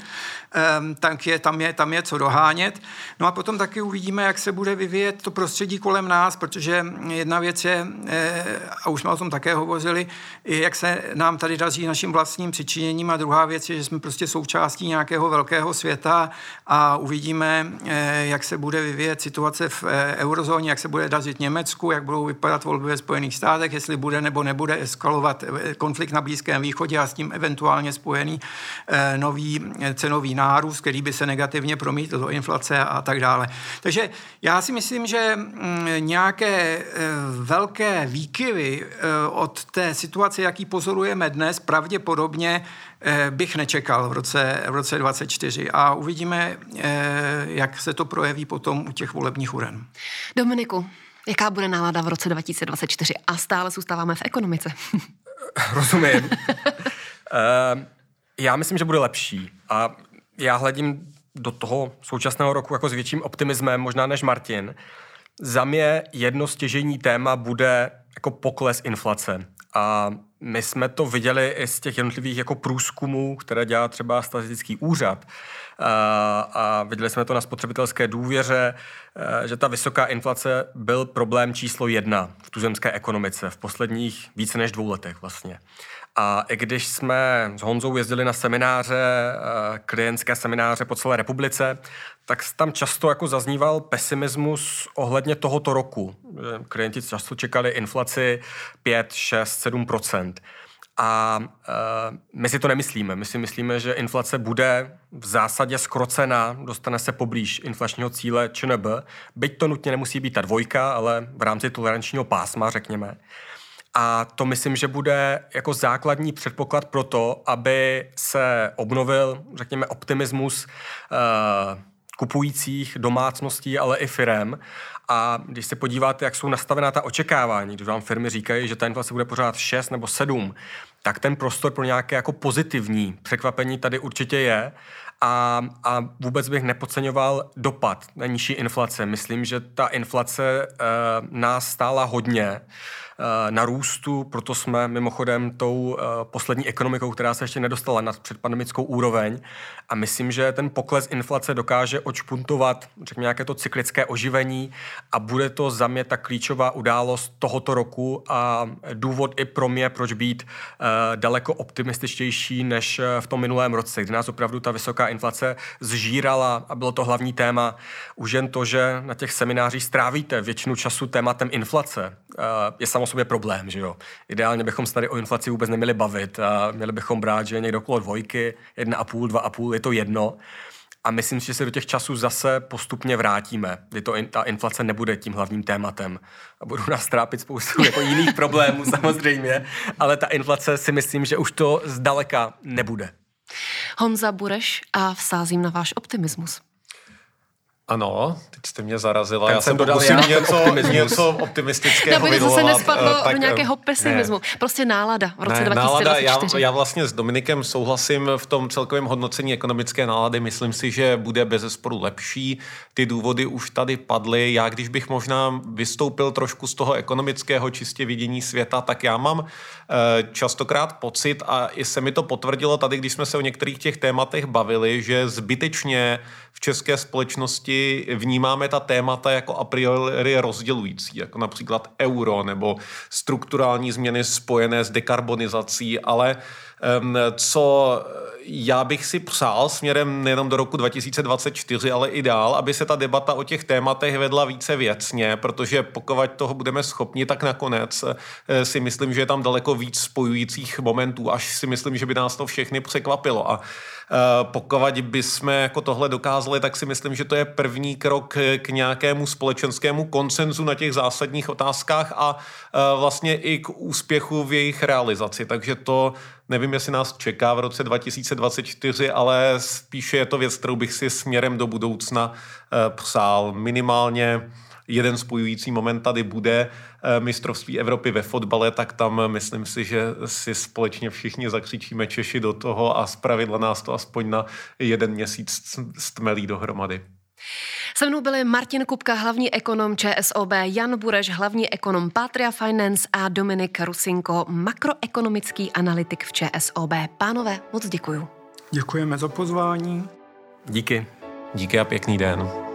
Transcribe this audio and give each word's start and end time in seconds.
e, 0.55 0.95
tak 0.99 1.27
je, 1.27 1.39
tam, 1.39 1.61
je, 1.61 1.73
tam 1.73 1.93
je 1.93 2.01
co 2.03 2.17
dohánět. 2.17 2.81
No 3.19 3.27
a 3.27 3.31
potom 3.31 3.57
taky 3.57 3.81
uvidíme, 3.81 4.23
jak 4.23 4.37
se 4.37 4.51
bude 4.51 4.75
vyvíjet 4.75 5.21
to 5.21 5.31
prostředí 5.31 5.79
kolem 5.79 6.07
nás, 6.07 6.35
protože 6.35 6.82
jedna 7.07 7.39
věc 7.39 7.65
je, 7.65 7.87
eh, 8.07 8.59
a 8.83 8.89
už 8.89 9.01
jsme 9.01 9.09
o 9.09 9.17
tom 9.17 9.29
také 9.29 9.55
hovořili, 9.55 10.07
jak 10.45 10.75
se 10.75 11.01
nám 11.13 11.37
tady 11.37 11.57
daří 11.57 11.87
naším 11.87 12.11
vlastním 12.11 12.51
přičiněním 12.51 13.09
a 13.09 13.17
druhá 13.17 13.45
věc 13.45 13.69
je, 13.69 13.77
že 13.77 13.83
jsme 13.83 13.99
prostě 13.99 14.27
součástí 14.27 14.87
nějakého 14.87 15.29
velkého 15.29 15.73
světa 15.73 16.29
a 16.67 16.97
uvidíme, 16.97 17.67
eh, 17.85 18.25
jak 18.25 18.43
se 18.43 18.57
bude 18.57 18.81
vyvíjet 18.81 19.21
situace 19.21 19.69
v 19.69 19.83
eh, 19.83 20.15
eurozóně, 20.17 20.69
jak 20.69 20.79
se 20.79 20.87
bude 20.87 21.09
dařit 21.09 21.39
Německu, 21.39 21.91
jak 21.91 22.03
budou 22.03 22.25
vypadat 22.25 22.63
volby 22.63 22.87
ve 22.87 22.97
Spojených 22.97 23.35
státech, 23.35 23.73
jestli 23.73 23.97
bude 23.97 24.21
nebo 24.21 24.43
nebude 24.43 24.81
eskalovat 24.81 25.43
konflikt 25.77 26.11
na 26.11 26.21
Blízkém 26.21 26.61
východě 26.61 26.97
a 26.97 27.07
s 27.07 27.13
tím 27.13 27.31
eventuálně 27.35 27.93
spojený 27.93 28.39
nový 29.17 29.73
cenový 29.93 30.35
nárůst, 30.35 30.81
který 30.81 31.01
by 31.01 31.13
se 31.13 31.25
negativně 31.25 31.75
promítl 31.75 32.19
do 32.19 32.29
inflace 32.29 32.79
a 32.79 33.01
tak 33.01 33.19
dále. 33.19 33.47
Takže 33.81 34.09
já 34.41 34.61
si 34.61 34.71
myslím, 34.71 35.07
že 35.07 35.31
mm, 35.35 35.87
nějaké 35.99 36.72
Eh, 36.79 37.11
velké 37.29 38.05
výkyvy 38.05 38.85
eh, 38.85 39.27
od 39.27 39.65
té 39.65 39.93
situace, 39.93 40.41
jaký 40.41 40.65
pozorujeme 40.65 41.29
dnes, 41.29 41.59
pravděpodobně 41.59 42.65
eh, 43.01 43.31
bych 43.31 43.55
nečekal 43.55 44.09
v 44.09 44.13
roce, 44.13 44.63
v 44.69 44.75
roce 44.75 44.97
24 44.97 45.71
a 45.71 45.93
uvidíme, 45.93 46.57
jak 47.45 47.81
se 47.81 47.93
to 47.93 48.05
projeví 48.05 48.45
potom 48.45 48.87
u 48.87 48.91
těch 48.91 49.13
volebních 49.13 49.53
uren. 49.53 49.85
Dominiku, 50.35 50.89
jaká 51.27 51.49
bude 51.49 51.67
nálada 51.67 52.01
v 52.01 52.07
roce 52.07 52.29
2024 52.29 53.13
a 53.27 53.37
stále 53.37 53.71
zůstáváme 53.71 54.15
v 54.15 54.21
ekonomice? 54.25 54.69
Rozumím. 55.73 56.29
já 58.39 58.55
myslím, 58.55 58.77
že 58.77 58.85
bude 58.85 58.99
lepší 58.99 59.49
a 59.69 59.95
já 60.37 60.55
hledím 60.55 61.13
do 61.35 61.51
toho 61.51 61.91
současného 62.01 62.53
roku 62.53 62.73
jako 62.73 62.89
s 62.89 62.93
větším 62.93 63.21
optimismem, 63.21 63.81
možná 63.81 64.07
než 64.07 64.23
Martin. 64.23 64.75
Za 65.41 65.65
mě 65.65 66.03
jedno 66.13 66.47
stěžení 66.47 66.97
téma 66.97 67.35
bude 67.35 67.91
jako 68.15 68.31
pokles 68.31 68.81
inflace. 68.83 69.45
A 69.75 70.11
my 70.39 70.61
jsme 70.61 70.89
to 70.89 71.05
viděli 71.05 71.49
i 71.57 71.67
z 71.67 71.79
těch 71.79 71.97
jednotlivých 71.97 72.37
jako 72.37 72.55
průzkumů, 72.55 73.35
které 73.35 73.65
dělá 73.65 73.87
třeba 73.87 74.21
statistický 74.21 74.77
úřad. 74.77 75.25
A 76.53 76.83
viděli 76.83 77.09
jsme 77.09 77.25
to 77.25 77.33
na 77.33 77.41
spotřebitelské 77.41 78.07
důvěře, 78.07 78.73
že 79.45 79.57
ta 79.57 79.67
vysoká 79.67 80.05
inflace 80.05 80.65
byl 80.75 81.05
problém 81.05 81.53
číslo 81.53 81.87
jedna 81.87 82.31
v 82.43 82.49
tuzemské 82.49 82.91
ekonomice 82.91 83.49
v 83.49 83.57
posledních 83.57 84.29
více 84.35 84.57
než 84.57 84.71
dvou 84.71 84.89
letech 84.89 85.21
vlastně. 85.21 85.59
A 86.15 86.45
i 86.49 86.55
když 86.55 86.87
jsme 86.87 87.51
s 87.55 87.61
Honzou 87.61 87.97
jezdili 87.97 88.25
na 88.25 88.33
semináře, 88.33 88.95
klientské 89.85 90.35
semináře 90.35 90.85
po 90.85 90.95
celé 90.95 91.17
republice, 91.17 91.77
tak 92.25 92.43
tam 92.55 92.71
často 92.71 93.09
jako 93.09 93.27
zazníval 93.27 93.81
pesimismus 93.81 94.87
ohledně 94.95 95.35
tohoto 95.35 95.73
roku. 95.73 96.15
Klienti 96.67 97.01
často 97.01 97.35
čekali 97.35 97.69
inflaci 97.69 98.39
5, 98.83 99.13
6, 99.13 99.65
7% 99.65 100.33
a 100.97 101.39
uh, 101.39 102.17
my 102.33 102.49
si 102.49 102.59
to 102.59 102.67
nemyslíme. 102.67 103.15
My 103.15 103.25
si 103.25 103.37
myslíme, 103.37 103.79
že 103.79 103.93
inflace 103.93 104.37
bude 104.37 104.97
v 105.11 105.25
zásadě 105.25 105.77
skrocena, 105.77 106.57
dostane 106.65 106.99
se 106.99 107.11
poblíž 107.11 107.61
inflačního 107.63 108.09
cíle 108.09 108.49
ČNB, 108.53 108.85
byť 109.35 109.57
to 109.57 109.67
nutně 109.67 109.91
nemusí 109.91 110.19
být 110.19 110.33
ta 110.33 110.41
dvojka, 110.41 110.93
ale 110.93 111.27
v 111.37 111.41
rámci 111.41 111.69
tolerančního 111.69 112.23
pásma, 112.23 112.69
řekněme. 112.69 113.17
A 113.93 114.25
to 114.25 114.45
myslím, 114.45 114.75
že 114.75 114.87
bude 114.87 115.45
jako 115.55 115.73
základní 115.73 116.31
předpoklad 116.31 116.85
pro 116.85 117.03
to, 117.03 117.43
aby 117.45 118.09
se 118.15 118.71
obnovil, 118.75 119.43
řekněme, 119.55 119.87
optimismus 119.87 120.65
uh, 120.65 121.79
kupujících 122.17 122.97
domácností, 122.99 123.79
ale 123.79 123.97
i 123.97 124.07
firem. 124.07 124.59
A 125.09 125.43
když 125.47 125.65
se 125.65 125.75
podíváte, 125.75 126.25
jak 126.25 126.35
jsou 126.35 126.49
nastavená 126.49 126.91
ta 126.91 127.01
očekávání, 127.01 127.75
když 127.75 127.87
vám 127.87 128.01
firmy 128.01 128.29
říkají, 128.29 128.67
že 128.67 128.75
ta 128.75 128.87
inflace 128.87 129.13
bude 129.13 129.25
pořád 129.25 129.55
6 129.55 129.89
nebo 129.89 130.07
7, 130.07 130.55
tak 131.03 131.19
ten 131.19 131.35
prostor 131.35 131.71
pro 131.71 131.83
nějaké 131.83 132.15
jako 132.15 132.31
pozitivní 132.31 133.17
překvapení 133.23 133.77
tady 133.77 133.99
určitě 133.99 134.37
je. 134.37 134.71
A, 135.21 135.61
a 135.83 136.09
vůbec 136.19 136.49
bych 136.49 136.63
nepodceňoval 136.63 137.51
dopad 137.57 138.05
na 138.15 138.25
nižší 138.25 138.53
inflace. 138.53 139.05
Myslím, 139.05 139.45
že 139.45 139.59
ta 139.59 139.87
inflace 139.87 140.63
e, 140.63 140.67
nás 141.29 141.67
stála 141.67 142.03
hodně. 142.03 142.61
Eh, 143.19 143.51
na 143.51 143.65
růstu, 143.65 144.23
proto 144.23 144.55
jsme 144.55 144.87
mimochodem 144.87 145.51
tou 145.51 145.97
eh, 145.99 146.03
poslední 146.23 146.67
ekonomikou, 146.67 147.11
která 147.11 147.33
se 147.33 147.43
ještě 147.43 147.59
nedostala 147.59 148.01
nad 148.01 148.19
předpandemickou 148.19 148.83
úroveň. 148.83 149.39
A 149.89 149.95
myslím, 149.95 150.31
že 150.31 150.51
ten 150.51 150.69
pokles 150.69 151.07
inflace 151.11 151.53
dokáže 151.53 151.99
očpuntovat, 151.99 152.89
řekněme, 153.03 153.23
nějaké 153.23 153.45
to 153.45 153.53
cyklické 153.53 154.05
oživení 154.05 154.71
a 155.11 155.19
bude 155.19 155.49
to 155.49 155.71
za 155.71 155.87
mě 155.87 156.03
ta 156.03 156.17
klíčová 156.17 156.71
událost 156.71 157.33
tohoto 157.39 157.73
roku 157.73 158.23
a 158.29 158.69
důvod 158.93 159.33
i 159.37 159.45
pro 159.45 159.69
mě, 159.69 159.89
proč 159.89 160.13
být 160.13 160.43
uh, 160.43 160.87
daleko 161.15 161.53
optimističtější 161.53 162.63
než 162.63 163.01
v 163.19 163.27
tom 163.27 163.41
minulém 163.41 163.73
roce, 163.73 164.03
kdy 164.03 164.13
nás 164.13 164.29
opravdu 164.29 164.59
ta 164.59 164.71
vysoká 164.71 165.07
inflace 165.07 165.55
zžírala 165.79 166.65
a 166.69 166.75
bylo 166.75 166.91
to 166.91 167.03
hlavní 167.03 167.33
téma. 167.33 167.75
Už 168.15 168.31
jen 168.31 168.47
to, 168.47 168.65
že 168.65 169.01
na 169.05 169.13
těch 169.13 169.31
seminářích 169.31 169.83
strávíte 169.83 170.41
většinu 170.41 170.75
času 170.75 171.07
tématem 171.07 171.49
inflace, 171.51 172.17
uh, 172.37 172.43
je 172.79 172.87
samozřejmě 172.87 173.13
sobě 173.13 173.25
problém, 173.25 173.69
že 173.69 173.79
jo. 173.79 173.95
Ideálně 174.29 174.63
bychom 174.63 174.85
se 174.85 174.93
tady 174.93 175.09
o 175.09 175.17
inflaci 175.17 175.49
vůbec 175.49 175.69
neměli 175.69 175.93
bavit 175.93 176.39
a 176.39 176.71
měli 176.71 176.91
bychom 176.91 177.21
brát, 177.21 177.47
že 177.47 177.61
někdo 177.61 177.77
okolo 177.77 177.99
dvojky, 177.99 178.53
jedna 178.77 178.97
a 178.97 179.03
půl, 179.03 179.27
dva 179.27 179.39
a 179.39 179.49
půl, 179.49 179.73
je 179.73 179.79
to 179.79 179.91
jedno. 179.91 180.37
A 181.03 181.11
myslím 181.11 181.39
si, 181.39 181.45
že 181.47 181.53
se 181.53 181.65
do 181.65 181.71
těch 181.71 181.85
časů 181.85 182.15
zase 182.15 182.59
postupně 182.59 183.17
vrátíme, 183.17 183.77
kdy 183.89 184.01
to, 184.01 184.13
ta 184.29 184.43
inflace 184.43 184.83
nebude 184.83 185.17
tím 185.17 185.33
hlavním 185.33 185.63
tématem. 185.63 186.19
A 186.61 186.65
budou 186.65 186.83
nás 186.89 187.07
trápit 187.07 187.41
spoustu 187.41 187.83
jako 187.83 188.01
jiných 188.01 188.33
problémů 188.35 188.85
samozřejmě, 188.85 189.65
ale 189.99 190.17
ta 190.17 190.27
inflace 190.27 190.77
si 190.77 190.91
myslím, 190.91 191.25
že 191.25 191.37
už 191.37 191.51
to 191.51 191.81
zdaleka 191.85 192.53
nebude. 192.61 193.13
Honza 193.97 194.31
Bureš 194.31 194.81
a 194.93 195.13
vsázím 195.13 195.61
na 195.61 195.69
váš 195.69 195.93
optimismus. 195.95 196.61
Ano, 197.93 198.37
teď 198.49 198.65
jste 198.65 198.81
mě 198.81 198.99
zarazila. 198.99 199.47
Ten 199.47 199.55
já 199.55 199.61
jsem 199.61 199.77
dodal 199.77 200.03
já 200.03 200.19
něco, 200.27 200.75
něco 200.91 201.29
optimistického 201.29 202.27
Aby 202.27 202.39
to 202.39 202.49
se 202.49 202.63
nespadlo 202.63 203.19
eh, 203.19 203.23
tak, 203.23 203.33
do 203.33 203.39
nějakého 203.39 203.75
pesimismu. 203.75 204.35
Ne. 204.35 204.57
Prostě 204.59 204.85
nálada 204.85 205.27
v 205.39 205.43
roce 205.43 205.59
ne, 205.59 205.69
2024. 205.69 205.75
Nálada, 205.75 206.19
já, 206.19 206.59
já 206.59 206.71
vlastně 206.71 207.07
s 207.07 207.13
Dominikem 207.13 207.63
souhlasím 207.63 208.31
v 208.37 208.45
tom 208.45 208.69
celkovém 208.69 209.05
hodnocení 209.05 209.53
ekonomické 209.53 210.07
nálady. 210.07 210.39
Myslím 210.39 210.73
si, 210.73 210.91
že 210.91 211.17
bude 211.17 211.45
bez 211.45 211.61
zesporu 211.61 212.01
lepší. 212.01 212.59
Ty 212.93 213.05
důvody 213.05 213.45
už 213.45 213.69
tady 213.69 213.97
padly. 213.97 214.53
Já, 214.53 214.69
když 214.69 214.87
bych 214.87 215.09
možná 215.09 215.61
vystoupil 215.73 216.31
trošku 216.31 216.67
z 216.67 216.73
toho 216.73 216.93
ekonomického 216.93 217.69
čistě 217.69 218.05
vidění 218.05 218.41
světa, 218.41 218.81
tak 218.81 219.03
já 219.03 219.17
mám 219.17 219.45
eh, 219.45 220.23
častokrát 220.31 220.93
pocit, 220.99 221.43
a 221.47 221.67
i 221.67 221.85
se 221.85 222.01
mi 222.01 222.11
to 222.11 222.23
potvrdilo 222.23 222.77
tady, 222.77 222.97
když 222.97 223.13
jsme 223.13 223.25
se 223.25 223.37
o 223.37 223.41
některých 223.41 223.77
těch 223.77 223.97
tématech 223.97 224.45
bavili, 224.45 225.01
že 225.03 225.29
zbytečně 225.29 226.19
v 226.53 226.59
české 226.59 226.97
společnosti 226.97 227.82
vnímáme 228.15 228.67
ta 228.67 228.79
témata 228.79 229.31
jako 229.31 229.55
a 229.55 229.63
priori 229.63 230.37
rozdělující, 230.37 231.17
jako 231.17 231.39
například 231.39 231.91
euro 232.01 232.43
nebo 232.43 232.75
strukturální 233.09 233.91
změny 233.91 234.23
spojené 234.23 234.83
s 234.83 234.89
dekarbonizací, 234.89 235.99
ale 235.99 236.37
co 237.35 238.03
já 238.45 238.83
bych 238.83 239.05
si 239.05 239.19
přál 239.19 239.69
směrem 239.69 240.23
nejenom 240.23 240.49
do 240.49 240.57
roku 240.57 240.77
2024, 240.77 241.91
ale 241.91 242.09
i 242.09 242.21
dál, 242.21 242.55
aby 242.55 242.73
se 242.73 242.85
ta 242.85 242.95
debata 242.95 243.33
o 243.33 243.43
těch 243.43 243.63
tématech 243.63 244.17
vedla 244.17 244.45
více 244.45 244.75
věcně, 244.75 245.35
protože 245.35 245.83
pokud 245.83 246.31
toho 246.35 246.53
budeme 246.53 246.83
schopni, 246.83 247.25
tak 247.25 247.43
nakonec 247.43 248.03
eh, 248.47 248.65
si 248.65 248.79
myslím, 248.79 249.13
že 249.13 249.21
je 249.21 249.25
tam 249.25 249.43
daleko 249.43 249.75
víc 249.75 249.99
spojujících 249.99 250.79
momentů, 250.79 251.31
až 251.31 251.55
si 251.55 251.67
myslím, 251.67 251.97
že 251.97 252.05
by 252.05 252.13
nás 252.13 252.35
to 252.35 252.45
všechny 252.45 252.81
překvapilo. 252.81 253.51
A 253.51 253.61
eh, 253.61 254.15
pokud 254.43 254.99
bychom 255.01 255.49
jako 255.49 255.81
tohle 255.81 256.09
dokázali, 256.09 256.59
tak 256.59 256.75
si 256.75 256.85
myslím, 256.85 257.15
že 257.15 257.25
to 257.25 257.35
je 257.35 257.45
první 257.45 257.95
krok 257.95 258.37
k 258.57 258.69
nějakému 258.69 259.27
společenskému 259.27 260.05
konsenzu 260.05 260.63
na 260.63 260.75
těch 260.75 260.93
zásadních 260.93 261.49
otázkách 261.49 262.13
a 262.15 262.37
eh, 262.37 262.79
vlastně 262.99 263.35
i 263.35 263.59
k 263.59 263.69
úspěchu 263.69 264.43
v 264.43 264.53
jejich 264.53 264.83
realizaci. 264.83 265.45
Takže 265.45 265.75
to 265.75 266.13
Nevím, 266.49 266.73
jestli 266.73 266.91
nás 266.91 267.17
čeká 267.17 267.53
v 267.53 267.59
roce 267.59 267.83
2024, 267.83 269.11
ale 269.11 269.53
spíše 269.57 270.17
je 270.17 270.25
to 270.25 270.37
věc, 270.37 270.57
kterou 270.57 270.75
bych 270.75 270.93
si 270.93 271.09
směrem 271.09 271.57
do 271.57 271.67
budoucna 271.67 272.33
eh, 272.33 272.89
přál. 272.89 273.53
Minimálně 273.53 274.49
jeden 274.87 275.17
spojující 275.17 275.71
moment 275.71 275.99
tady 275.99 276.23
bude 276.23 276.69
eh, 277.03 277.19
mistrovství 277.19 277.79
Evropy 277.79 278.11
ve 278.11 278.21
fotbale, 278.21 278.71
tak 278.71 278.93
tam 278.93 279.21
myslím 279.27 279.65
si, 279.65 279.83
že 279.83 280.03
si 280.25 280.55
společně 280.55 281.09
všichni 281.09 281.49
zakřičíme 281.49 282.07
Češi 282.07 282.39
do 282.39 282.53
toho 282.53 282.97
a 282.97 283.07
zpravidla 283.07 283.57
nás 283.57 283.81
to 283.81 283.93
aspoň 283.93 284.29
na 284.29 284.45
jeden 284.79 285.11
měsíc 285.11 285.79
stmelí 285.97 286.47
dohromady. 286.47 287.01
Se 287.97 288.05
mnou 288.05 288.21
byli 288.21 288.43
Martin 288.43 288.85
Kupka, 288.85 289.13
hlavní 289.13 289.53
ekonom 289.53 289.97
ČSOB, 289.97 290.51
Jan 290.63 290.99
Bureš, 290.99 291.29
hlavní 291.29 291.73
ekonom 291.73 292.11
Patria 292.11 292.51
Finance 292.51 293.07
a 293.13 293.29
Dominik 293.29 293.79
Rusinko, 293.79 294.45
makroekonomický 294.47 295.71
analytik 295.71 296.23
v 296.23 296.33
ČSOB. 296.33 296.93
Pánové, 297.17 297.59
moc 297.73 297.87
děkuju. 297.87 298.27
Děkujeme 298.71 299.17
za 299.17 299.27
pozvání. 299.27 300.09
Díky. 300.65 301.07
Díky 301.53 301.79
a 301.79 301.85
pěkný 301.85 302.17
den. 302.17 302.72